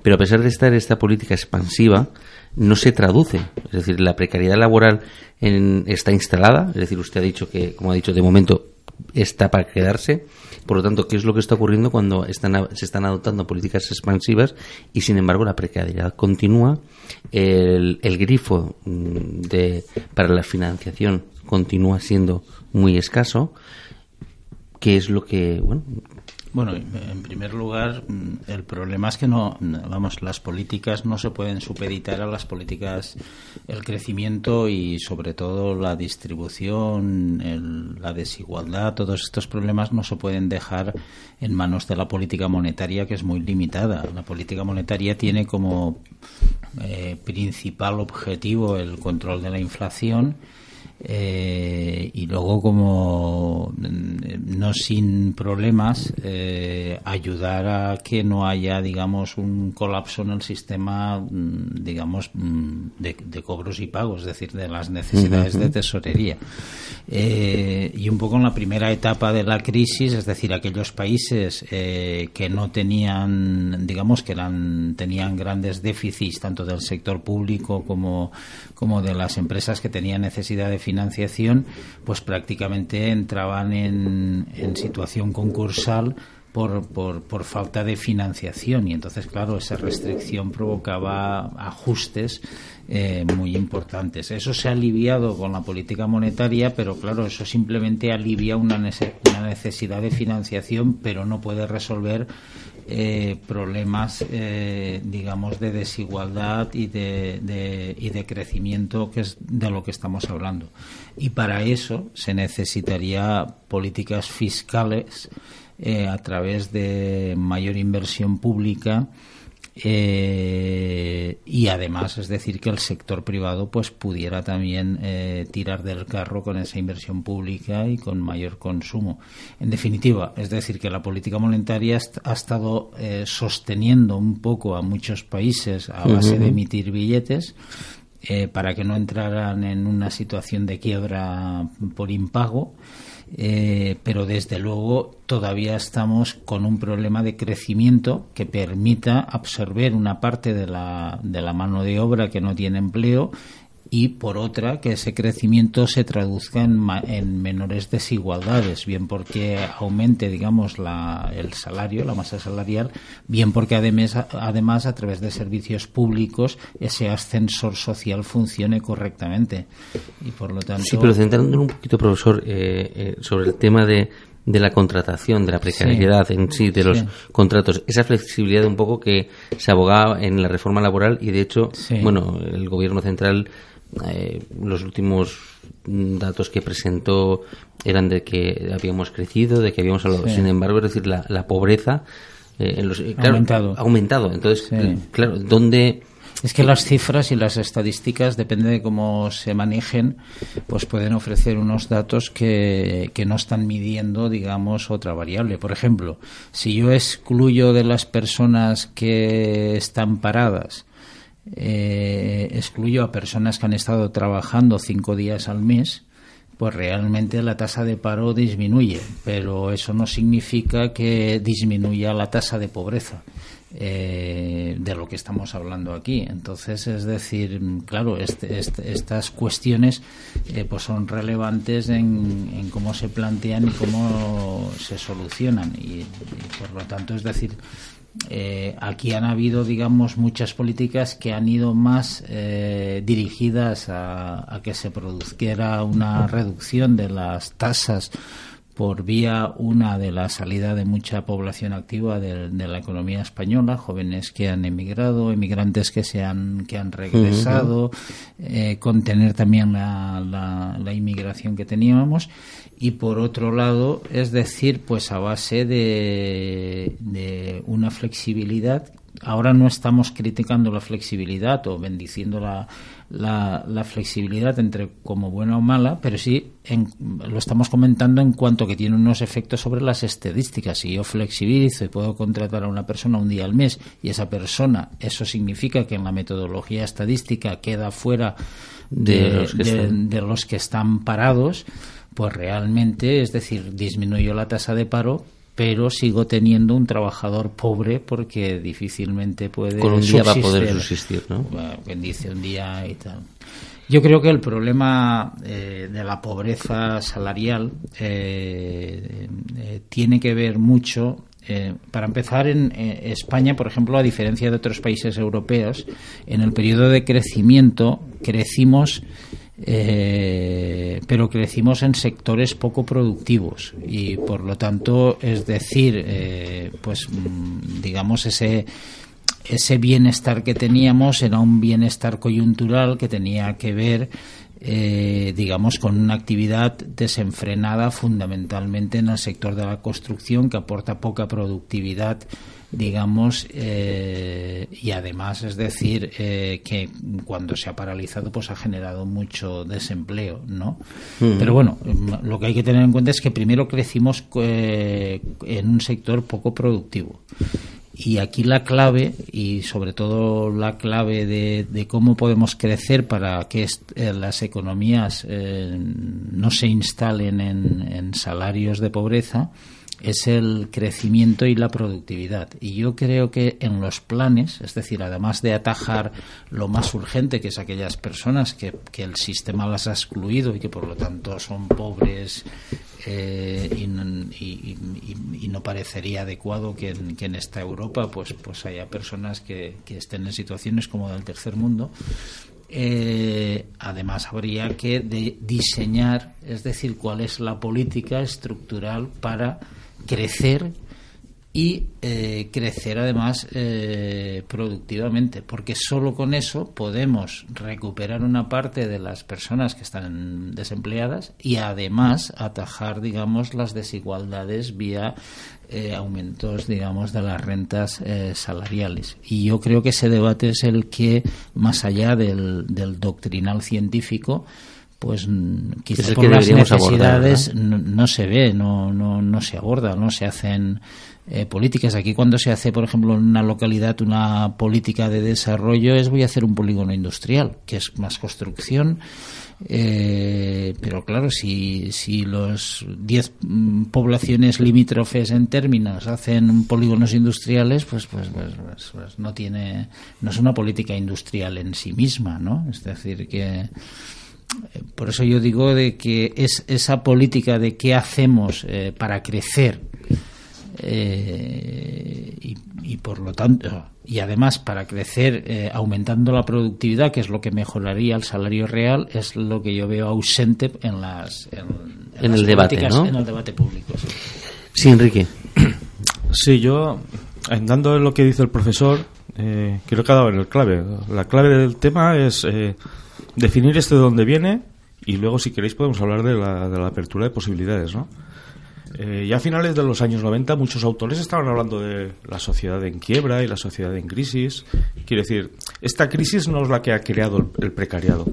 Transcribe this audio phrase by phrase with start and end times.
[0.01, 2.07] pero a pesar de estar esta política expansiva,
[2.55, 3.37] no se traduce.
[3.65, 5.01] Es decir, la precariedad laboral
[5.41, 8.65] en- está instalada, es decir, usted ha dicho que, como ha dicho, de momento
[9.13, 10.25] está para quedarse.
[10.65, 13.85] Por lo tanto, ¿qué es lo que está ocurriendo cuando están, se están adoptando políticas
[13.89, 14.55] expansivas
[14.93, 16.79] y, sin embargo, la precariedad continúa?
[17.31, 19.83] El, el grifo mm, de,
[20.13, 23.53] para la financiación continúa siendo muy escaso.
[24.79, 25.83] ¿Qué es lo que, bueno,
[26.51, 31.29] Bueno, en primer lugar, mm, el problema es que no, vamos, las políticas no se
[31.29, 33.17] pueden supeditar a las políticas,
[33.67, 40.15] el crecimiento y sobre todo la distribución, el- la desigualdad, todos estos problemas no se
[40.15, 40.95] pueden dejar
[41.39, 44.03] en manos de la política monetaria que es muy limitada.
[44.15, 45.99] La política monetaria tiene como
[46.81, 50.35] eh, principal objetivo el control de la inflación
[51.01, 59.37] eh, y luego como mm, no sin problemas eh, ayudar a que no haya digamos
[59.37, 64.51] un colapso en el sistema mm, digamos mm, de, de cobros y pagos es decir
[64.51, 66.37] de las necesidades de tesorería.
[67.07, 71.65] Eh, y un poco en la primera etapa de la crisis es decir aquellos países
[71.71, 78.31] eh, que no tenían digamos que eran tenían grandes déficits tanto del sector público como
[78.79, 81.65] como de las empresas que tenían necesidad de financiación,
[82.05, 84.47] pues prácticamente entraban en,
[84.77, 86.15] situación concursal
[86.53, 88.87] por, por, por, falta de financiación.
[88.87, 92.41] Y entonces claro esa restricción provocaba ajustes
[92.87, 94.31] eh, muy importantes.
[94.31, 100.01] Eso se ha aliviado con la política monetaria pero claro eso simplemente alivia una necesidad
[100.01, 102.27] de financiación pero no puede resolver
[102.91, 109.83] eh, problemas, eh, digamos, de desigualdad y de, y de crecimiento, que es de lo
[109.83, 110.69] que estamos hablando.
[111.15, 115.29] Y para eso se necesitaría políticas fiscales
[115.77, 119.07] eh, a través de mayor inversión pública
[119.81, 126.05] eh, y además es decir que el sector privado pues pudiera también eh, tirar del
[126.05, 129.19] carro con esa inversión pública y con mayor consumo.
[129.59, 134.81] En definitiva es decir que la política monetaria ha estado eh, sosteniendo un poco a
[134.81, 137.55] muchos países a base de emitir billetes
[138.51, 142.73] para que no entraran en una situación de quiebra por impago
[143.37, 150.19] eh, pero desde luego todavía estamos con un problema de crecimiento que permita absorber una
[150.19, 153.31] parte de la, de la mano de obra que no tiene empleo
[153.91, 160.29] y por otra que ese crecimiento se traduzca en, en menores desigualdades, bien porque aumente,
[160.29, 162.91] digamos, la, el salario, la masa salarial,
[163.27, 169.65] bien porque además, además a través de servicios públicos ese ascensor social funcione correctamente.
[170.23, 170.83] Y por lo tanto.
[170.83, 174.09] Sí, pero centrándonos un poquito, profesor, eh, eh, sobre el tema de,
[174.45, 178.99] de la contratación, de la precariedad en sí, de los contratos, esa flexibilidad un poco
[178.99, 181.71] que se abogaba en la reforma laboral y de hecho,
[182.01, 183.49] bueno, el gobierno central
[184.05, 185.37] eh, los últimos
[185.85, 187.41] datos que presentó
[187.83, 190.27] eran de que habíamos crecido, de que habíamos hablado.
[190.27, 192.03] Sin embargo, es decir, la, la pobreza
[192.59, 193.75] eh, en los, ha aumentado.
[193.77, 194.33] aumentado.
[194.33, 194.69] Entonces,
[195.11, 196.03] claro, ¿dónde...?
[196.41, 200.17] Es que las cifras y las estadísticas, depende de cómo se manejen,
[200.67, 205.57] pues pueden ofrecer unos datos que, que no están midiendo, digamos, otra variable.
[205.57, 206.17] Por ejemplo,
[206.53, 210.85] si yo excluyo de las personas que están paradas
[211.55, 216.03] eh, excluyo a personas que han estado trabajando cinco días al mes,
[216.57, 222.59] pues realmente la tasa de paro disminuye, pero eso no significa que disminuya la tasa
[222.59, 223.23] de pobreza.
[223.71, 226.25] Eh, de lo que estamos hablando aquí.
[226.27, 230.01] Entonces, es decir, claro, este, este, estas cuestiones
[230.47, 235.71] eh, pues son relevantes en, cómo se plantean y cómo se solucionan.
[235.77, 236.03] y,
[236.59, 237.55] por lo tanto, es decir,
[238.29, 244.73] eh, aquí han habido, digamos, muchas políticas que han ido más eh, dirigidas a, que
[244.73, 248.11] se produjera una reducción de las tasas
[248.79, 254.31] por vía una de la salida de mucha población activa de, la economía española, jóvenes
[254.31, 257.91] que han emigrado, emigrantes que se han que han regresado,
[258.39, 260.23] eh, contener también la,
[260.81, 262.29] la, inmigración que teníamos.
[262.77, 269.67] Y por otro lado, es decir, pues a base de, de una flexibilidad ahora no
[269.67, 272.67] estamos criticando la flexibilidad o bendiciendo la,
[273.09, 276.51] la, flexibilidad entre como buena o mala, pero sí
[276.99, 280.79] lo estamos comentando en cuanto que tiene unos efectos sobre las estadísticas.
[280.79, 284.29] Si yo flexibilizo y puedo contratar a una persona un día al mes y esa
[284.29, 288.35] persona, eso significa que en la metodología estadística queda fuera
[288.89, 291.65] de, de los que están parados,
[292.13, 295.25] pues realmente, es decir, disminuyó la tasa de paro,
[295.59, 300.69] pero sigo teniendo un trabajador pobre porque difícilmente puede con un día va a poder
[300.71, 301.23] subsistir.
[301.27, 301.45] no
[301.83, 303.19] quien dice un día y tal.
[303.89, 310.59] Yo creo que el problema eh, de la pobreza salarial eh, eh, tiene que ver
[310.59, 311.25] mucho
[311.89, 315.87] para empezar, en España, por ejemplo, a diferencia de otros países europeos,
[316.27, 319.01] en el periodo de crecimiento crecimos
[319.65, 327.09] eh, pero crecimos en sectores poco productivos y por lo tanto es decir eh, pues
[327.09, 328.65] mm, digamos ese
[329.43, 334.09] ese bienestar que teníamos era un bienestar coyuntural que tenía que ver
[334.61, 341.01] eh, digamos con una actividad desenfrenada fundamentalmente en el sector de la construcción que aporta
[341.01, 342.19] poca productividad
[342.71, 346.89] digamos, eh, y además, es decir, eh, que
[347.25, 350.77] cuando se ha paralizado, pues ha generado mucho desempleo, ¿no?
[351.19, 351.39] Mm.
[351.39, 351.77] Pero bueno,
[352.23, 356.23] lo que hay que tener en cuenta es que primero crecimos eh, en un sector
[356.23, 357.21] poco productivo.
[357.93, 363.67] Y aquí la clave, y sobre todo la clave de, cómo podemos crecer para que
[363.97, 369.49] las economías no se instalen en salarios de pobreza,
[370.01, 372.49] es el crecimiento y la productividad.
[372.59, 376.11] Y yo creo que en los planes, es decir, además de atajar
[376.51, 380.59] lo más urgente, que es aquellas personas que, que el sistema las ha excluido y
[380.59, 382.45] que por lo tanto son pobres
[383.05, 383.83] eh, y,
[384.43, 384.77] y-
[385.07, 389.39] y- y no parecería adecuado que en, que en esta Europa pues, pues haya personas
[389.41, 391.91] que, estén en situaciones como del tercer mundo.
[392.71, 399.59] Eh, además, habría que de- diseñar, es decir, cuál es la política estructural para
[400.05, 400.71] crecer
[401.51, 408.99] y eh, crecer además eh, productivamente, porque solo con eso podemos recuperar una parte de
[408.99, 415.15] las personas que están desempleadas y además atajar, digamos, las desigualdades vía
[415.69, 419.17] eh, aumentos, digamos, de las rentas eh, salariales.
[419.23, 421.23] Y yo creo que ese debate es el que,
[421.55, 424.45] más allá del, del doctrinal científico,
[424.99, 429.57] pues mm, quizás por las abordar, necesidades no, no se ve, no, no, no se
[429.57, 430.81] aborda, no se hacen
[431.31, 431.95] eh, políticas.
[431.95, 436.23] Aquí cuando se hace, por ejemplo, en una localidad una política de desarrollo es voy
[436.23, 438.99] a hacer un polígono industrial, que es más construcción.
[439.67, 447.85] eh, pero claro, si, si los 10 mm, poblaciones limítrofes en términos hacen polígonos industriales,
[447.85, 449.87] pues, pues, pues, pues, pues no tiene,
[450.21, 452.65] no es una política industrial en sí misma, ¿no?
[452.69, 453.69] Es decir, que
[454.95, 459.81] por eso yo digo de que es esa política de qué hacemos eh, para crecer
[460.77, 467.19] eh, y, y por lo tanto y además para crecer eh, aumentando la productividad que
[467.19, 471.47] es lo que mejoraría el salario real es lo que yo veo ausente en las
[471.51, 471.65] en,
[472.23, 474.07] En las el debate, en el debate público sí.
[474.79, 475.27] Sí, Enrique.
[476.31, 477.01] Sí, yo,
[477.49, 478.99] andando en lo que dice el profesor,
[479.37, 480.81] eh, creo que ha dado en el clave.
[481.09, 482.75] La clave del tema es eh,
[483.35, 484.63] definir este de dónde viene
[485.05, 488.07] y luego, si queréis, podemos hablar de la, de la apertura de posibilidades, ¿no?
[488.97, 492.83] Eh, ya a finales de los años 90 muchos autores estaban hablando de la sociedad
[492.83, 494.65] en quiebra y la sociedad en crisis.
[495.05, 495.51] Quiere decir,
[495.81, 498.25] esta crisis no es la que ha creado el, el precariado.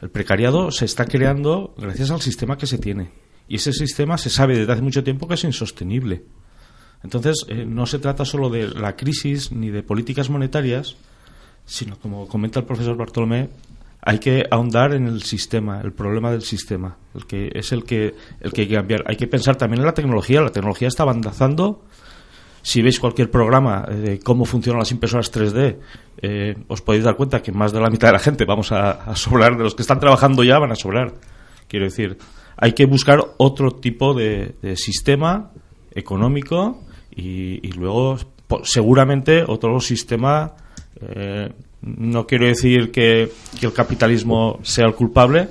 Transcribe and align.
El 0.00 0.10
precariado 0.10 0.70
se 0.70 0.84
está 0.84 1.04
creando 1.04 1.74
gracias 1.76 2.10
al 2.10 2.20
sistema 2.20 2.56
que 2.56 2.66
se 2.66 2.78
tiene. 2.78 3.10
Y 3.48 3.56
ese 3.56 3.72
sistema 3.72 4.16
se 4.16 4.30
sabe 4.30 4.56
desde 4.56 4.72
hace 4.72 4.82
mucho 4.82 5.02
tiempo 5.02 5.26
que 5.26 5.34
es 5.34 5.44
insostenible. 5.44 6.22
Entonces, 7.02 7.44
eh, 7.48 7.64
no 7.66 7.86
se 7.86 7.98
trata 7.98 8.24
solo 8.24 8.48
de 8.50 8.68
la 8.68 8.96
crisis 8.96 9.52
ni 9.52 9.70
de 9.70 9.82
políticas 9.82 10.30
monetarias, 10.30 10.96
sino, 11.64 11.98
como 11.98 12.28
comenta 12.28 12.60
el 12.60 12.66
profesor 12.66 12.96
Bartolomé, 12.96 13.50
hay 14.02 14.18
que 14.18 14.44
ahondar 14.50 14.94
en 14.94 15.06
el 15.06 15.22
sistema, 15.22 15.80
el 15.80 15.92
problema 15.92 16.30
del 16.30 16.42
sistema, 16.42 16.96
el 17.14 17.26
que 17.26 17.50
es 17.54 17.72
el 17.72 17.84
que, 17.84 18.14
el 18.40 18.52
que 18.52 18.62
hay 18.62 18.68
que 18.68 18.74
cambiar. 18.74 19.04
Hay 19.06 19.16
que 19.16 19.26
pensar 19.26 19.56
también 19.56 19.80
en 19.80 19.86
la 19.86 19.94
tecnología. 19.94 20.40
La 20.40 20.50
tecnología 20.50 20.88
está 20.88 21.02
avanzando. 21.02 21.84
Si 22.62 22.82
veis 22.82 23.00
cualquier 23.00 23.30
programa 23.30 23.86
eh, 23.88 23.94
de 23.94 24.20
cómo 24.20 24.44
funcionan 24.44 24.80
las 24.80 24.90
impresoras 24.92 25.32
3D, 25.32 25.78
eh, 26.22 26.56
os 26.68 26.80
podéis 26.82 27.04
dar 27.04 27.16
cuenta 27.16 27.42
que 27.42 27.52
más 27.52 27.72
de 27.72 27.80
la 27.80 27.90
mitad 27.90 28.08
de 28.08 28.12
la 28.12 28.18
gente 28.18 28.44
vamos 28.44 28.72
a, 28.72 29.14
sobrar, 29.16 29.56
de 29.56 29.64
los 29.64 29.74
que 29.74 29.82
están 29.82 30.00
trabajando 30.00 30.44
ya 30.44 30.58
van 30.58 30.72
a 30.72 30.76
sobrar. 30.76 31.14
Quiero 31.68 31.86
decir, 31.86 32.18
hay 32.56 32.72
que 32.72 32.86
buscar 32.86 33.20
otro 33.38 33.70
tipo 33.72 34.14
de, 34.14 34.54
sistema 34.76 35.52
económico 35.94 36.82
y, 37.10 37.72
luego 37.72 38.18
seguramente 38.62 39.44
otro 39.46 39.80
sistema 39.80 40.54
eh, 41.00 41.52
no 41.82 42.26
quiero 42.26 42.46
decir 42.46 42.90
que, 42.90 43.30
el 43.62 43.72
capitalismo 43.72 44.58
sea 44.62 44.86
el 44.86 44.94
culpable 44.94 45.48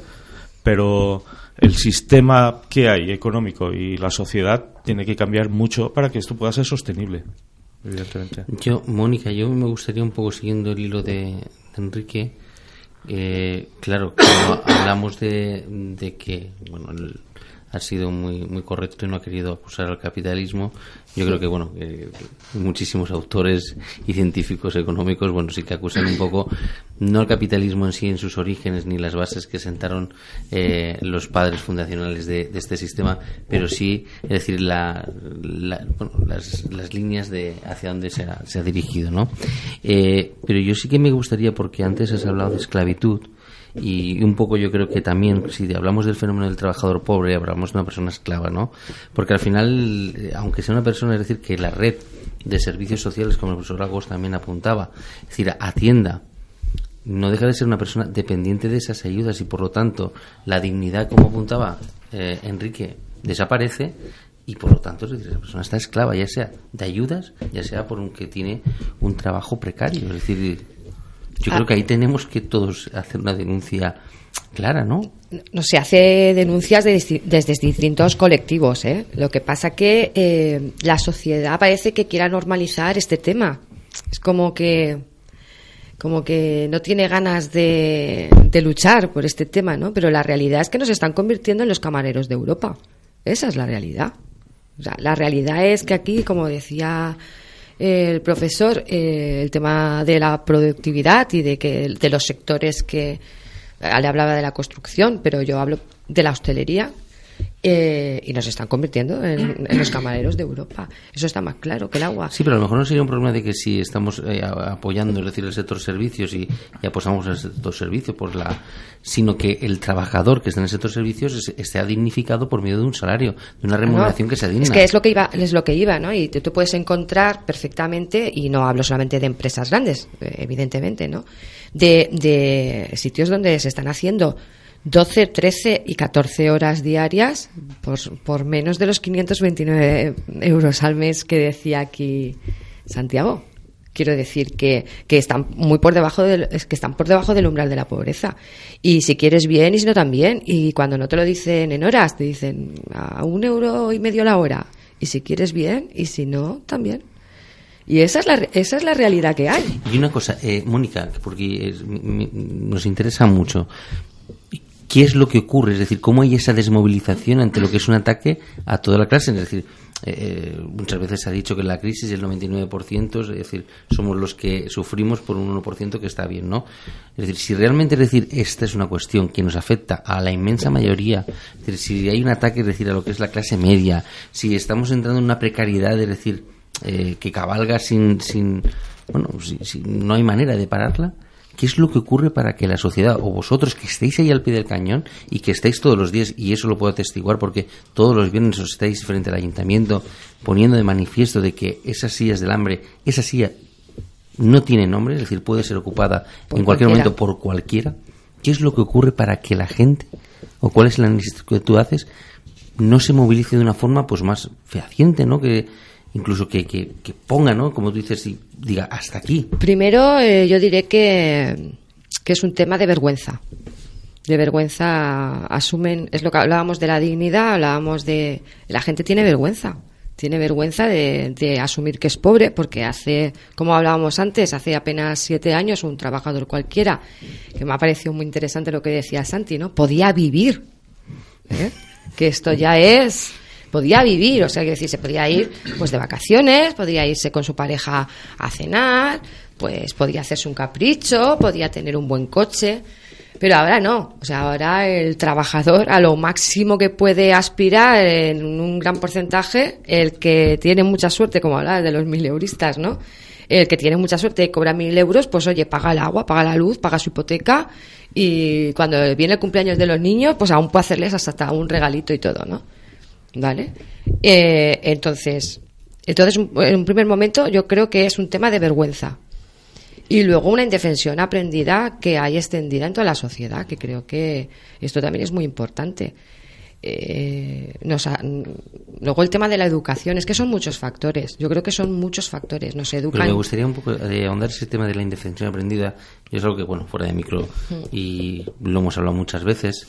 pero 0.63 1.23
el 1.57 1.75
sistema 1.75 2.61
que 2.69 2.89
hay 2.89 3.11
económico 3.11 3.71
y 3.73 3.97
la 3.97 4.09
sociedad 4.11 4.65
tiene 4.83 5.05
que 5.05 5.15
cambiar 5.15 5.49
mucho 5.49 5.91
para 5.93 6.09
que 6.09 6.19
esto 6.19 6.35
pueda 6.35 6.51
ser 6.51 6.65
sostenible 6.65 7.23
evidentemente 7.83 8.45
Yo, 8.61 8.83
Mónica, 8.87 9.31
yo 9.31 9.49
me 9.49 9.65
gustaría 9.65 10.03
un 10.03 10.11
poco 10.11 10.31
siguiendo 10.31 10.71
el 10.71 10.79
hilo 10.79 11.01
de, 11.01 11.13
de 11.13 11.43
Enrique. 11.77 12.33
eh, 13.07 13.69
claro, 13.79 14.13
cuando 14.15 14.63
hablamos 14.65 15.19
de, 15.19 15.63
de 15.67 16.15
que, 16.15 16.51
bueno, 16.69 16.91
el- 16.91 17.19
ha 17.71 17.79
sido 17.79 18.09
muy 18.09 18.45
muy 18.45 18.63
correcto 18.63 19.05
y 19.05 19.09
no 19.09 19.17
ha 19.17 19.21
querido 19.21 19.53
acusar 19.53 19.85
al 19.87 19.99
capitalismo. 19.99 20.73
Yo 21.19 21.25
creo 21.27 21.39
que, 21.39 21.47
bueno, 21.47 21.71
que 21.73 22.09
muchísimos 22.53 23.11
autores 23.11 23.75
y 24.07 24.13
científicos 24.13 24.75
económicos, 24.75 25.31
bueno, 25.31 25.49
sí 25.49 25.63
que 25.63 25.73
acusan 25.73 26.05
un 26.07 26.17
poco, 26.17 26.49
no 26.99 27.19
al 27.21 27.27
capitalismo 27.27 27.85
en 27.85 27.93
sí, 27.93 28.07
en 28.07 28.17
sus 28.17 28.37
orígenes, 28.37 28.85
ni 28.85 28.97
las 28.97 29.15
bases 29.15 29.47
que 29.47 29.59
sentaron 29.59 30.13
eh, 30.51 30.97
los 31.01 31.27
padres 31.27 31.61
fundacionales 31.61 32.25
de, 32.25 32.45
de 32.47 32.59
este 32.59 32.77
sistema, 32.77 33.19
pero 33.47 33.67
sí, 33.67 34.05
es 34.23 34.29
decir, 34.29 34.61
la, 34.61 35.07
la- 35.41 35.85
bueno, 35.97 36.13
las, 36.25 36.71
las 36.71 36.93
líneas 36.93 37.29
de 37.29 37.55
hacia 37.65 37.89
dónde 37.89 38.09
se 38.09 38.23
ha, 38.23 38.45
se 38.45 38.59
ha 38.59 38.63
dirigido, 38.63 39.11
¿no? 39.11 39.29
Eh, 39.83 40.33
pero 40.45 40.59
yo 40.59 40.73
sí 40.75 40.87
que 40.89 40.99
me 40.99 41.11
gustaría, 41.11 41.53
porque 41.53 41.83
antes 41.83 42.11
has 42.11 42.25
hablado 42.25 42.51
de 42.51 42.57
esclavitud, 42.57 43.21
y 43.75 44.23
un 44.23 44.35
poco 44.35 44.57
yo 44.57 44.71
creo 44.71 44.89
que 44.89 45.01
también 45.01 45.49
si 45.49 45.71
hablamos 45.73 46.05
del 46.05 46.15
fenómeno 46.15 46.47
del 46.47 46.55
trabajador 46.55 47.03
pobre 47.03 47.35
hablamos 47.35 47.71
de 47.71 47.77
una 47.77 47.85
persona 47.85 48.09
esclava 48.09 48.49
no 48.49 48.71
porque 49.13 49.33
al 49.33 49.39
final 49.39 50.13
eh, 50.15 50.31
aunque 50.35 50.61
sea 50.61 50.73
una 50.73 50.83
persona 50.83 51.13
es 51.13 51.19
decir 51.19 51.39
que 51.39 51.57
la 51.57 51.69
red 51.69 51.95
de 52.43 52.59
servicios 52.59 53.01
sociales 53.01 53.37
como 53.37 53.51
el 53.51 53.57
profesor 53.57 53.79
Lagos 53.79 54.07
también 54.07 54.33
apuntaba 54.33 54.91
es 55.23 55.29
decir 55.29 55.53
atienda 55.59 56.23
no 57.05 57.29
deja 57.31 57.45
de 57.45 57.53
ser 57.53 57.67
una 57.67 57.77
persona 57.77 58.05
dependiente 58.05 58.69
de 58.69 58.77
esas 58.77 59.05
ayudas 59.05 59.39
y 59.41 59.45
por 59.45 59.61
lo 59.61 59.69
tanto 59.69 60.13
la 60.45 60.59
dignidad 60.59 61.07
como 61.07 61.27
apuntaba 61.27 61.77
eh, 62.11 62.39
Enrique 62.43 62.97
desaparece 63.21 63.93
y 64.45 64.55
por 64.55 64.71
lo 64.71 64.79
tanto 64.79 65.05
es 65.05 65.11
decir, 65.11 65.27
esa 65.27 65.39
persona 65.39 65.61
está 65.61 65.77
esclava 65.77 66.15
ya 66.15 66.27
sea 66.27 66.51
de 66.73 66.85
ayudas 66.85 67.33
ya 67.53 67.63
sea 67.63 67.85
por 67.85 67.99
un 67.99 68.09
que 68.09 68.25
tiene 68.25 68.63
un 68.99 69.15
trabajo 69.15 69.59
precario 69.59 70.07
es 70.07 70.13
decir 70.13 70.78
yo 71.39 71.51
Ah. 71.51 71.55
creo 71.55 71.65
que 71.65 71.73
ahí 71.73 71.83
tenemos 71.83 72.25
que 72.27 72.41
todos 72.41 72.89
hacer 72.93 73.21
una 73.21 73.33
denuncia 73.33 73.95
clara, 74.53 74.83
¿no? 74.85 75.01
no 75.51 75.61
se 75.61 75.77
hace 75.77 76.33
denuncias 76.35 76.83
de 76.83 77.21
desde 77.23 77.53
distintos 77.61 78.15
colectivos. 78.15 78.83
¿eh? 78.85 79.05
Lo 79.13 79.29
que 79.29 79.41
pasa 79.41 79.71
que 79.71 80.11
eh, 80.15 80.71
la 80.81 80.97
sociedad 80.97 81.59
parece 81.59 81.93
que 81.93 82.07
quiera 82.07 82.27
normalizar 82.29 82.97
este 82.97 83.17
tema. 83.17 83.59
Es 84.11 84.19
como 84.19 84.53
que 84.53 84.97
como 85.99 86.23
que 86.23 86.67
no 86.71 86.81
tiene 86.81 87.07
ganas 87.09 87.51
de, 87.51 88.29
de 88.49 88.61
luchar 88.61 89.11
por 89.11 89.25
este 89.25 89.45
tema, 89.45 89.75
¿no? 89.75 89.93
Pero 89.93 90.09
la 90.09 90.23
realidad 90.23 90.61
es 90.61 90.69
que 90.69 90.77
nos 90.77 90.89
están 90.89 91.11
convirtiendo 91.11 91.63
en 91.63 91.69
los 91.69 91.81
camareros 91.81 92.29
de 92.29 92.35
Europa. 92.35 92.77
Esa 93.25 93.49
es 93.49 93.57
la 93.57 93.65
realidad. 93.65 94.13
O 94.79 94.83
sea, 94.83 94.95
la 94.97 95.13
realidad 95.13 95.65
es 95.65 95.83
que 95.83 95.93
aquí, 95.93 96.23
como 96.23 96.47
decía 96.47 97.17
el 97.79 98.21
profesor, 98.21 98.83
eh, 98.85 99.41
el 99.41 99.49
tema 99.49 100.03
de 100.03 100.19
la 100.19 100.43
productividad 100.43 101.31
y 101.31 101.41
de 101.41 101.57
que 101.57 101.87
de 101.87 102.09
los 102.09 102.23
sectores 102.23 102.83
que 102.83 103.11
eh, 103.11 103.19
le 103.79 104.07
hablaba 104.07 104.35
de 104.35 104.41
la 104.41 104.51
construcción, 104.51 105.21
pero 105.23 105.41
yo 105.41 105.59
hablo 105.59 105.79
de 106.07 106.23
la 106.23 106.31
hostelería. 106.31 106.91
Eh, 107.61 108.21
y 108.25 108.31
nos 108.33 108.47
están 108.47 108.67
convirtiendo 108.67 109.23
en, 109.23 109.65
en 109.69 109.77
los 109.77 109.89
camareros 109.89 110.37
de 110.37 110.43
Europa. 110.43 110.87
Eso 111.13 111.25
está 111.25 111.41
más 111.41 111.55
claro 111.55 111.89
que 111.89 111.97
el 111.97 112.05
agua. 112.05 112.29
Sí, 112.31 112.43
pero 112.43 112.55
a 112.55 112.59
lo 112.59 112.63
mejor 112.63 112.77
no 112.79 112.85
sería 112.85 113.01
un 113.01 113.07
problema 113.07 113.31
de 113.33 113.43
que 113.43 113.53
si 113.53 113.79
estamos 113.81 114.21
eh, 114.25 114.41
apoyando, 114.43 115.19
es 115.19 115.25
decir, 115.25 115.43
el 115.43 115.53
sector 115.53 115.79
servicios 115.79 116.33
y, 116.33 116.47
y 116.81 116.87
apostamos 116.87 117.27
al 117.27 117.37
sector 117.37 117.73
servicios, 117.73 118.15
por 118.15 118.35
la, 118.35 118.61
sino 119.01 119.35
que 119.37 119.59
el 119.61 119.79
trabajador 119.79 120.41
que 120.41 120.49
está 120.49 120.61
en 120.61 120.63
el 120.65 120.69
sector 120.69 120.91
servicios 120.91 121.33
es- 121.35 121.53
esté 121.57 121.85
dignificado 121.85 122.47
por 122.47 122.61
medio 122.61 122.77
de 122.77 122.83
un 122.83 122.93
salario, 122.93 123.33
de 123.61 123.67
una 123.67 123.77
remuneración 123.77 124.27
No, 124.27 124.29
que 124.29 124.35
sea 124.37 124.47
digna. 124.49 124.63
Es 124.63 124.71
que 124.71 124.83
es 124.83 124.93
lo 124.93 125.01
que 125.01 125.09
iba, 125.09 125.29
es 125.33 125.51
lo 125.53 125.63
que 125.63 125.73
iba, 125.75 125.99
¿no? 125.99 126.13
Y 126.13 126.29
tú, 126.29 126.39
tú 126.41 126.53
puedes 126.53 126.73
encontrar 126.73 127.45
perfectamente, 127.45 128.31
y 128.33 128.49
no 128.49 128.65
hablo 128.67 128.83
solamente 128.83 129.19
de 129.19 129.25
empresas 129.25 129.69
grandes, 129.69 130.07
eh, 130.21 130.35
evidentemente, 130.39 131.07
¿no? 131.07 131.25
De, 131.73 132.09
de 132.11 132.95
sitios 132.95 133.29
donde 133.29 133.59
se 133.59 133.67
están 133.67 133.87
haciendo 133.87 134.35
12, 134.85 135.27
13 135.27 135.83
y 135.85 135.95
14 135.95 136.51
horas 136.51 136.83
diarias 136.83 137.49
por, 137.81 137.99
por 138.19 138.45
menos 138.45 138.79
de 138.79 138.85
los 138.85 138.99
529 138.99 140.15
euros 140.41 140.83
al 140.83 140.95
mes 140.95 141.25
que 141.25 141.37
decía 141.37 141.81
aquí 141.81 142.35
Santiago. 142.85 143.43
Quiero 143.91 144.15
decir 144.15 144.55
que, 144.55 144.85
que 145.07 145.17
están 145.17 145.47
muy 145.55 145.79
por 145.79 145.93
debajo 145.93 146.23
del, 146.23 146.47
que 146.47 146.75
están 146.75 146.95
por 146.95 147.07
debajo 147.07 147.33
del 147.33 147.47
umbral 147.47 147.69
de 147.69 147.75
la 147.75 147.87
pobreza. 147.87 148.37
Y 148.81 149.01
si 149.01 149.17
quieres 149.17 149.47
bien 149.47 149.73
y 149.73 149.79
si 149.79 149.85
no 149.85 149.93
también. 149.93 150.41
Y 150.45 150.71
cuando 150.73 150.97
no 150.97 151.07
te 151.07 151.17
lo 151.17 151.25
dicen 151.25 151.71
en 151.71 151.83
horas, 151.83 152.15
te 152.15 152.23
dicen 152.23 152.75
a 152.93 153.25
un 153.25 153.43
euro 153.43 153.91
y 153.91 153.99
medio 153.99 154.23
la 154.23 154.37
hora. 154.37 154.67
Y 154.99 155.07
si 155.07 155.21
quieres 155.21 155.51
bien 155.51 155.89
y 155.93 156.05
si 156.05 156.25
no, 156.25 156.61
también. 156.65 157.03
Y 157.87 157.99
esa 158.01 158.19
es 158.19 158.27
la, 158.27 158.35
esa 158.53 158.77
es 158.77 158.83
la 158.83 158.93
realidad 158.93 159.35
que 159.35 159.49
hay. 159.49 159.81
Y 159.91 159.97
una 159.97 160.11
cosa, 160.11 160.37
eh, 160.43 160.63
Mónica, 160.65 161.09
porque 161.23 161.73
nos 161.83 162.85
interesa 162.85 163.25
mucho. 163.25 163.67
¿Qué 164.89 165.03
es 165.03 165.15
lo 165.15 165.27
que 165.27 165.37
ocurre? 165.37 165.73
Es 165.73 165.79
decir, 165.79 166.01
¿cómo 166.01 166.23
hay 166.23 166.33
esa 166.33 166.51
desmovilización 166.51 167.39
ante 167.39 167.61
lo 167.61 167.69
que 167.69 167.77
es 167.77 167.87
un 167.87 167.93
ataque 167.93 168.39
a 168.65 168.79
toda 168.79 168.97
la 168.97 169.07
clase? 169.07 169.29
Es 169.31 169.37
decir, 169.37 169.63
eh, 170.01 170.59
muchas 170.59 170.99
veces 170.99 171.21
se 171.21 171.29
ha 171.29 171.31
dicho 171.31 171.55
que 171.55 171.61
la 171.61 171.77
crisis 171.77 172.09
el 172.11 172.23
99%, 172.23 173.21
es 173.21 173.27
decir, 173.27 173.67
somos 173.91 174.17
los 174.17 174.33
que 174.33 174.67
sufrimos 174.67 175.19
por 175.21 175.37
un 175.37 175.61
1% 175.61 175.99
que 175.99 176.07
está 176.07 176.25
bien, 176.25 176.49
¿no? 176.49 176.65
Es 177.11 177.27
decir, 177.27 177.35
si 177.35 177.53
realmente, 177.53 177.93
es 177.93 177.99
decir, 177.99 178.29
esta 178.31 178.65
es 178.65 178.73
una 178.73 178.87
cuestión 178.87 179.29
que 179.29 179.43
nos 179.43 179.55
afecta 179.55 179.95
a 180.03 180.19
la 180.21 180.31
inmensa 180.31 180.71
mayoría, 180.71 181.23
es 181.59 181.65
decir, 181.67 181.77
si 181.77 182.09
hay 182.09 182.23
un 182.23 182.29
ataque, 182.29 182.61
es 182.61 182.65
decir, 182.65 182.89
a 182.89 182.93
lo 182.93 183.03
que 183.03 183.11
es 183.11 183.19
la 183.19 183.27
clase 183.27 183.57
media, 183.57 184.03
si 184.31 184.55
estamos 184.55 184.89
entrando 184.89 185.19
en 185.19 185.25
una 185.25 185.37
precariedad, 185.37 185.99
es 185.99 186.07
decir, 186.07 186.45
eh, 186.83 187.17
que 187.19 187.31
cabalga 187.31 187.77
sin, 187.77 188.21
sin 188.21 188.63
bueno, 189.11 189.29
si, 189.39 189.59
si 189.61 189.81
no 189.81 190.15
hay 190.15 190.23
manera 190.23 190.55
de 190.55 190.65
pararla, 190.65 191.13
¿qué 191.59 191.65
es 191.65 191.77
lo 191.77 191.91
que 191.91 191.99
ocurre 191.99 192.29
para 192.29 192.55
que 192.55 192.69
la 192.69 192.77
sociedad, 192.77 193.17
o 193.19 193.31
vosotros 193.31 193.75
que 193.75 193.85
estéis 193.85 194.17
ahí 194.19 194.31
al 194.31 194.41
pie 194.41 194.53
del 194.53 194.63
cañón 194.63 195.03
y 195.29 195.41
que 195.41 195.51
estáis 195.51 195.81
todos 195.81 195.97
los 195.97 196.09
días, 196.09 196.33
y 196.37 196.53
eso 196.53 196.69
lo 196.69 196.77
puedo 196.77 196.93
atestiguar 196.93 197.37
porque 197.37 197.67
todos 197.93 198.15
los 198.15 198.31
viernes 198.31 198.59
os 198.59 198.71
estáis 198.71 199.03
frente 199.05 199.29
al 199.29 199.35
ayuntamiento 199.35 200.01
poniendo 200.41 200.77
de 200.77 200.83
manifiesto 200.83 201.41
de 201.41 201.53
que 201.53 201.81
esas 201.83 202.13
sillas 202.13 202.39
del 202.39 202.51
hambre, 202.51 202.83
esa 203.03 203.21
silla 203.21 203.51
no 204.37 204.63
tiene 204.63 204.87
nombre, 204.87 205.15
es 205.15 205.19
decir, 205.19 205.43
puede 205.43 205.65
ser 205.65 205.75
ocupada 205.75 206.23
Por 206.47 206.59
en 206.59 206.63
cualquier 206.63 206.87
cualquiera. 206.87 207.09
momento 207.09 207.15
por 207.17 207.39
cualquiera, 207.39 207.93
¿qué 208.41 208.51
es 208.51 208.61
lo 208.61 208.73
que 208.73 208.79
ocurre 208.79 209.11
para 209.11 209.41
que 209.41 209.53
la 209.55 209.67
gente, 209.67 210.07
o 210.61 210.69
cuál 210.69 210.87
es 210.87 210.97
el 210.97 211.05
análisis 211.05 211.43
que 211.43 211.59
tú 211.59 211.77
haces, 211.77 212.07
no 212.77 213.01
se 213.01 213.11
movilice 213.11 213.57
de 213.57 213.63
una 213.63 213.73
forma 213.73 214.07
pues 214.07 214.23
más 214.23 214.49
fehaciente, 214.63 215.25
¿no? 215.25 215.41
Que 215.41 215.67
incluso 216.13 216.47
que, 216.47 216.65
que, 216.65 217.13
ponga, 217.27 217.53
¿no? 217.53 217.73
Como 217.73 217.91
tú 217.91 217.97
dices, 217.97 218.25
y 218.27 218.37
diga, 218.57 218.85
hasta 218.85 219.19
aquí. 219.19 219.47
Primero, 219.59 220.19
eh, 220.19 220.47
yo 220.47 220.59
diré 220.59 220.83
que, 220.83 221.73
que 222.23 222.33
es 222.33 222.43
un 222.43 222.53
tema 222.53 222.77
de 222.77 222.85
vergüenza. 222.85 223.41
De 224.25 224.37
vergüenza 224.37 225.45
asumen, 225.47 226.09
es 226.11 226.23
lo 226.23 226.31
que 226.31 226.37
hablábamos 226.37 226.79
de 226.79 226.87
la 226.87 226.99
dignidad, 226.99 227.53
hablábamos 227.53 228.05
de. 228.05 228.41
La 228.67 228.81
gente 228.81 229.03
tiene 229.03 229.23
vergüenza. 229.23 229.77
Tiene 230.15 230.37
vergüenza 230.37 230.85
de, 230.85 231.33
de 231.33 231.61
asumir 231.61 231.97
que 231.97 232.07
es 232.07 232.17
pobre, 232.17 232.51
porque 232.51 232.83
hace, 232.83 233.31
como 233.55 233.73
hablábamos 233.73 234.19
antes, 234.19 234.53
hace 234.53 234.75
apenas 234.75 235.19
siete 235.19 235.53
años, 235.53 235.85
un 235.85 235.95
trabajador 235.95 236.45
cualquiera, 236.45 236.99
que 237.57 237.63
me 237.63 237.71
ha 237.71 237.77
parecido 237.77 238.11
muy 238.11 238.25
interesante 238.25 238.69
lo 238.69 238.81
que 238.81 238.89
decía 238.89 239.23
Santi, 239.23 239.57
¿no? 239.57 239.73
Podía 239.73 240.11
vivir. 240.11 240.61
¿eh? 241.49 241.71
Que 242.17 242.27
esto 242.27 242.51
ya 242.51 242.77
es 242.77 243.31
podía 243.71 244.03
vivir, 244.03 244.43
o 244.43 244.49
sea, 244.49 244.63
que 244.63 244.71
decir, 244.71 244.89
se 244.89 244.97
podía 244.97 245.27
ir 245.29 245.51
pues 245.77 245.91
de 245.91 245.97
vacaciones, 245.97 246.73
podía 246.73 247.05
irse 247.05 247.31
con 247.31 247.43
su 247.43 247.55
pareja 247.55 248.07
a 248.37 248.49
cenar, 248.49 249.21
pues 249.57 249.93
podía 249.93 250.21
hacerse 250.21 250.47
un 250.47 250.55
capricho, 250.55 251.37
podía 251.39 251.69
tener 251.69 251.95
un 251.97 252.07
buen 252.07 252.27
coche, 252.27 252.81
pero 253.39 253.55
ahora 253.55 253.79
no, 253.79 254.15
o 254.19 254.25
sea, 254.25 254.41
ahora 254.41 254.87
el 254.87 255.15
trabajador 255.17 255.89
a 255.89 255.99
lo 255.99 256.15
máximo 256.15 256.77
que 256.77 256.89
puede 256.89 257.33
aspirar 257.33 258.05
en 258.05 258.43
un 258.43 258.79
gran 258.79 258.97
porcentaje, 258.97 259.79
el 259.85 260.13
que 260.13 260.57
tiene 260.59 260.83
mucha 260.83 261.09
suerte, 261.09 261.39
como 261.39 261.57
hablaba 261.57 261.81
de 261.81 261.91
los 261.91 262.05
mil 262.05 262.25
euristas, 262.25 262.77
¿no? 262.77 262.99
El 263.47 263.67
que 263.67 263.77
tiene 263.77 263.97
mucha 263.97 264.17
suerte 264.17 264.43
y 264.43 264.49
cobra 264.49 264.73
mil 264.73 264.95
euros, 264.97 265.27
pues 265.27 265.47
oye, 265.47 265.65
paga 265.65 265.91
el 265.91 265.99
agua, 265.99 266.25
paga 266.25 266.43
la 266.43 266.55
luz, 266.55 266.77
paga 266.77 266.99
su 266.99 267.09
hipoteca 267.09 267.69
y 268.13 268.73
cuando 268.73 269.15
viene 269.15 269.33
el 269.33 269.39
cumpleaños 269.39 269.77
de 269.77 269.85
los 269.85 269.99
niños, 269.99 270.35
pues 270.37 270.51
aún 270.51 270.69
puede 270.69 270.81
hacerles 270.81 271.13
hasta 271.13 271.51
un 271.51 271.67
regalito 271.69 272.13
y 272.13 272.19
todo, 272.19 272.45
¿no? 272.45 272.61
¿Vale? 273.35 273.71
Eh, 274.23 274.79
entonces, 274.83 275.61
entonces, 276.05 276.37
en 276.37 276.75
un 276.75 276.85
primer 276.85 277.05
momento, 277.05 277.47
yo 277.47 277.67
creo 277.67 277.89
que 277.89 278.05
es 278.05 278.17
un 278.17 278.29
tema 278.29 278.49
de 278.49 278.59
vergüenza. 278.59 279.17
Y 280.07 280.23
luego 280.23 280.49
una 280.49 280.63
indefensión 280.63 281.19
aprendida 281.19 281.99
que 282.01 282.17
hay 282.17 282.37
extendida 282.37 282.87
en 282.87 282.93
toda 282.93 283.05
la 283.05 283.13
sociedad, 283.13 283.67
que 283.67 283.77
creo 283.77 284.07
que 284.07 284.49
esto 284.81 285.01
también 285.01 285.23
es 285.23 285.31
muy 285.31 285.43
importante. 285.43 286.15
Eh, 286.81 287.73
nos 287.83 288.07
ha- 288.07 288.21
luego 289.01 289.21
el 289.21 289.29
tema 289.29 289.49
de 289.49 289.57
la 289.57 289.65
educación, 289.65 290.17
es 290.17 290.25
que 290.25 290.33
son 290.33 290.47
muchos 290.47 290.77
factores. 290.77 291.35
Yo 291.37 291.49
creo 291.49 291.61
que 291.61 291.71
son 291.71 291.91
muchos 291.93 292.29
factores. 292.29 292.75
Nos 292.75 292.93
educan. 292.93 293.19
Pero 293.21 293.31
me 293.31 293.35
gustaría 293.37 293.65
un 293.65 293.73
poco 293.73 293.93
de 293.93 294.25
ahondar 294.25 294.49
ese 294.49 294.65
tema 294.65 294.87
de 294.87 294.95
la 294.95 295.01
indefensión 295.01 295.49
aprendida. 295.49 295.95
Y 296.31 296.37
es 296.37 296.43
algo 296.43 296.55
que, 296.55 296.63
bueno, 296.63 296.87
fuera 296.87 297.05
de 297.05 297.13
micro, 297.13 297.47
y 297.91 298.45
lo 298.61 298.79
hemos 298.79 298.97
hablado 298.97 299.15
muchas 299.15 299.43
veces. 299.43 299.87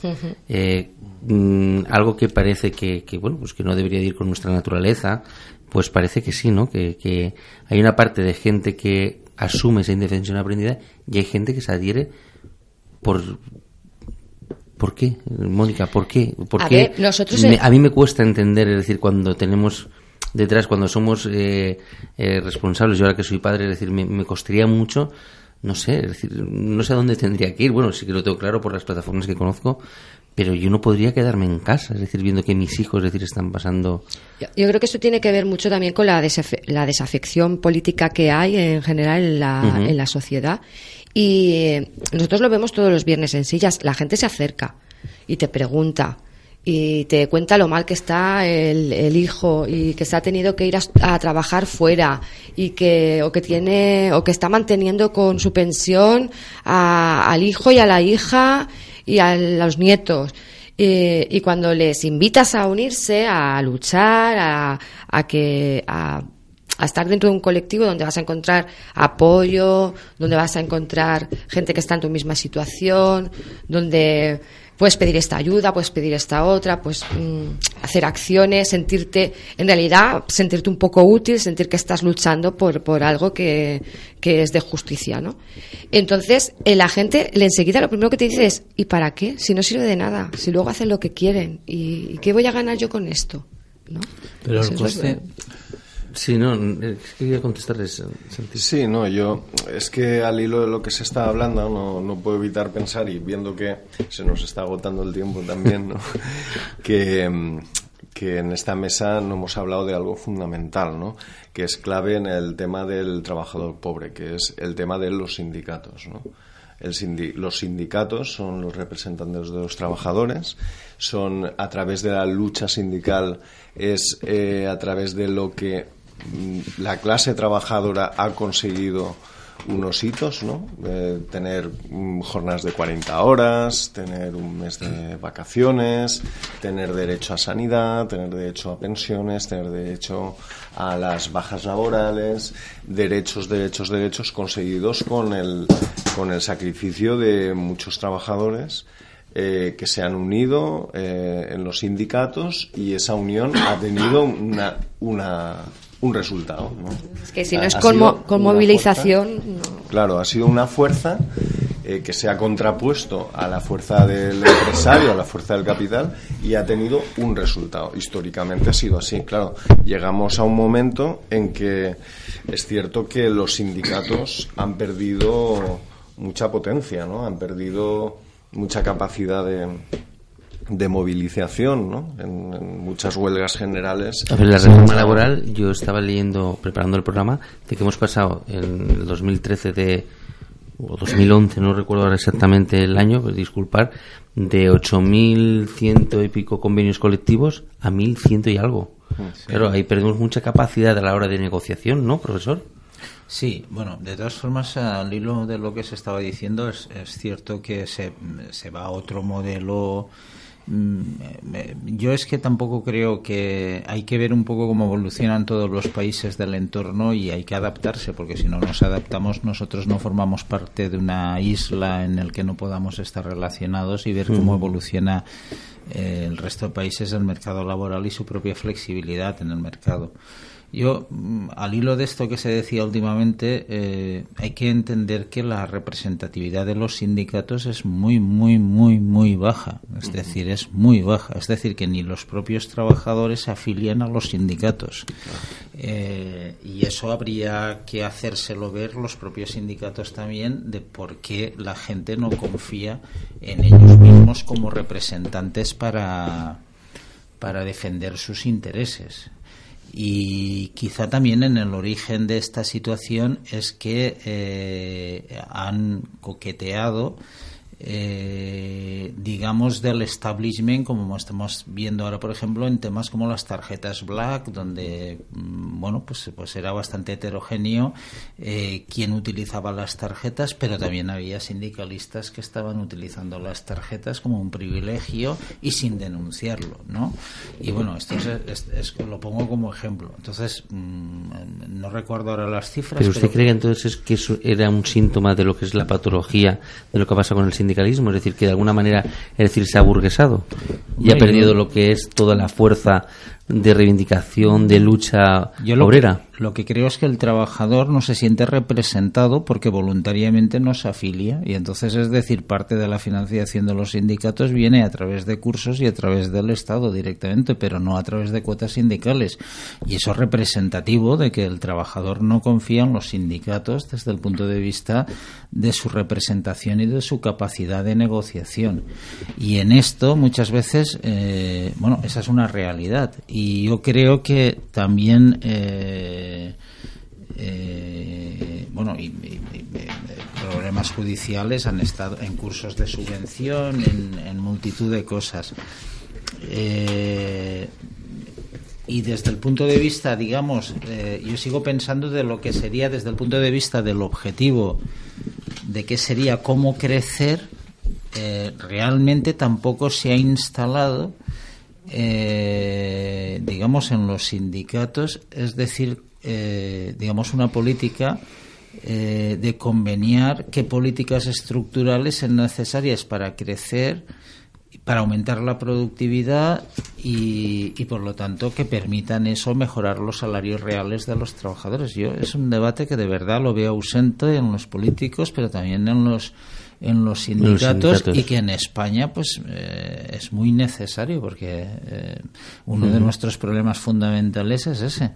Eh, 0.49 0.91
mm, 1.23 1.83
algo 1.91 2.17
que 2.17 2.29
parece 2.29 2.73
que, 2.73 3.05
que, 3.05 3.19
bueno, 3.19 3.37
pues 3.39 3.55
que 3.55 3.63
no 3.63 3.77
debería 3.77 4.01
de 4.01 4.07
ir 4.07 4.15
con 4.17 4.27
nuestra 4.27 4.51
naturaleza, 4.51 5.23
pues 5.69 5.91
parece 5.91 6.23
que 6.23 6.33
sí, 6.33 6.51
¿no? 6.51 6.69
Que, 6.69 6.97
que 6.97 7.35
hay 7.69 7.79
una 7.79 7.95
parte 7.95 8.23
de 8.23 8.35
gente 8.35 8.75
que 8.75 9.23
asume 9.37 9.83
esa 9.83 9.93
indefensión 9.93 10.37
aprendida 10.37 10.79
y 11.11 11.19
hay 11.19 11.25
gente 11.25 11.55
que 11.55 11.61
se 11.61 11.71
adhiere 11.73 12.11
por. 13.01 13.23
¿Por 14.81 14.95
qué, 14.95 15.17
Mónica? 15.39 15.87
¿Por 15.87 16.07
qué? 16.09 16.35
¿Por 16.49 16.63
A 16.63 16.69
qué 16.69 16.77
ver, 16.77 16.93
nosotros 16.99 17.39
me- 17.43 17.59
a 17.61 17.69
mí 17.71 17.79
me 17.79 17.91
cuesta 17.91 18.23
entender, 18.23 18.67
es 18.69 18.79
decir, 18.79 18.99
cuando 18.99 19.37
tenemos 19.37 19.89
detrás, 20.33 20.67
cuando 20.67 20.89
somos 20.89 21.27
eh, 21.31 21.79
eh, 22.17 22.41
responsables, 22.41 22.99
yo 22.99 23.05
ahora 23.05 23.15
que 23.17 23.23
soy 23.23 23.39
padre, 23.39 23.65
es 23.65 23.71
decir, 23.71 23.91
me, 23.91 24.07
me 24.07 24.25
costaría 24.25 24.67
mucho, 24.67 25.13
no 25.63 25.75
sé, 25.75 25.97
es 26.01 26.09
decir, 26.09 26.33
no 26.43 26.83
sé 26.83 26.95
a 26.95 26.97
dónde 26.97 27.15
tendría 27.15 27.55
que 27.55 27.65
ir, 27.65 27.73
bueno, 27.73 27.93
sí 27.93 28.07
que 28.07 28.13
lo 28.13 28.23
tengo 28.23 28.39
claro 28.39 28.59
por 28.61 28.73
las 28.73 28.85
plataformas 28.85 29.27
que 29.27 29.35
conozco, 29.35 29.79
pero 30.35 30.55
yo 30.55 30.71
no 30.71 30.81
podría 30.81 31.13
quedarme 31.13 31.45
en 31.45 31.59
casa, 31.59 31.93
es 31.93 32.01
decir, 32.01 32.23
viendo 32.23 32.43
que 32.43 32.55
mis 32.55 32.81
hijos, 32.81 33.01
es 33.05 33.13
decir, 33.13 33.23
están 33.25 33.53
pasando... 33.53 34.05
Yo, 34.41 34.47
yo 34.57 34.67
creo 34.69 34.81
que 34.81 34.87
esto 34.87 34.99
tiene 35.01 35.21
que 35.21 35.31
ver 35.33 35.45
mucho 35.45 35.69
también 35.69 35.93
con 35.93 36.07
la, 36.07 36.23
desafe- 36.23 36.63
la 36.67 36.87
desafección 36.87 37.59
política 37.61 38.09
que 38.09 38.31
hay 38.31 38.57
en 38.57 38.81
general 38.83 39.23
en 39.23 39.41
la, 39.41 39.61
en 39.91 39.97
la 39.99 40.07
sociedad. 40.07 40.61
Y 41.15 41.77
nosotros 42.13 42.41
lo 42.41 42.49
vemos 42.49 42.73
todos 42.73 42.93
los 42.93 43.05
viernes 43.05 43.35
en 43.35 43.45
sillas. 43.45 43.81
La 43.83 43.95
gente 43.95 44.17
se 44.17 44.27
acerca 44.27 44.77
y 45.27 45.37
te 45.37 45.49
pregunta 45.49 46.19
y 46.63 47.07
te 47.07 47.27
cuenta 47.29 47.57
lo 47.57 47.69
mal 47.69 47.87
que 47.87 47.95
está 47.95 48.47
el, 48.47 48.93
el 48.93 49.17
hijo 49.17 49.67
y 49.67 49.95
que 49.95 50.05
se 50.05 50.15
ha 50.15 50.21
tenido 50.21 50.55
que 50.55 50.67
ir 50.67 50.77
a, 51.01 51.19
trabajar 51.19 51.65
fuera 51.65 52.21
y 52.55 52.71
que 52.71 53.23
o 53.23 53.33
que 53.33 53.41
tiene 53.41 54.13
o 54.13 54.23
que 54.23 54.31
está 54.31 54.51
manteniendo 54.51 55.11
con 55.11 55.41
su 55.41 55.55
pensión 55.55 56.31
a- 56.65 57.33
al 57.33 57.43
hijo 57.45 57.71
y 57.73 57.79
a 57.79 57.87
la 57.87 58.03
hija 58.03 58.69
y 59.07 59.21
a 59.21 59.37
los 59.37 59.79
nietos 59.79 60.35
y 60.77 61.41
cuando 61.43 61.75
les 61.75 62.05
invitas 62.05 62.55
a 62.55 62.67
unirse 62.67 63.27
a 63.27 63.61
luchar 63.63 64.37
a, 64.39 64.79
a 65.09 65.27
que 65.27 65.83
a, 65.87 66.23
a 66.81 66.87
estar 66.87 67.09
dentro 67.09 67.29
de 67.29 67.35
un 67.37 67.41
colectivo 67.41 67.85
donde 67.85 68.05
vas 68.05 68.17
a 68.17 68.21
encontrar 68.21 68.67
apoyo, 68.95 69.95
donde 70.19 70.37
vas 70.37 70.57
a 70.57 70.61
encontrar 70.61 71.29
gente 71.49 71.75
que 71.75 71.81
está 71.81 71.95
en 71.95 72.01
tu 72.01 72.11
misma 72.11 72.35
situación, 72.35 73.31
donde 73.69 74.41
puedes 74.81 74.97
pedir 74.97 75.15
esta 75.17 75.37
ayuda, 75.37 75.75
puedes 75.75 75.91
pedir 75.91 76.15
esta 76.15 76.43
otra, 76.47 76.81
pues 76.81 77.05
mm, 77.05 77.83
hacer 77.83 78.03
acciones, 78.07 78.71
sentirte, 78.71 79.35
en 79.59 79.67
realidad, 79.67 80.25
sentirte 80.27 80.71
un 80.71 80.77
poco 80.77 81.03
útil, 81.03 81.39
sentir 81.39 81.69
que 81.69 81.77
estás 81.77 82.03
luchando 82.03 82.57
por, 82.57 82.83
por 82.83 83.03
algo 83.03 83.35
que, 83.35 83.83
que 84.23 84.41
es 84.41 84.53
de 84.53 84.61
justicia, 84.61 85.21
¿no? 85.21 85.37
Entonces, 85.93 86.55
la 86.65 86.89
gente, 86.89 87.31
le 87.35 87.45
enseguida 87.45 87.83
lo 87.83 87.91
primero 87.91 88.09
que 88.09 88.17
te 88.17 88.25
dice 88.25 88.47
es, 88.47 88.63
¿y 88.75 88.87
para 88.87 89.11
qué? 89.11 89.39
Si 89.39 89.53
no 89.53 89.63
sirve 89.63 89.85
de 89.85 89.97
nada, 89.97 90.31
si 90.39 90.51
luego 90.51 90.71
hacen 90.71 90.89
lo 90.89 90.99
que 90.99 91.13
quieren, 91.13 91.61
¿y, 91.67 92.17
qué 92.23 92.33
voy 92.33 92.47
a 92.47 92.53
ganar 92.53 92.79
yo 92.79 92.89
con 92.89 93.07
esto? 93.07 93.45
¿No? 93.91 94.01
Pero 94.43 94.63
Eso 94.63 94.71
el 94.71 94.77
es 94.77 94.81
coste, 94.81 95.19
Sí, 96.15 96.37
no, 96.37 96.57
quería 97.19 97.41
contestarles. 97.41 98.03
Sí, 98.55 98.87
no, 98.87 99.07
yo 99.09 99.45
es 99.73 99.91
que 99.91 100.23
al 100.23 100.41
hilo 100.41 100.61
de 100.63 100.67
lo 100.67 100.83
que 100.83 100.91
se 100.91 101.03
está 101.03 101.27
hablando 101.29 101.69
no, 101.69 102.01
no 102.01 102.17
puedo 102.21 102.37
evitar 102.39 102.71
pensar 102.71 103.09
y 103.09 103.19
viendo 103.19 103.55
que 103.55 103.77
se 104.09 104.25
nos 104.25 104.43
está 104.43 104.63
agotando 104.63 105.03
el 105.03 105.13
tiempo 105.13 105.41
también, 105.41 105.89
¿no? 105.89 105.97
que, 106.83 107.29
mm, 107.29 107.59
que 108.13 108.39
en 108.39 108.53
esta 108.53 108.75
mesa 108.75 109.21
no 109.21 109.35
hemos 109.35 109.57
hablado 109.57 109.87
de 109.87 109.95
algo 109.95 110.17
fundamental, 110.17 110.99
¿no? 110.99 111.17
que 111.53 111.65
es 111.65 111.77
clave 111.77 112.17
en 112.17 112.27
el 112.27 112.57
tema 112.57 112.85
del 112.85 113.23
trabajador 113.23 113.77
pobre, 113.81 114.13
que 114.13 114.35
es 114.37 114.55
el 114.59 114.75
tema 114.75 114.99
de 114.99 115.11
los 115.11 115.37
sindicatos. 115.37 116.07
¿no? 116.09 116.23
El 116.81 116.93
sindi- 116.93 117.35
los 117.35 117.59
sindicatos 117.59 118.33
son 118.33 118.63
los 118.63 118.75
representantes 118.75 119.51
de 119.51 119.59
los 119.59 119.77
trabajadores, 119.77 120.57
son 120.99 121.51
a 121.57 121.69
través 121.69 122.03
de 122.03 122.11
la 122.11 122.25
lucha 122.27 122.69
sindical, 122.69 123.41
es 123.75 124.19
eh, 124.23 124.67
a 124.69 124.79
través 124.79 125.15
de 125.15 125.29
lo 125.29 125.53
que 125.53 125.87
la 126.79 126.99
clase 126.99 127.35
trabajadora 127.35 128.13
ha 128.17 128.31
conseguido 128.31 129.17
unos 129.69 130.03
hitos, 130.03 130.43
¿no? 130.43 130.67
Tener 131.31 131.69
mm, 131.69 132.21
jornadas 132.21 132.63
de 132.63 132.73
40 132.73 133.23
horas, 133.23 133.91
tener 133.93 134.35
un 134.35 134.59
mes 134.59 134.79
de 134.79 135.17
vacaciones, 135.17 136.23
tener 136.61 136.93
derecho 136.95 137.35
a 137.35 137.39
sanidad, 137.39 138.07
tener 138.07 138.31
derecho 138.31 138.73
a 138.73 138.79
pensiones, 138.79 139.49
tener 139.49 139.71
derecho 139.71 140.37
a 140.77 140.97
las 140.97 141.33
bajas 141.33 141.65
laborales, 141.65 142.55
derechos, 142.87 143.49
derechos, 143.49 143.91
derechos 143.91 144.33
conseguidos 144.33 145.05
con 145.05 145.35
el, 145.35 145.67
con 146.17 146.33
el 146.33 146.41
sacrificio 146.41 147.19
de 147.19 147.55
muchos 147.55 147.99
trabajadores 147.99 148.87
eh, 149.33 149.77
que 149.79 149.87
se 149.87 150.03
han 150.03 150.17
unido 150.17 150.91
eh, 150.93 151.51
en 151.53 151.63
los 151.63 151.81
sindicatos 151.81 152.69
y 152.75 152.95
esa 152.95 153.15
unión 153.15 153.57
ha 153.57 153.79
tenido 153.79 154.25
una, 154.25 155.57
un 156.03 156.15
resultado. 156.15 156.71
¿no? 156.83 156.89
Es 157.23 157.33
que 157.33 157.45
si 157.45 157.57
no 157.57 157.63
es 157.65 157.75
ha 157.75 157.81
con, 157.81 157.99
mo- 157.99 158.23
con 158.25 158.43
movilización, 158.43 159.27
fuerza- 159.43 159.71
no. 159.71 159.89
Claro, 159.89 160.19
ha 160.19 160.25
sido 160.25 160.47
una 160.47 160.67
fuerza 160.67 161.19
eh, 161.85 162.01
que 162.05 162.13
se 162.13 162.29
ha 162.29 162.37
contrapuesto 162.37 163.31
a 163.35 163.49
la 163.49 163.61
fuerza 163.61 164.07
del 164.07 164.37
empresario, 164.47 165.11
a 165.13 165.15
la 165.15 165.25
fuerza 165.25 165.55
del 165.57 165.65
capital, 165.65 166.15
y 166.43 166.55
ha 166.55 166.65
tenido 166.65 167.03
un 167.19 167.35
resultado. 167.35 167.93
Históricamente 167.97 168.71
ha 168.71 168.73
sido 168.73 168.99
así. 168.99 169.23
Claro, 169.23 169.55
llegamos 169.85 170.39
a 170.39 170.45
un 170.45 170.55
momento 170.55 171.23
en 171.31 171.53
que 171.53 171.97
es 172.47 172.67
cierto 172.67 173.09
que 173.09 173.29
los 173.29 173.55
sindicatos 173.55 174.49
han 174.57 174.75
perdido 174.79 175.81
mucha 176.19 176.51
potencia, 176.53 177.07
¿no? 177.07 177.27
Han 177.27 177.39
perdido 177.39 178.19
mucha 178.53 178.83
capacidad 178.83 179.45
de, 179.45 179.67
de 180.71 180.89
movilización, 180.89 181.91
¿no? 181.91 182.15
En, 182.19 182.55
en 182.55 182.79
muchas 182.79 183.17
huelgas 183.17 183.57
generales. 183.57 184.25
A 184.31 184.37
ver, 184.37 184.47
la 184.47 184.59
reforma 184.59 184.95
laboral, 184.95 185.53
yo 185.53 185.71
estaba 185.71 186.01
leyendo, 186.01 186.59
preparando 186.63 186.97
el 186.97 187.03
programa, 187.03 187.41
de 187.69 187.77
que 187.77 187.83
hemos 187.83 187.97
pasado 187.97 188.45
en 188.49 188.91
el 188.91 189.07
2013 189.07 189.73
de, 189.73 190.07
o 190.79 190.97
2011, 190.97 191.61
no 191.61 191.75
recuerdo 191.75 192.05
ahora 192.05 192.15
exactamente 192.15 192.83
el 192.83 192.97
año, 192.97 193.21
pues 193.21 193.35
disculpar, 193.37 193.91
de 194.35 194.71
8.100 194.71 196.25
y 196.25 196.29
pico 196.29 196.61
convenios 196.61 196.99
colectivos 196.99 197.65
a 197.81 197.91
1.100 197.91 198.53
y 198.53 198.57
algo. 198.57 198.93
Claro, 199.47 199.71
ahí 199.71 199.83
perdemos 199.83 200.19
mucha 200.19 200.41
capacidad 200.41 200.97
a 200.97 201.03
la 201.03 201.15
hora 201.15 201.29
de 201.29 201.39
negociación, 201.39 202.07
¿no, 202.07 202.19
profesor? 202.19 202.65
Sí, 203.27 203.65
bueno, 203.71 203.99
de 204.01 204.17
todas 204.17 204.35
formas, 204.35 204.77
al 204.77 205.13
hilo 205.13 205.47
de 205.47 205.59
lo 205.59 205.75
que 205.75 205.83
se 205.83 205.95
estaba 205.95 206.21
diciendo, 206.21 206.69
es, 206.69 206.89
es 206.95 207.17
cierto 207.19 207.61
que 207.61 207.87
se, 207.87 208.13
se 208.51 208.71
va 208.71 208.83
a 208.83 208.91
otro 208.91 209.23
modelo. 209.23 210.09
Mm, 210.71 211.01
eh, 211.53 211.77
Yo 211.85 212.13
es 212.13 212.27
que 212.27 212.39
tampoco 212.39 212.85
creo 212.85 213.25
que 213.25 213.83
hay 213.89 214.05
que 214.05 214.19
ver 214.19 214.33
un 214.33 214.45
poco 214.45 214.69
cómo 214.69 214.85
evolucionan 214.85 215.45
todos 215.45 215.69
los 215.69 215.89
países 215.89 216.39
del 216.39 216.55
entorno 216.55 217.13
y 217.13 217.33
hay 217.33 217.43
que 217.43 217.57
adaptarse, 217.57 218.13
porque 218.13 218.37
si 218.37 218.45
no 218.45 218.61
nos 218.61 218.81
adaptamos, 218.85 219.43
nosotros 219.43 219.89
no 219.89 219.99
formamos 219.99 220.45
parte 220.45 220.89
de 220.89 220.97
una 220.97 221.41
isla 221.41 222.05
en 222.05 222.21
el 222.21 222.31
que 222.31 222.45
no 222.45 222.55
podamos 222.55 223.01
estar 223.01 223.25
relacionados 223.25 224.07
y 224.07 224.13
ver 224.13 224.29
cómo 224.29 224.55
evoluciona 224.55 225.25
eh, 225.91 226.27
el 226.29 226.37
resto 226.37 226.69
de 226.69 226.73
países 226.73 227.11
del 227.11 227.25
mercado 227.25 227.65
laboral 227.65 228.07
y 228.07 228.11
su 228.11 228.25
propia 228.25 228.55
flexibilidad 228.55 229.43
en 229.43 229.51
el 229.51 229.59
mercado. 229.59 230.13
Yo, 230.73 231.09
mm, 231.11 231.49
al 231.57 231.75
hilo 231.75 231.97
de 231.97 232.05
esto 232.05 232.29
que 232.29 232.37
se 232.37 232.49
decía 232.49 232.85
últimamente, 232.85 233.67
eh, 233.69 234.25
hay 234.37 234.51
que 234.51 234.71
entender 234.71 235.29
que 235.29 235.43
la 235.43 235.67
representatividad 235.67 236.65
de 236.65 236.77
los 236.77 236.97
sindicatos 236.97 237.67
es 237.67 237.85
muy, 237.85 238.21
muy, 238.21 238.59
muy, 238.59 239.01
muy 239.01 239.35
baja. 239.35 239.81
Es 239.99 240.13
decir, 240.13 240.49
es 240.49 240.71
muy 240.73 241.03
baja. 241.03 241.35
Es 241.37 241.49
decir, 241.49 241.75
que 241.75 241.89
ni 241.89 242.05
los 242.05 242.25
propios 242.25 242.69
trabajadores 242.69 243.41
se 243.41 243.51
afilian 243.51 244.03
a 244.03 244.09
los 244.09 244.31
sindicatos. 244.31 245.07
Eh, 245.77 246.55
y 246.65 246.87
eso 246.87 247.11
habría 247.11 247.81
que 247.85 248.05
hacérselo 248.05 248.71
ver 248.71 248.95
los 248.95 249.17
propios 249.17 249.53
sindicatos 249.53 250.13
también 250.13 250.71
de 250.71 250.81
por 250.81 251.17
qué 251.17 251.55
la 251.57 251.75
gente 251.75 252.17
no 252.17 252.31
confía 252.31 253.01
en 253.41 253.65
ellos 253.65 253.99
mismos 253.99 254.45
como 254.45 254.71
representantes 254.71 255.75
para, 255.75 256.59
para 257.41 257.65
defender 257.65 258.19
sus 258.19 258.47
intereses. 258.47 259.31
Y 259.93 260.69
quizá 260.69 261.11
también 261.11 261.43
en 261.43 261.57
el 261.57 261.75
origen 261.75 262.27
de 262.27 262.39
esta 262.39 262.65
situación 262.65 263.41
es 263.51 263.73
que 263.73 264.19
eh, 264.25 265.43
han 265.49 266.03
coqueteado, 266.21 267.17
eh, 267.83 269.13
digamos, 269.17 269.83
del 269.83 270.03
establishment, 270.03 270.87
como 270.87 271.17
estamos 271.17 271.65
viendo 271.67 272.05
ahora, 272.05 272.21
por 272.21 272.31
ejemplo, 272.31 272.67
en 272.67 272.79
temas 272.79 273.11
como 273.11 273.27
las 273.27 273.45
tarjetas 273.47 274.05
Black, 274.05 274.47
donde, 274.49 275.19
mm, 275.33 275.81
bueno, 275.81 276.05
pues, 276.07 276.31
pues 276.35 276.55
era 276.57 276.73
bastante 276.73 277.13
heterogéneo 277.15 277.93
eh, 278.39 278.85
quién 278.93 279.13
utilizaba 279.13 279.73
las 279.73 279.97
tarjetas, 279.97 280.55
pero 280.55 280.79
también 280.79 281.11
había 281.11 281.41
sindicalistas 281.41 282.31
que 282.31 282.41
estaban 282.41 282.79
utilizando 282.81 283.39
las 283.39 283.65
tarjetas 283.65 284.21
como 284.21 284.41
un 284.41 284.51
privilegio 284.51 285.37
y 285.63 285.73
sin 285.73 285.99
denunciarlo, 285.99 286.79
¿no? 286.89 287.13
Y 287.61 287.71
bueno, 287.73 287.97
esto 287.97 288.15
es, 288.15 288.27
es- 288.27 288.69
es- 288.69 288.95
lo 289.07 289.19
pongo 289.21 289.49
como 289.49 289.73
ejemplo. 289.73 290.13
Entonces, 290.17 290.65
mm, 290.71 291.81
no 291.81 291.91
recuerdo 291.91 292.31
ahora 292.31 292.49
las 292.49 292.71
cifras. 292.71 292.99
Pero 292.99 293.11
usted 293.11 293.23
pero- 293.23 293.33
cree 293.33 293.45
que 293.47 293.51
entonces 293.53 293.97
que 293.97 294.15
eso 294.15 294.39
era 294.43 294.69
un 294.69 294.85
síntoma 294.85 295.35
de 295.35 295.45
lo 295.45 295.57
que 295.57 295.65
es 295.65 295.75
la 295.75 295.87
patología 295.87 296.61
de 296.93 296.99
lo 296.99 297.07
que 297.07 297.15
pasa 297.15 297.35
con 297.35 297.45
el 297.47 297.53
sindicalismo, 297.71 298.11
es 298.11 298.15
decir, 298.15 298.35
que 298.35 298.47
de 298.47 298.53
alguna 298.53 298.73
manera, 298.73 299.05
es 299.33 299.39
decir, 299.39 299.67
se 299.67 299.79
ha 299.79 299.83
burguesado 299.83 300.45
y 300.99 301.13
ha 301.13 301.17
perdido 301.17 301.55
lo 301.55 301.69
que 301.69 301.93
es 301.93 302.11
toda 302.11 302.35
la 302.35 302.49
fuerza 302.49 303.07
de 303.51 303.75
reivindicación, 303.75 304.69
de 304.69 304.81
lucha 304.81 305.53
Yo 305.65 305.77
lo 305.77 305.87
obrera. 305.87 306.21
Que, 306.33 306.43
lo 306.43 306.55
que 306.55 306.65
creo 306.65 306.87
es 306.87 306.97
que 306.97 307.07
el 307.07 307.19
trabajador 307.19 307.89
no 307.89 308.01
se 308.01 308.15
siente 308.15 308.47
representado 308.47 309.45
porque 309.45 309.69
voluntariamente 309.69 310.59
no 310.61 310.73
se 310.73 310.89
afilia 310.89 311.43
y 311.45 311.55
entonces 311.55 311.95
es 311.95 312.11
decir, 312.11 312.47
parte 312.47 312.77
de 312.77 312.89
la 312.89 312.99
financiación 312.99 313.67
de 313.67 313.75
los 313.75 313.91
sindicatos 313.91 314.53
viene 314.53 314.83
a 314.83 314.91
través 314.91 315.27
de 315.27 315.39
cursos 315.39 315.81
y 315.81 315.87
a 315.87 315.95
través 315.95 316.33
del 316.33 316.51
Estado 316.51 316.93
directamente, 316.93 317.55
pero 317.55 317.79
no 317.79 317.97
a 317.97 318.03
través 318.03 318.31
de 318.31 318.43
cuotas 318.43 318.73
sindicales. 318.73 319.39
Y 319.87 319.97
eso 319.97 320.13
es 320.13 320.17
representativo 320.17 321.17
de 321.17 321.31
que 321.31 321.45
el 321.45 321.61
trabajador 321.61 322.23
no 322.23 322.41
confía 322.41 322.85
en 322.85 322.93
los 322.93 323.11
sindicatos 323.11 323.91
desde 323.91 324.11
el 324.11 324.19
punto 324.19 324.47
de 324.47 324.61
vista 324.61 325.07
de 325.51 325.73
su 325.73 325.89
representación 325.89 326.81
y 326.81 326.87
de 326.87 327.01
su 327.01 327.21
capacidad 327.21 327.85
de 327.85 327.97
negociación. 327.97 328.85
Y 329.39 329.59
en 329.59 329.73
esto 329.73 330.17
muchas 330.17 330.51
veces, 330.51 330.99
eh, 331.03 331.75
bueno, 331.77 332.01
esa 332.03 332.21
es 332.21 332.29
una 332.29 332.47
realidad. 332.47 333.13
Y 333.27 333.40
yo 333.65 333.83
creo 333.83 334.23
que 334.23 334.59
también, 334.73 335.39
eh, 335.43 336.55
eh, 337.37 338.67
bueno, 338.73 338.97
y, 338.99 339.05
y- 339.07 339.41
y- 339.53 339.59
y 339.59 339.89
problemas 340.51 340.91
judiciales 340.91 341.67
han 341.67 341.81
estado 341.81 342.19
en 342.21 342.37
cursos 342.37 342.77
de 342.77 342.87
subvención, 342.87 343.83
en, 344.27 344.39
multitud 344.41 344.91
de 344.93 345.05
cosas. 345.05 345.53
Eh, 346.43 347.69
y 348.87 349.03
desde 349.03 349.31
el 349.31 349.37
punto 349.37 349.67
de 349.67 349.79
vista, 349.79 350.17
digamos, 350.17 350.75
yo 351.25 351.37
sigo 351.37 351.63
pensando 351.63 352.11
de 352.11 352.25
lo 352.25 352.41
que 352.41 352.53
sería 352.53 352.91
desde 352.91 353.11
el 353.11 353.15
punto 353.15 353.39
de 353.39 353.51
vista 353.53 353.83
del 353.83 354.03
objetivo, 354.03 354.81
de 355.69 355.85
qué 355.85 355.97
sería 355.97 356.39
cómo 356.43 356.77
crecer, 356.77 357.41
realmente 358.59 359.33
tampoco 359.35 359.91
se 359.91 360.11
ha 360.13 360.17
instalado, 360.17 361.13
eh, 361.91 363.41
digamos, 363.43 363.91
en 363.91 364.07
los 364.07 364.25
sindicatos, 364.29 365.21
es 365.31 365.57
decir, 365.57 366.03
eh, 366.23 366.95
digamos, 366.99 367.35
una 367.35 367.49
política 367.49 368.21
eh, 368.85 369.37
de 369.41 369.57
conveniar 369.57 370.47
qué 370.47 370.63
políticas 370.63 371.27
estructurales 371.27 372.19
son 372.19 372.37
necesarias 372.37 373.05
para 373.05 373.35
crecer 373.35 374.05
para 374.85 375.01
aumentar 375.01 375.41
la 375.43 375.59
productividad 375.59 376.65
y, 376.97 377.75
y, 377.77 377.85
por 377.85 378.01
lo 378.01 378.15
tanto 378.15 378.55
que 378.55 378.65
permitan 378.65 379.27
eso 379.27 379.55
mejorar 379.55 379.99
los 379.99 380.19
salarios 380.19 380.61
reales 380.61 381.07
de 381.07 381.17
los 381.17 381.35
trabajadores. 381.35 381.95
Yo 381.95 382.13
es 382.13 382.35
un 382.35 382.51
debate 382.51 382.87
que 382.87 382.97
de 382.97 383.07
verdad 383.07 383.43
lo 383.43 383.53
veo 383.53 383.71
ausente 383.71 384.37
en 384.37 384.53
los 384.53 384.67
políticos, 384.67 385.33
pero 385.33 385.51
también 385.51 385.87
en 385.89 386.05
los 386.05 386.33
en 386.81 387.05
los 387.05 387.21
sindicatos, 387.21 387.99
sindicatos. 387.99 388.17
y 388.17 388.23
que 388.25 388.37
en 388.37 388.51
España 388.51 389.13
pues 389.13 389.41
eh, 389.47 390.11
es 390.13 390.33
muy 390.33 390.53
necesario 390.53 391.21
porque 391.21 391.67
eh, 391.87 392.21
uno 392.67 392.87
de 392.87 393.01
nuestros 393.01 393.37
problemas 393.39 393.79
fundamentales 393.79 394.67
es 394.67 394.81
ese. 394.81 395.13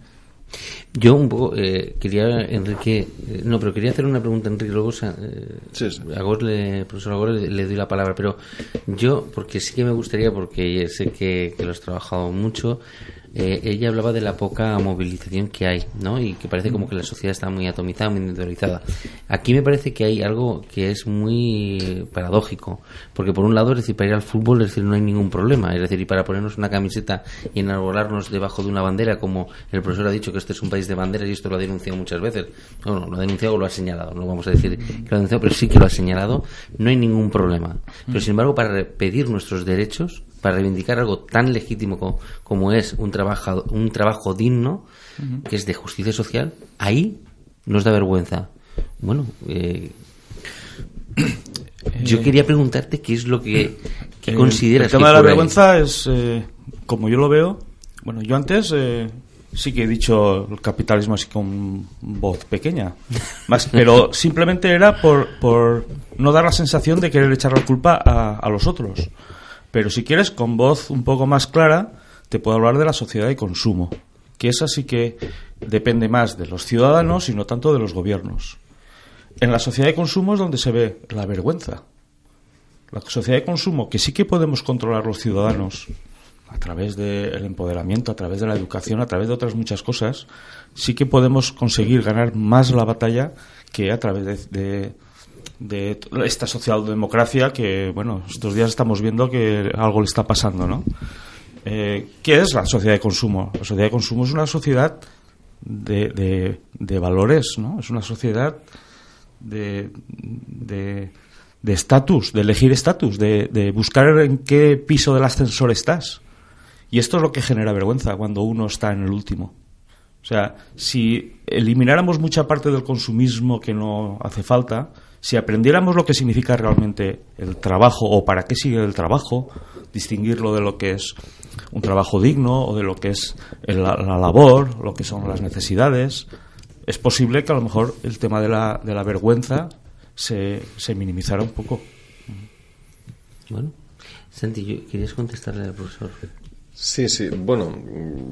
Yo 0.92 1.16
un 1.16 1.28
poco 1.28 1.56
eh, 1.56 1.96
quería, 1.98 2.42
Enrique, 2.42 2.98
eh, 3.28 3.42
no, 3.44 3.58
pero 3.58 3.74
quería 3.74 3.90
hacer 3.90 4.06
una 4.06 4.20
pregunta 4.20 4.48
a 4.48 4.52
Enrique, 4.52 4.72
luego 4.72 4.90
eh, 5.02 6.16
a 6.16 6.22
Gor 6.22 6.42
le, 6.42 6.84
profesor 6.84 7.12
Agor 7.14 7.30
le, 7.30 7.50
le 7.50 7.66
doy 7.66 7.74
la 7.74 7.88
palabra, 7.88 8.14
pero 8.14 8.38
yo, 8.86 9.28
porque 9.34 9.58
sí 9.58 9.74
que 9.74 9.84
me 9.84 9.90
gustaría, 9.90 10.32
porque 10.32 10.86
sé 10.88 11.10
que, 11.10 11.54
que 11.56 11.64
lo 11.64 11.72
has 11.72 11.80
trabajado 11.80 12.30
mucho, 12.30 12.78
eh, 13.36 13.60
ella 13.64 13.88
hablaba 13.88 14.12
de 14.12 14.20
la 14.20 14.36
poca 14.36 14.78
movilización 14.78 15.48
que 15.48 15.66
hay, 15.66 15.84
¿no? 16.00 16.20
Y 16.20 16.34
que 16.34 16.46
parece 16.46 16.70
como 16.70 16.88
que 16.88 16.94
la 16.94 17.02
sociedad 17.02 17.32
está 17.32 17.50
muy 17.50 17.66
atomizada, 17.66 18.10
muy 18.10 18.20
individualizada. 18.20 18.80
Aquí 19.28 19.52
me 19.54 19.62
parece 19.62 19.92
que 19.92 20.04
hay 20.04 20.22
algo 20.22 20.62
que 20.72 20.92
es 20.92 21.06
muy 21.06 22.06
paradójico, 22.12 22.80
porque 23.12 23.32
por 23.32 23.44
un 23.44 23.54
lado, 23.54 23.72
es 23.72 23.78
decir, 23.78 23.96
para 23.96 24.10
ir 24.10 24.14
al 24.14 24.22
fútbol, 24.22 24.62
es 24.62 24.68
decir, 24.68 24.84
no 24.84 24.94
hay 24.94 25.00
ningún 25.00 25.30
problema, 25.30 25.74
es 25.74 25.80
decir, 25.80 26.00
y 26.00 26.04
para 26.04 26.22
ponernos 26.22 26.56
una 26.58 26.70
camiseta 26.70 27.24
y 27.52 27.60
enarbolarnos 27.60 28.30
debajo 28.30 28.62
de 28.62 28.68
una 28.68 28.82
bandera, 28.82 29.18
como 29.18 29.48
el 29.72 29.82
profesor 29.82 30.06
ha 30.06 30.12
dicho 30.12 30.30
que 30.30 30.38
este 30.38 30.52
es 30.52 30.62
un 30.62 30.70
país 30.70 30.86
de 30.86 30.94
banderas 30.94 31.28
y 31.28 31.32
esto 31.32 31.48
lo 31.48 31.56
ha 31.56 31.58
denunciado 31.58 31.98
muchas 31.98 32.20
veces, 32.20 32.46
no, 32.86 33.00
no, 33.00 33.06
lo 33.06 33.16
ha 33.16 33.20
denunciado 33.20 33.54
o 33.54 33.58
lo 33.58 33.66
ha 33.66 33.70
señalado, 33.70 34.14
no 34.14 34.26
vamos 34.26 34.46
a 34.46 34.52
decir 34.52 34.78
que 34.78 35.10
lo 35.10 35.16
ha 35.16 35.18
denunciado, 35.18 35.40
pero 35.40 35.54
sí 35.54 35.66
que 35.66 35.80
lo 35.80 35.86
ha 35.86 35.90
señalado, 35.90 36.44
no 36.78 36.88
hay 36.88 36.96
ningún 36.96 37.30
problema. 37.30 37.76
Pero 38.06 38.20
sin 38.20 38.30
embargo, 38.30 38.54
para 38.54 38.84
pedir 38.84 39.28
nuestros 39.28 39.64
derechos, 39.64 40.22
para 40.44 40.56
reivindicar 40.56 40.98
algo 40.98 41.20
tan 41.20 41.54
legítimo 41.54 41.98
como, 41.98 42.20
como 42.44 42.70
es 42.72 42.92
un 42.98 43.10
trabajo, 43.10 43.64
un 43.70 43.88
trabajo 43.90 44.34
digno, 44.34 44.84
que 45.48 45.56
es 45.56 45.64
de 45.64 45.72
justicia 45.72 46.12
social, 46.12 46.52
ahí 46.76 47.18
nos 47.64 47.82
da 47.82 47.90
vergüenza. 47.92 48.50
Bueno, 49.00 49.24
eh, 49.48 49.90
yo 52.02 52.20
quería 52.22 52.44
preguntarte 52.44 53.00
qué 53.00 53.14
es 53.14 53.26
lo 53.26 53.40
que, 53.40 53.78
que 54.20 54.32
Eh, 54.32 54.34
consideras 54.34 54.86
El 54.92 54.98
tema 54.98 55.06
que 55.06 55.08
de 55.08 55.12
la 55.14 55.18
ahí. 55.20 55.24
vergüenza 55.24 55.78
es, 55.78 56.06
eh, 56.10 56.44
como 56.86 57.08
yo 57.08 57.16
lo 57.16 57.28
veo, 57.28 57.58
bueno, 58.04 58.20
yo 58.22 58.36
antes 58.36 58.70
eh, 58.74 59.08
sí 59.54 59.72
que 59.72 59.84
he 59.84 59.86
dicho 59.86 60.46
el 60.50 60.60
capitalismo 60.60 61.14
así 61.14 61.26
con 61.26 61.86
voz 62.02 62.44
pequeña, 62.44 62.94
más, 63.48 63.66
pero 63.72 64.12
simplemente 64.12 64.68
era 64.70 65.00
por, 65.00 65.26
por 65.40 65.86
no 66.18 66.32
dar 66.32 66.44
la 66.44 66.52
sensación 66.52 67.00
de 67.00 67.10
querer 67.10 67.32
echar 67.32 67.56
la 67.56 67.64
culpa 67.64 68.00
a, 68.04 68.36
a 68.38 68.48
los 68.50 68.66
otros. 68.66 69.08
Pero 69.74 69.90
si 69.90 70.04
quieres, 70.04 70.30
con 70.30 70.56
voz 70.56 70.88
un 70.88 71.02
poco 71.02 71.26
más 71.26 71.48
clara, 71.48 71.94
te 72.28 72.38
puedo 72.38 72.56
hablar 72.56 72.78
de 72.78 72.84
la 72.84 72.92
sociedad 72.92 73.26
de 73.26 73.34
consumo, 73.34 73.90
que 74.38 74.48
esa 74.48 74.68
sí 74.68 74.84
que 74.84 75.18
depende 75.58 76.08
más 76.08 76.38
de 76.38 76.46
los 76.46 76.64
ciudadanos 76.64 77.28
y 77.28 77.34
no 77.34 77.44
tanto 77.44 77.72
de 77.72 77.80
los 77.80 77.92
gobiernos. 77.92 78.58
En 79.40 79.50
la 79.50 79.58
sociedad 79.58 79.88
de 79.88 79.96
consumo 79.96 80.34
es 80.34 80.38
donde 80.38 80.58
se 80.58 80.70
ve 80.70 81.00
la 81.08 81.26
vergüenza. 81.26 81.82
La 82.92 83.00
sociedad 83.00 83.40
de 83.40 83.44
consumo, 83.44 83.90
que 83.90 83.98
sí 83.98 84.12
que 84.12 84.24
podemos 84.24 84.62
controlar 84.62 85.06
los 85.06 85.18
ciudadanos 85.18 85.88
a 86.46 86.58
través 86.58 86.94
del 86.94 87.44
empoderamiento, 87.44 88.12
a 88.12 88.14
través 88.14 88.38
de 88.38 88.46
la 88.46 88.54
educación, 88.54 89.00
a 89.00 89.06
través 89.06 89.26
de 89.26 89.34
otras 89.34 89.56
muchas 89.56 89.82
cosas, 89.82 90.28
sí 90.74 90.94
que 90.94 91.04
podemos 91.04 91.50
conseguir 91.50 92.02
ganar 92.02 92.36
más 92.36 92.70
la 92.70 92.84
batalla 92.84 93.32
que 93.72 93.90
a 93.90 93.98
través 93.98 94.24
de, 94.24 94.36
de, 94.56 94.92
de 95.66 95.98
esta 96.24 96.46
socialdemocracia 96.46 97.52
que, 97.52 97.90
bueno, 97.94 98.22
estos 98.28 98.54
días 98.54 98.68
estamos 98.68 99.00
viendo 99.00 99.30
que 99.30 99.70
algo 99.74 100.00
le 100.00 100.04
está 100.04 100.26
pasando, 100.26 100.66
¿no? 100.66 100.84
Eh, 101.64 102.10
¿Qué 102.22 102.40
es 102.42 102.52
la 102.52 102.66
sociedad 102.66 102.92
de 102.92 103.00
consumo? 103.00 103.50
La 103.54 103.60
sociedad 103.60 103.84
de 103.84 103.90
consumo 103.90 104.24
es 104.24 104.32
una 104.32 104.46
sociedad 104.46 105.00
de, 105.62 106.60
de- 106.78 106.98
valores, 106.98 107.54
¿no? 107.56 107.80
Es 107.80 107.88
una 107.88 108.02
sociedad 108.02 108.58
de 109.40 109.90
de 110.08 111.10
de 111.62 111.72
estatus, 111.72 112.34
de 112.34 112.42
elegir 112.42 112.70
estatus, 112.72 113.16
de, 113.18 113.48
de 113.50 113.70
buscar 113.70 114.06
en 114.20 114.36
qué 114.38 114.76
piso 114.76 115.14
del 115.14 115.24
ascensor 115.24 115.70
estás. 115.70 116.20
Y 116.90 116.98
esto 116.98 117.16
es 117.16 117.22
lo 117.22 117.32
que 117.32 117.40
genera 117.40 117.72
vergüenza 117.72 118.14
cuando 118.16 118.42
uno 118.42 118.66
está 118.66 118.92
en 118.92 119.02
el 119.04 119.10
último. 119.10 119.54
O 120.22 120.26
sea, 120.26 120.56
si 120.76 121.36
elimináramos 121.46 122.18
mucha 122.18 122.46
parte 122.46 122.70
del 122.70 122.84
consumismo 122.84 123.60
que 123.60 123.72
no 123.72 124.18
hace 124.22 124.42
falta, 124.42 124.90
si 125.24 125.38
aprendiéramos 125.38 125.96
lo 125.96 126.04
que 126.04 126.12
significa 126.12 126.54
realmente 126.54 127.22
el 127.38 127.56
trabajo 127.56 128.04
o 128.04 128.26
para 128.26 128.42
qué 128.42 128.54
sigue 128.54 128.84
el 128.84 128.92
trabajo, 128.92 129.48
distinguirlo 129.90 130.54
de 130.54 130.60
lo 130.60 130.76
que 130.76 130.90
es 130.90 131.14
un 131.72 131.80
trabajo 131.80 132.20
digno 132.20 132.66
o 132.66 132.76
de 132.76 132.82
lo 132.82 132.94
que 132.94 133.08
es 133.08 133.34
la, 133.62 133.96
la 133.96 134.18
labor, 134.18 134.84
lo 134.84 134.92
que 134.92 135.02
son 135.02 135.26
las 135.26 135.40
necesidades, 135.40 136.26
es 136.84 136.98
posible 136.98 137.42
que 137.42 137.52
a 137.52 137.54
lo 137.54 137.62
mejor 137.62 137.94
el 138.02 138.18
tema 138.18 138.42
de 138.42 138.50
la, 138.50 138.78
de 138.84 138.92
la 138.92 139.02
vergüenza 139.02 139.70
se, 140.14 140.60
se 140.76 140.94
minimizara 140.94 141.42
un 141.42 141.52
poco. 141.52 141.80
Bueno, 143.48 143.72
Santi, 144.30 144.86
¿querías 144.92 145.14
contestarle 145.14 145.64
al 145.64 145.72
profesor? 145.72 146.10
Sí, 146.76 147.08
sí. 147.08 147.28
Bueno, 147.28 147.72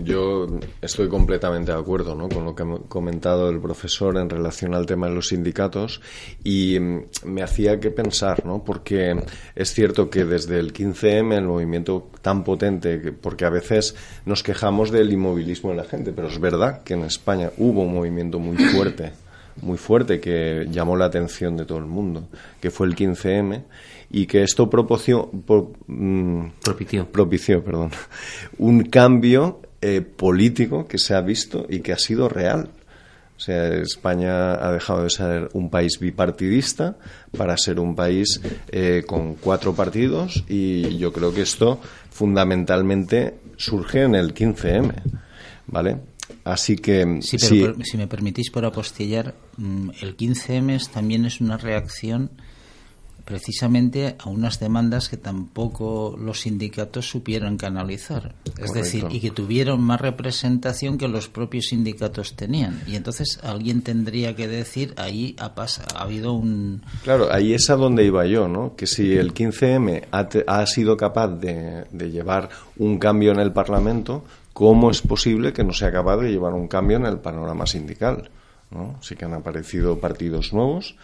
yo 0.03 0.59
estoy 0.81 1.09
completamente 1.09 1.71
de 1.71 1.79
acuerdo 1.79 2.17
¿no? 2.17 2.29
con 2.29 2.45
lo 2.45 2.57
que 2.57 2.65
ha 2.65 2.67
comentado 2.89 3.49
el 3.49 3.61
profesor 3.61 4.17
en 4.19 4.29
relación 4.29 4.75
al 4.75 4.85
tema 4.85 5.07
de 5.09 5.15
los 5.15 5.29
sindicatos 5.29 6.01
y 6.43 6.77
mm, 6.81 7.03
me 7.27 7.45
hacía 7.45 7.79
que 7.79 7.93
pensar, 7.93 8.45
¿no? 8.45 8.65
porque 8.65 9.15
es 9.55 9.73
cierto 9.73 10.11
que 10.11 10.25
desde 10.25 10.59
el 10.59 10.73
15M, 10.73 11.37
el 11.39 11.45
movimiento 11.47 12.11
tan 12.21 12.43
potente, 12.43 13.01
que- 13.01 13.13
porque 13.13 13.45
a 13.45 13.51
veces 13.51 13.95
nos 14.27 14.43
quejamos 14.43 14.91
del 14.91 15.13
inmovilismo 15.13 15.71
de 15.71 15.77
la 15.77 15.85
gente, 15.85 16.13
pero 16.13 16.27
es 16.27 16.41
verdad 16.41 16.83
que 16.83 16.95
en 16.95 17.03
España 17.05 17.53
hubo 17.59 17.83
un 17.83 17.95
movimiento 17.95 18.41
muy 18.41 18.57
fuerte 18.57 19.13
muy 19.61 19.77
fuerte 19.79 20.19
que 20.21 20.67
llamó 20.71 20.97
la 20.97 21.05
atención 21.07 21.57
de 21.57 21.65
todo 21.65 21.79
el 21.79 21.85
mundo, 21.87 22.29
que 22.61 22.71
fue 22.71 22.87
el 22.87 22.97
15M, 22.97 23.63
y 24.11 24.27
que 24.27 24.43
esto 24.43 24.69
propició, 24.71 25.31
pro- 25.47 25.73
mm, 25.87 26.47
propició 27.13 27.63
perdón, 27.63 27.91
un 28.59 28.85
cambio 28.85 29.61
eh, 29.81 30.01
político 30.01 30.87
que 30.87 30.99
se 30.99 31.15
ha 31.15 31.21
visto 31.21 31.67
y 31.69 31.81
que 31.81 31.93
ha 31.93 31.99
sido 31.99 32.29
real. 32.29 32.69
O 33.37 33.41
sea, 33.45 33.75
España 33.75 34.53
ha 34.55 34.71
dejado 34.71 35.03
de 35.03 35.11
ser 35.11 35.49
un 35.55 35.69
país 35.71 35.99
bipartidista 35.99 36.97
para 37.37 37.57
ser 37.57 37.81
un 37.81 37.97
país 37.97 38.41
eh, 38.69 39.03
con 39.05 39.35
cuatro 39.35 39.75
partidos 39.75 40.45
y 40.49 40.97
yo 40.99 41.13
creo 41.13 41.35
que 41.35 41.43
esto 41.43 41.81
fundamentalmente 42.11 43.35
surge 43.57 44.03
en 44.03 44.15
el 44.15 44.33
15M, 44.35 44.93
¿vale? 45.67 45.97
Así 46.45 46.77
que 46.77 47.19
Sí, 47.23 47.37
pero 47.39 47.49
sí, 47.49 47.61
por- 47.61 47.85
si 47.85 47.97
me 47.97 48.07
permitís 48.07 48.51
por 48.51 48.65
apostillar, 48.65 49.35
mm, 49.57 49.91
el 50.03 50.17
15M 50.17 50.75
es- 50.77 50.89
también 50.91 51.25
es 51.25 51.41
una 51.41 51.57
reacción 51.57 52.31
precisamente 53.25 54.17
a 54.19 54.29
unas 54.29 54.59
demandas 54.59 55.09
que 55.09 55.17
tampoco 55.17 56.17
los 56.19 56.41
sindicatos 56.41 57.09
supieron 57.09 57.57
canalizar. 57.57 58.35
Es 58.59 58.73
decir, 58.73 59.07
y 59.11 59.21
que 59.21 59.31
tuvieron 59.31 59.81
más 59.81 60.01
representación 60.01 60.99
que 60.99 61.07
los 61.07 61.29
propios 61.29 61.67
sindicatos 61.67 62.35
tenían. 62.35 62.83
Y 62.89 62.97
entonces 62.97 63.39
alguien 63.45 63.83
tendría 63.83 64.35
que 64.35 64.49
decir, 64.49 64.93
ahí 64.97 65.37
ha, 65.39 65.55
pas- 65.55 65.81
ha 65.95 66.03
habido 66.03 66.33
un... 66.33 66.83
Claro, 67.05 67.33
ahí 67.33 67.55
es 67.55 67.71
a 67.71 67.77
donde 67.77 68.05
iba 68.05 68.27
yo, 68.27 68.49
¿no? 68.49 68.75
Que 68.75 68.89
si 68.89 69.13
el 69.13 69.33
15M 69.33 70.03
ha, 70.11 70.29
ha 70.49 70.67
sido 70.67 70.97
capaz 70.97 71.29
de, 71.29 71.85
de 71.93 72.11
llevar 72.11 72.49
un 72.77 72.99
cambio 72.99 73.31
en 73.31 73.39
el 73.39 73.53
Parlamento, 73.53 74.25
¿cómo 74.53 74.91
es 74.91 75.03
posible 75.03 75.53
que 75.53 75.65
no 75.65 75.73
sea 75.73 75.93
capaz 75.93 76.19
de 76.19 76.31
llevar 76.31 76.53
un 76.55 76.69
cambio 76.69 76.97
en 76.97 77.07
el 77.07 77.19
panorama 77.19 77.67
sindical? 77.67 78.31
¿no? 78.71 78.97
Sí 79.03 79.17
que 79.17 79.25
han 79.25 79.35
aparecido 79.35 79.99
partidos 79.99 80.53
nuevos 80.53 80.97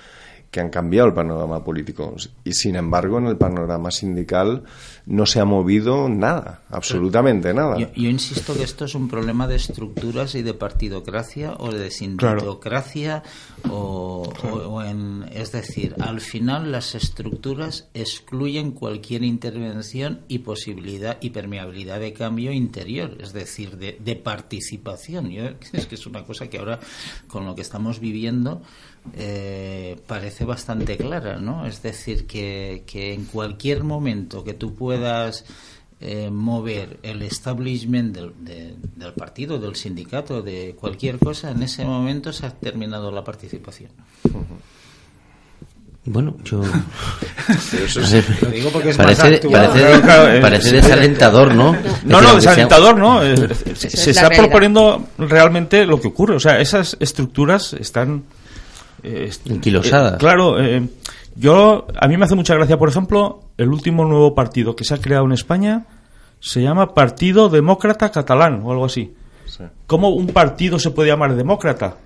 que 0.50 0.60
han 0.60 0.70
cambiado 0.70 1.08
el 1.08 1.14
panorama 1.14 1.62
político 1.62 2.14
y 2.42 2.52
sin 2.54 2.76
embargo 2.76 3.18
en 3.18 3.26
el 3.26 3.36
panorama 3.36 3.90
sindical 3.90 4.62
no 5.04 5.26
se 5.26 5.40
ha 5.40 5.44
movido 5.44 6.08
nada, 6.08 6.62
absolutamente 6.70 7.52
nada. 7.52 7.78
Yo, 7.78 7.92
yo 7.94 8.08
insisto 8.08 8.54
que 8.54 8.62
esto 8.62 8.86
es 8.86 8.94
un 8.94 9.08
problema 9.08 9.46
de 9.46 9.56
estructuras 9.56 10.34
y 10.34 10.42
de 10.42 10.54
partidocracia 10.54 11.54
o 11.58 11.70
de 11.70 11.90
sindicocracia 11.90 13.22
o, 13.68 14.22
o- 14.44 14.48
o 14.48 14.82
en, 14.82 15.26
es 15.32 15.52
decir, 15.52 15.94
al 16.00 16.20
final 16.22 16.72
las 16.72 16.94
estructuras 16.94 17.88
excluyen 17.94 18.70
cualquier 18.72 19.24
intervención 19.24 20.20
y 20.28 20.38
posibilidad 20.38 21.18
y 21.20 21.30
permeabilidad 21.30 22.00
de 22.00 22.12
cambio 22.12 22.52
interior, 22.52 23.16
es 23.20 23.32
decir, 23.32 23.76
de, 23.76 23.98
de 24.02 24.16
participación. 24.16 25.30
Yo- 25.30 25.42
es 25.72 25.86
que 25.86 25.94
es 25.94 26.06
una 26.06 26.24
cosa 26.24 26.48
que 26.48 26.58
ahora 26.58 26.80
con 27.26 27.44
lo 27.44 27.54
que 27.54 27.62
estamos 27.62 28.00
viviendo 28.00 28.62
eh, 29.16 29.96
parece 30.06 30.44
bastante 30.44 30.96
clara, 30.96 31.38
¿no? 31.38 31.66
Es 31.66 31.82
decir, 31.82 32.26
que, 32.26 32.82
que 32.86 33.12
en 33.14 33.24
cualquier 33.24 33.84
momento 33.84 34.44
que 34.44 34.54
tú 34.54 34.74
puedas 34.74 35.44
eh, 36.00 36.30
mover 36.30 36.98
el 37.02 37.22
establishment 37.22 38.14
del, 38.14 38.32
de- 38.40 38.74
del 38.96 39.12
partido, 39.14 39.58
del 39.58 39.74
sindicato, 39.76 40.42
de 40.42 40.76
cualquier 40.78 41.18
cosa, 41.18 41.50
en 41.50 41.62
ese 41.62 41.84
momento 41.84 42.32
se 42.32 42.46
ha 42.46 42.50
terminado 42.50 43.10
la 43.10 43.24
participación. 43.24 43.90
Bueno, 46.04 46.36
yo. 46.42 46.62
eso 47.84 48.00
A 48.00 48.02
es- 48.04 48.12
ver, 48.12 48.24
Lo 48.42 48.48
digo 48.50 48.70
porque 48.70 48.90
es 48.90 48.96
parece, 48.96 49.22
más 49.22 49.30
parece, 49.30 50.00
Claro, 50.00 50.40
parece 50.40 50.70
sí. 50.70 50.76
desalentador, 50.76 51.54
¿no? 51.54 51.76
No, 52.04 52.22
no, 52.22 52.34
desalentador, 52.36 52.96
¿no? 52.96 53.20
Se 53.20 53.32
es 53.32 53.78
se 53.78 53.86
la 53.88 54.10
está 54.12 54.28
realidad. 54.28 54.42
proponiendo 54.44 55.06
realmente 55.18 55.84
lo 55.84 56.00
que 56.00 56.08
ocurre. 56.08 56.36
O 56.36 56.40
sea, 56.40 56.60
esas 56.60 56.96
estructuras 57.00 57.74
están... 57.74 58.22
eh, 59.02 59.30
eh, 60.14 60.18
claro, 60.18 60.60
eh, 60.60 60.88
yo... 61.36 61.86
A 62.00 62.08
mí 62.08 62.16
me 62.16 62.24
hace 62.24 62.34
mucha 62.34 62.54
gracia, 62.54 62.78
por 62.78 62.88
ejemplo, 62.88 63.40
el 63.56 63.68
último 63.68 64.04
nuevo 64.04 64.34
partido 64.34 64.74
que 64.76 64.84
se 64.84 64.94
ha 64.94 64.98
creado 65.00 65.24
en 65.26 65.32
España 65.32 65.86
se 66.40 66.62
llama 66.62 66.94
Partido 66.94 67.48
Demócrata 67.48 68.10
Catalán 68.10 68.62
o 68.64 68.70
algo 68.72 68.84
así. 68.84 69.14
¿Cómo 69.86 70.10
un 70.10 70.28
partido 70.28 70.78
se 70.78 70.90
puede 70.90 71.08
llamar 71.08 71.34
demócrata? 71.34 71.96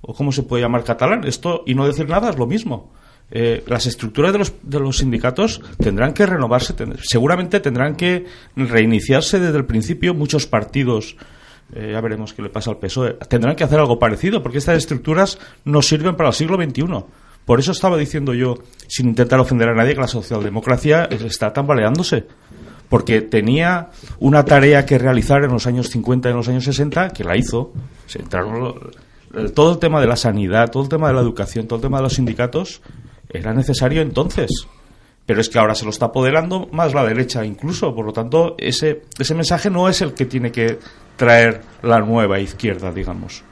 ¿O 0.00 0.14
cómo 0.14 0.32
se 0.32 0.42
puede 0.42 0.62
llamar 0.62 0.84
catalán? 0.84 1.24
Esto, 1.24 1.62
y 1.66 1.74
no 1.74 1.86
decir 1.86 2.08
nada, 2.08 2.30
es 2.30 2.38
lo 2.38 2.46
mismo. 2.46 2.92
Eh, 3.30 3.64
las 3.66 3.86
estructuras 3.86 4.32
de 4.32 4.38
los, 4.38 4.52
de 4.62 4.78
los 4.80 4.98
sindicatos 4.98 5.60
tendrán 5.78 6.12
que 6.12 6.26
renovarse, 6.26 6.74
ten- 6.74 6.94
seguramente 7.02 7.58
tendrán 7.60 7.96
que 7.96 8.26
reiniciarse 8.54 9.40
desde 9.40 9.56
el 9.56 9.64
principio. 9.64 10.12
Muchos 10.14 10.46
partidos, 10.46 11.16
eh, 11.72 11.90
ya 11.92 12.00
veremos 12.00 12.34
qué 12.34 12.42
le 12.42 12.50
pasa 12.50 12.70
al 12.70 12.78
PSOE, 12.78 13.14
tendrán 13.28 13.56
que 13.56 13.64
hacer 13.64 13.78
algo 13.78 13.98
parecido, 13.98 14.42
porque 14.42 14.58
estas 14.58 14.78
estructuras 14.78 15.38
no 15.64 15.82
sirven 15.82 16.16
para 16.16 16.28
el 16.28 16.34
siglo 16.34 16.56
XXI. 16.56 17.04
Por 17.44 17.60
eso 17.60 17.72
estaba 17.72 17.96
diciendo 17.96 18.32
yo, 18.34 18.56
sin 18.88 19.08
intentar 19.08 19.38
ofender 19.38 19.68
a 19.68 19.74
nadie, 19.74 19.94
que 19.94 20.00
la 20.00 20.08
socialdemocracia 20.08 21.04
está 21.04 21.52
tambaleándose. 21.52 22.26
Porque 22.88 23.22
tenía 23.22 23.90
una 24.18 24.44
tarea 24.44 24.86
que 24.86 24.98
realizar 24.98 25.42
en 25.44 25.50
los 25.50 25.66
años 25.66 25.88
50 25.88 26.28
y 26.28 26.30
en 26.30 26.36
los 26.36 26.48
años 26.48 26.64
60, 26.64 27.10
que 27.10 27.24
la 27.24 27.36
hizo. 27.36 27.72
Todo 29.54 29.72
el 29.72 29.78
tema 29.78 30.00
de 30.00 30.06
la 30.06 30.16
sanidad, 30.16 30.70
todo 30.70 30.84
el 30.84 30.88
tema 30.88 31.08
de 31.08 31.14
la 31.14 31.20
educación, 31.20 31.66
todo 31.66 31.76
el 31.76 31.82
tema 31.82 31.98
de 31.98 32.04
los 32.04 32.14
sindicatos, 32.14 32.82
era 33.28 33.52
necesario 33.52 34.00
entonces. 34.00 34.50
Pero 35.26 35.40
es 35.40 35.48
que 35.48 35.58
ahora 35.58 35.74
se 35.74 35.84
lo 35.84 35.90
está 35.90 36.06
apoderando 36.06 36.68
más 36.72 36.92
la 36.92 37.04
derecha 37.04 37.44
incluso. 37.44 37.94
Por 37.94 38.04
lo 38.04 38.12
tanto, 38.12 38.56
ese, 38.58 39.02
ese 39.18 39.34
mensaje 39.34 39.70
no 39.70 39.88
es 39.88 40.02
el 40.02 40.12
que 40.12 40.26
tiene 40.26 40.52
que 40.52 40.78
traer 41.16 41.62
la 41.82 42.00
nueva 42.00 42.38
izquierda, 42.40 42.92
digamos. 42.92 43.42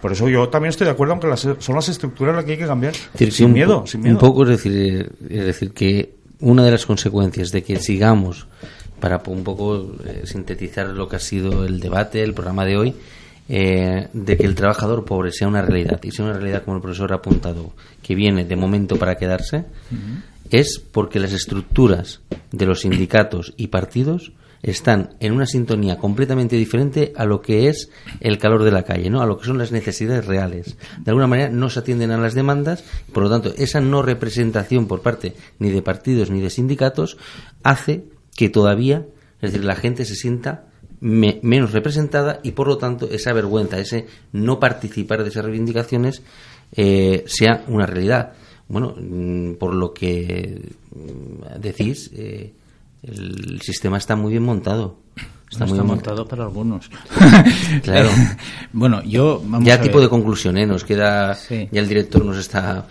Por 0.00 0.12
eso 0.12 0.28
yo 0.28 0.48
también 0.48 0.70
estoy 0.70 0.86
de 0.86 0.90
acuerdo, 0.92 1.12
aunque 1.12 1.26
las, 1.28 1.40
son 1.58 1.74
las 1.74 1.88
estructuras 1.88 2.34
las 2.34 2.44
que 2.44 2.52
hay 2.52 2.58
que 2.58 2.66
cambiar. 2.66 2.94
Es 2.94 3.12
decir, 3.12 3.28
que 3.28 3.34
sin 3.34 3.46
un 3.46 3.52
miedo, 3.52 3.80
po- 3.82 3.86
sin 3.86 4.00
miedo. 4.02 4.14
Un 4.14 4.20
poco 4.20 4.42
es 4.44 4.48
decir, 4.50 4.72
eh, 4.72 5.26
es 5.30 5.44
decir, 5.46 5.72
que 5.72 6.14
una 6.40 6.64
de 6.64 6.70
las 6.70 6.86
consecuencias 6.86 7.50
de 7.52 7.62
que 7.62 7.76
sigamos, 7.80 8.46
para 9.00 9.20
un 9.26 9.44
poco 9.44 9.94
eh, 10.06 10.22
sintetizar 10.24 10.86
lo 10.88 11.08
que 11.08 11.16
ha 11.16 11.20
sido 11.20 11.64
el 11.66 11.80
debate, 11.80 12.22
el 12.22 12.32
programa 12.34 12.64
de 12.64 12.76
hoy, 12.78 12.94
eh, 13.48 14.08
de 14.12 14.36
que 14.38 14.46
el 14.46 14.54
trabajador 14.54 15.04
pobre 15.04 15.30
sea 15.32 15.48
una 15.48 15.60
realidad, 15.62 16.00
y 16.02 16.10
sea 16.10 16.24
una 16.26 16.34
realidad 16.34 16.64
como 16.64 16.76
el 16.76 16.82
profesor 16.82 17.12
ha 17.12 17.16
apuntado, 17.16 17.72
que 18.02 18.14
viene 18.14 18.44
de 18.46 18.56
momento 18.56 18.96
para 18.96 19.16
quedarse, 19.16 19.64
es 20.50 20.78
porque 20.78 21.18
las 21.20 21.32
estructuras 21.32 22.20
de 22.52 22.66
los 22.66 22.80
sindicatos 22.80 23.54
y 23.56 23.68
partidos 23.68 24.32
están 24.62 25.14
en 25.20 25.32
una 25.32 25.44
sintonía 25.46 25.98
completamente 25.98 26.56
diferente 26.56 27.12
a 27.16 27.26
lo 27.26 27.42
que 27.42 27.68
es 27.68 27.90
el 28.20 28.38
calor 28.38 28.64
de 28.64 28.70
la 28.70 28.82
calle, 28.84 29.10
¿no? 29.10 29.20
A 29.20 29.26
lo 29.26 29.36
que 29.38 29.44
son 29.44 29.58
las 29.58 29.72
necesidades 29.72 30.24
reales. 30.24 30.78
De 31.04 31.10
alguna 31.10 31.26
manera 31.26 31.50
no 31.50 31.68
se 31.68 31.80
atienden 31.80 32.12
a 32.12 32.16
las 32.18 32.32
demandas, 32.34 32.82
por 33.12 33.24
lo 33.24 33.30
tanto, 33.30 33.52
esa 33.58 33.80
no 33.82 34.00
representación 34.00 34.86
por 34.88 35.02
parte 35.02 35.34
ni 35.58 35.68
de 35.70 35.82
partidos 35.82 36.30
ni 36.30 36.40
de 36.40 36.48
sindicatos 36.48 37.18
hace 37.62 38.04
que 38.34 38.48
todavía, 38.48 39.04
es 39.42 39.52
decir, 39.52 39.64
la 39.66 39.76
gente 39.76 40.06
se 40.06 40.14
sienta 40.14 40.64
me- 41.00 41.40
menos 41.42 41.72
representada 41.72 42.40
y 42.42 42.52
por 42.52 42.66
lo 42.66 42.78
tanto 42.78 43.10
esa 43.10 43.34
vergüenza, 43.34 43.78
ese 43.78 44.06
no 44.32 44.58
participar 44.60 45.24
de 45.24 45.28
esas 45.28 45.44
reivindicaciones 45.44 46.22
eh, 46.72 47.24
sea 47.26 47.64
una 47.68 47.84
realidad. 47.84 48.32
Bueno, 48.74 48.92
mm, 49.00 49.52
por 49.54 49.72
lo 49.72 49.94
que 49.94 50.60
mm, 50.96 51.60
decís, 51.60 52.10
eh, 52.12 52.52
el 53.04 53.60
sistema 53.62 53.98
está 53.98 54.16
muy 54.16 54.32
bien 54.32 54.42
montado. 54.42 54.96
Está, 55.48 55.66
muy 55.66 55.74
bien 55.74 55.86
montado 55.86 56.26
para 56.26 56.42
algunos. 56.42 56.90
Claro. 57.84 58.08
bueno, 58.72 59.00
yo. 59.04 59.40
Vamos 59.44 59.64
ya 59.64 59.74
a 59.74 59.80
tipo 59.80 59.98
ver. 59.98 60.06
de 60.06 60.08
conclusión, 60.10 60.58
¿eh? 60.58 60.66
Nos 60.66 60.82
queda. 60.82 61.34
Sí. 61.36 61.68
Ya 61.70 61.80
el 61.82 61.86
director 61.88 62.24
nos 62.24 62.36
está 62.38 62.86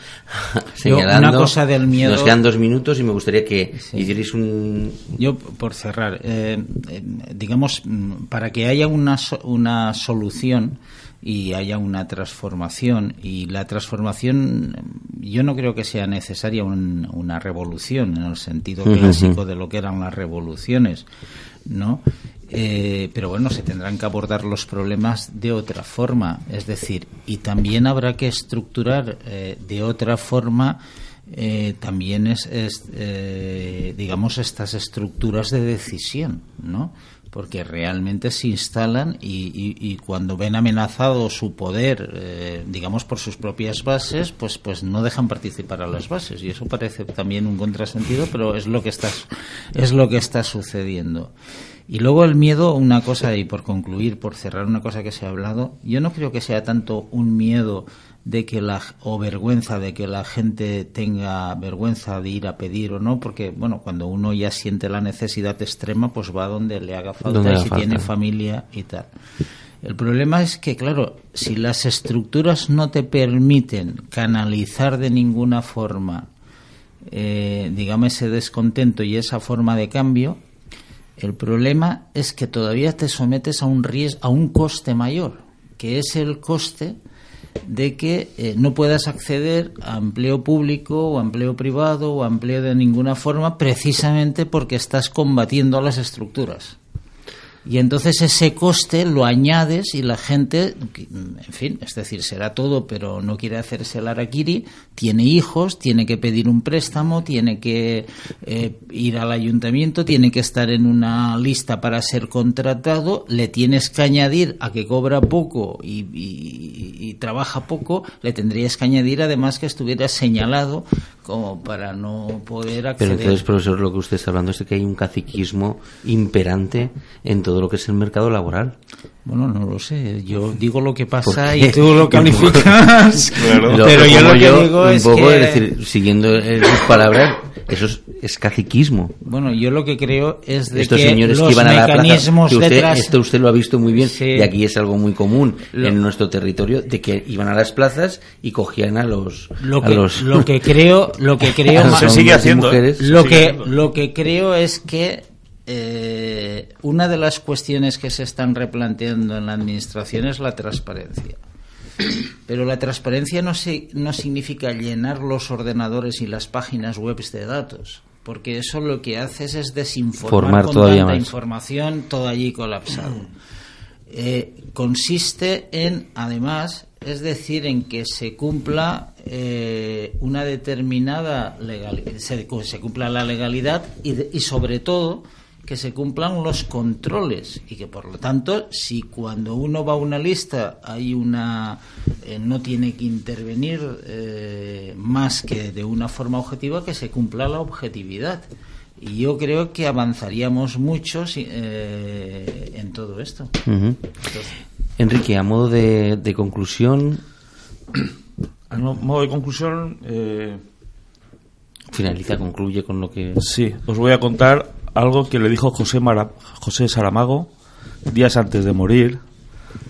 Yo, 0.55 0.61
señalando. 0.73 1.27
una 1.29 1.37
cosa 1.37 1.65
del 1.65 1.85
miedo- 1.87 2.13
Nos 2.13 2.23
quedan 2.23 2.41
dos 2.41 2.57
minutos 2.57 2.99
y 2.99 3.03
me 3.03 3.11
gustaría 3.11 3.43
que 3.43 3.75
hicierais 3.91 4.33
un. 4.33 4.89
Yo, 5.17 5.35
por 5.37 5.73
cerrar, 5.73 6.21
eh, 6.23 6.63
eh, 6.89 7.03
digamos, 7.35 7.81
mm, 7.83 8.27
para 8.29 8.51
que 8.51 8.67
haya 8.67 8.87
una, 8.87 9.17
una 9.43 9.93
solución 9.93 10.77
y 11.25 11.53
haya 11.53 11.77
una 11.77 12.07
transformación, 12.07 13.15
y 13.23 13.45
la 13.45 13.65
transformación, 13.65 14.75
yo 15.21 15.41
no 15.43 15.55
creo 15.55 15.73
que 15.73 15.83
sea 15.85 16.05
necesaria 16.05 16.63
un- 16.63 17.07
una 17.13 17.39
revolución 17.39 18.17
en 18.17 18.23
el 18.23 18.35
sentido 18.35 18.83
clásico 18.83 19.45
de 19.45 19.55
lo 19.55 19.69
que 19.69 19.77
eran 19.77 19.99
las 20.01 20.13
revoluciones, 20.13 21.05
¿no? 21.65 22.01
Eh, 22.49 23.09
pero 23.13 23.29
bueno, 23.29 23.49
se 23.49 23.63
tendrán 23.63 23.97
que 23.97 24.05
abordar 24.05 24.43
los 24.43 24.65
problemas 24.65 25.39
de 25.39 25.51
otra 25.53 25.81
forma, 25.83 26.41
es 26.51 26.67
decir, 26.67 27.07
y 27.25 27.37
también 27.37 27.87
habrá 27.87 28.15
que 28.17 28.27
estructurar 28.27 29.17
eh, 29.25 29.57
de 29.67 29.81
otra 29.81 30.17
forma 30.17 30.79
eh, 31.31 31.73
también 31.79 32.27
es, 32.27 32.45
es, 32.47 32.83
eh, 32.93 33.93
digamos, 33.97 34.37
estas 34.37 34.73
estructuras 34.73 35.49
de 35.51 35.61
decisión, 35.61 36.41
¿no? 36.61 36.91
Porque 37.33 37.63
realmente 37.63 38.29
se 38.29 38.49
instalan 38.49 39.17
y, 39.19 39.47
y- 39.55 39.75
y 39.91 39.97
cuando 39.97 40.37
ven 40.37 40.55
amenazado 40.55 41.31
su 41.31 41.55
poder, 41.55 42.11
eh, 42.13 42.63
digamos, 42.67 43.05
por 43.05 43.17
sus 43.17 43.37
propias 43.37 43.83
bases, 43.83 44.31
pues, 44.31 44.59
pues 44.59 44.83
no 44.83 45.01
dejan 45.01 45.27
participar 45.27 45.81
a 45.81 45.87
las 45.87 46.07
bases. 46.09 46.43
Y 46.43 46.51
eso 46.51 46.67
parece 46.67 47.05
también 47.05 47.47
un 47.47 47.57
contrasentido, 47.57 48.27
pero 48.31 48.55
es 48.55 48.67
lo 48.67 48.83
que 48.83 48.89
está, 48.89 49.09
es 49.73 49.91
lo 49.93 50.09
que 50.09 50.17
está 50.17 50.43
sucediendo. 50.43 51.31
Y 51.87 51.99
luego 51.99 52.23
el 52.23 52.35
miedo, 52.35 52.75
una 52.75 53.01
cosa, 53.01 53.35
y 53.35 53.45
por 53.45 53.63
concluir, 53.63 54.19
por 54.19 54.35
cerrar 54.35 54.67
una 54.67 54.81
cosa 54.81 55.01
que 55.01 55.11
se 55.11 55.25
ha 55.25 55.29
hablado, 55.29 55.75
yo 55.83 56.01
no 56.01 56.13
creo 56.13 56.31
que 56.31 56.39
sea 56.39 56.63
tanto 56.63 57.07
un 57.09 57.35
miedo 57.35 57.85
de 58.25 58.45
que 58.45 58.61
la 58.61 58.81
o 59.01 59.19
vergüenza 59.19 59.79
de 59.79 59.93
que 59.93 60.07
la 60.07 60.23
gente 60.23 60.85
tenga 60.85 61.53
vergüenza 61.55 62.21
de 62.21 62.29
ir 62.29 62.47
a 62.47 62.57
pedir 62.57 62.93
o 62.93 62.99
no, 62.99 63.19
porque 63.19 63.51
bueno, 63.51 63.81
cuando 63.83 64.07
uno 64.07 64.31
ya 64.33 64.49
siente 64.49 64.87
la 64.87 65.01
necesidad 65.01 65.61
extrema, 65.61 66.13
pues 66.13 66.35
va 66.35 66.47
donde 66.47 66.79
le 66.79 66.95
haga 66.95 67.13
falta 67.13 67.53
y 67.53 67.57
si 67.57 67.69
falta. 67.69 67.75
tiene 67.75 67.99
familia 67.99 68.65
y 68.71 68.83
tal. 68.83 69.07
El 69.81 69.95
problema 69.97 70.41
es 70.41 70.57
que, 70.57 70.77
claro, 70.77 71.17
si 71.33 71.57
las 71.57 71.85
estructuras 71.85 72.69
no 72.69 72.89
te 72.89 73.03
permiten 73.03 74.01
canalizar 74.09 74.97
de 74.97 75.09
ninguna 75.09 75.61
forma, 75.61 76.27
eh, 77.11 77.69
digamos, 77.75 78.13
ese 78.13 78.29
descontento 78.29 79.03
y 79.03 79.17
esa 79.17 79.41
forma 79.41 79.75
de 79.75 79.89
cambio, 79.89 80.37
el 81.17 81.33
problema 81.33 82.07
es 82.13 82.31
que 82.31 82.47
todavía 82.47 82.95
te 82.95 83.09
sometes 83.09 83.61
a 83.61 83.65
un 83.65 83.83
riesgo, 83.83 84.19
a 84.23 84.29
un 84.29 84.47
coste 84.47 84.95
mayor, 84.95 85.41
que 85.77 85.99
es 85.99 86.15
el 86.15 86.39
coste 86.39 86.95
de 87.67 87.95
que 87.95 88.29
eh, 88.37 88.55
no 88.57 88.73
puedas 88.73 89.07
acceder 89.07 89.73
a 89.81 89.97
empleo 89.97 90.43
público 90.43 91.09
o 91.09 91.19
a 91.19 91.23
empleo 91.23 91.55
privado 91.55 92.13
o 92.13 92.23
a 92.23 92.27
empleo 92.27 92.61
de 92.61 92.75
ninguna 92.75 93.15
forma 93.15 93.57
precisamente 93.57 94.45
porque 94.45 94.75
estás 94.75 95.09
combatiendo 95.09 95.77
a 95.77 95.81
las 95.81 95.97
estructuras. 95.97 96.77
Y 97.65 97.77
entonces 97.77 98.21
ese 98.21 98.53
coste 98.53 99.05
lo 99.05 99.23
añades 99.23 99.95
y 99.95 100.01
la 100.01 100.17
gente, 100.17 100.75
en 100.99 101.37
fin, 101.53 101.79
es 101.81 101.95
decir, 101.95 102.21
será 102.21 102.53
todo, 102.53 102.87
pero 102.87 103.21
no 103.21 103.37
quiere 103.37 103.57
hacerse 103.57 103.99
el 103.99 104.07
araquiri, 104.09 104.65
tiene 104.95 105.23
hijos, 105.23 105.79
tiene 105.79 106.05
que 106.05 106.17
pedir 106.17 106.49
un 106.49 106.61
préstamo, 106.61 107.23
tiene 107.23 107.59
que 107.59 108.05
eh, 108.45 108.75
ir 108.91 109.17
al 109.17 109.31
ayuntamiento, 109.31 110.03
tiene 110.03 110.29
que 110.29 110.41
estar 110.41 110.69
en 110.69 110.85
una 110.85 111.37
lista 111.37 111.79
para 111.79 112.01
ser 112.01 112.27
contratado, 112.27 113.23
le 113.29 113.47
tienes 113.47 113.89
que 113.89 114.01
añadir 114.01 114.57
a 114.59 114.71
que 114.73 114.85
cobra 114.85 115.21
poco 115.21 115.79
y, 115.81 116.05
y- 116.13 116.97
y 116.99 117.13
trabaja 117.15 117.67
poco, 117.67 118.03
le 118.21 118.33
tendrías 118.33 118.75
que 118.77 118.85
añadir 118.85 119.21
además 119.21 119.59
que 119.59 119.65
estuviera 119.67 120.07
señalado 120.07 120.83
como 121.21 121.63
para 121.63 121.93
no 121.93 122.41
poder 122.45 122.87
acceder. 122.87 122.97
Pero 122.97 123.21
entonces, 123.21 123.43
profesor, 123.43 123.79
lo 123.79 123.91
que 123.91 123.99
usted 123.99 124.15
está 124.17 124.31
hablando 124.31 124.51
es 124.51 124.59
de 124.59 124.65
que 124.65 124.75
hay 124.75 124.83
un 124.83 124.95
caciquismo 124.95 125.79
imperante 126.03 126.89
en 127.23 127.41
todo 127.43 127.52
lo 127.61 127.69
que 127.69 127.75
es 127.77 127.87
el 127.87 127.95
mercado 127.95 128.29
laboral. 128.29 128.77
Bueno, 129.25 129.47
no 129.47 129.65
lo 129.65 129.79
sé. 129.79 130.21
Yo 130.25 130.53
digo 130.57 130.81
lo 130.81 130.93
que 130.93 131.05
¿Por 131.05 131.23
pasa 131.23 131.55
y 131.57 131.71
tú 131.71 131.93
lo 131.95 132.09
calificas. 132.57 133.31
Lo- 133.61 133.85
Pero 133.85 134.05
yo 134.05 134.21
lo 134.21 134.33
que 134.33 134.51
digo 134.63 134.83
un 134.83 134.89
es 134.89 135.03
poco, 135.03 135.15
que... 135.27 135.35
es 135.41 135.53
decir, 135.53 135.85
siguiendo 135.85 136.41
sus 136.41 136.79
palabras, 136.87 137.37
eso 137.69 137.85
es, 137.85 138.01
es 138.21 138.37
caciquismo. 138.37 139.11
Bueno, 139.21 139.53
yo 139.53 139.71
lo 139.71 139.85
que 139.85 139.95
creo 139.97 140.41
es 140.45 140.69
de 140.71 140.81
Estos 140.81 140.97
que 140.99 141.07
señores 141.09 141.37
los 141.37 141.47
que 141.47 141.53
iban 141.53 141.67
a 141.67 141.73
la 141.73 141.85
plaza, 141.85 142.01
mecanismos 142.01 142.49
que 142.49 142.55
usted, 142.57 142.69
detrás... 142.69 142.99
esto 142.99 143.19
usted 143.19 143.39
lo 143.39 143.47
ha 143.47 143.51
visto 143.53 143.79
muy 143.79 143.93
bien, 143.93 144.09
Sí. 144.09 144.25
y 144.25 144.41
aquí 144.41 144.65
es 144.65 144.75
algo 144.77 144.97
muy 144.97 145.13
común 145.13 145.55
Lo- 145.71 145.87
en 145.87 146.01
nuestro 146.01 146.29
territorio, 146.29 146.81
de 146.81 146.99
que 146.99 147.23
iban 147.27 147.47
a 147.47 147.53
las 147.53 147.71
plazas 147.71 148.19
y 148.41 148.51
cogían 148.51 148.97
a 148.97 149.03
los... 149.05 149.49
lo 149.61 149.77
a 149.83 149.87
que, 149.87 149.95
los- 149.95 150.21
lo 150.23 150.43
que 150.43 150.59
creo 150.59 151.11
lo 151.19 151.37
que 151.37 151.53
creo 151.53 151.81
a 151.81 151.97
Se 151.99 152.09
sigue 152.09 152.33
haciendo, 152.33 152.67
¿eh? 152.67 152.71
mujeres. 152.71 152.97
Se 152.97 153.03
lo 153.05 153.23
sigue 153.23 153.29
que 153.29 153.43
haciendo. 153.45 153.65
lo 153.67 153.93
que 153.93 154.13
creo 154.13 154.53
es 154.53 154.79
que 154.79 155.23
eh, 155.65 156.69
una 156.81 157.07
de 157.07 157.17
las 157.17 157.39
cuestiones 157.39 157.97
que 157.97 158.09
se 158.09 158.23
están 158.23 158.53
replanteando 158.55 159.37
en 159.37 159.45
la 159.45 159.53
administración 159.53 160.27
es 160.27 160.39
la 160.39 160.55
transparencia 160.55 161.37
pero 162.47 162.65
la 162.65 162.79
transparencia 162.79 163.41
no, 163.43 163.53
se- 163.53 163.87
no 163.93 164.13
significa 164.13 164.71
llenar 164.73 165.19
los 165.19 165.51
ordenadores 165.51 166.21
y 166.21 166.27
las 166.27 166.47
páginas 166.47 166.97
web 166.97 167.17
de 167.31 167.45
datos 167.45 168.01
porque 168.23 168.57
eso 168.57 168.79
lo 168.81 169.01
que 169.01 169.17
haces 169.19 169.53
es 169.55 169.73
desinformar 169.73 170.29
Formar 170.41 170.65
con 170.65 170.73
todavía 170.73 171.01
tanta 171.01 171.13
más. 171.13 171.19
información 171.23 172.03
todo 172.09 172.27
allí 172.27 172.51
colapsado 172.51 173.13
eh, 174.15 174.53
consiste 174.73 175.69
en, 175.71 176.09
además, 176.13 176.85
es 177.01 177.21
decir, 177.21 177.65
en 177.65 177.83
que 177.83 178.05
se 178.05 178.35
cumpla 178.35 179.13
eh, 179.25 180.15
una 180.19 180.43
determinada 180.45 181.57
legalidad, 181.59 182.13
se, 182.17 182.47
se 182.63 182.79
cumpla 182.79 183.09
la 183.09 183.23
legalidad 183.23 183.83
y, 184.03 184.11
de- 184.13 184.29
y 184.31 184.39
sobre 184.41 184.79
todo 184.79 185.23
que 185.65 185.77
se 185.77 185.93
cumplan 185.93 186.43
los 186.43 186.63
controles 186.65 187.61
y 187.69 187.75
que 187.77 187.87
por 187.87 188.05
lo 188.05 188.17
tanto 188.17 188.67
si 188.71 189.01
cuando 189.01 189.55
uno 189.55 189.85
va 189.85 189.93
a 189.93 189.95
una 189.95 190.19
lista 190.19 190.79
hay 190.83 191.13
una 191.13 191.79
eh, 192.25 192.37
no 192.37 192.61
tiene 192.61 192.93
que 192.95 193.05
intervenir 193.05 193.79
eh, 194.05 194.93
más 194.97 195.41
que 195.41 195.71
de 195.71 195.83
una 195.85 196.09
forma 196.09 196.37
objetiva 196.39 196.83
que 196.83 196.93
se 196.93 197.09
cumpla 197.09 197.47
la 197.47 197.59
objetividad. 197.61 198.41
Y 198.99 199.17
yo 199.17 199.37
creo 199.37 199.73
que 199.73 199.87
avanzaríamos 199.87 200.77
mucho 200.77 201.25
si- 201.27 201.47
eh, 201.49 202.73
en 202.75 202.91
todo 202.93 203.19
esto. 203.21 203.49
Enrique, 204.97 205.35
a 205.37 205.43
modo 205.43 205.67
de, 205.69 206.17
de 206.17 206.33
conclusión, 206.33 207.19
A 208.69 208.77
modo 208.77 209.21
de 209.21 209.27
conclusión, 209.29 209.97
eh, 210.03 210.57
finaliza, 211.91 212.37
concluye 212.39 212.83
con 212.83 212.99
lo 212.99 213.11
que... 213.11 213.35
sí, 213.39 213.71
os 213.85 213.97
voy 213.99 214.11
a 214.13 214.19
contar 214.19 214.71
algo 214.93 215.29
que 215.29 215.39
le 215.39 215.49
dijo 215.49 215.71
José, 215.71 215.99
José 216.61 216.87
Saramago 216.87 217.49
días 218.11 218.37
antes 218.37 218.65
de 218.65 218.73
morir 218.73 219.19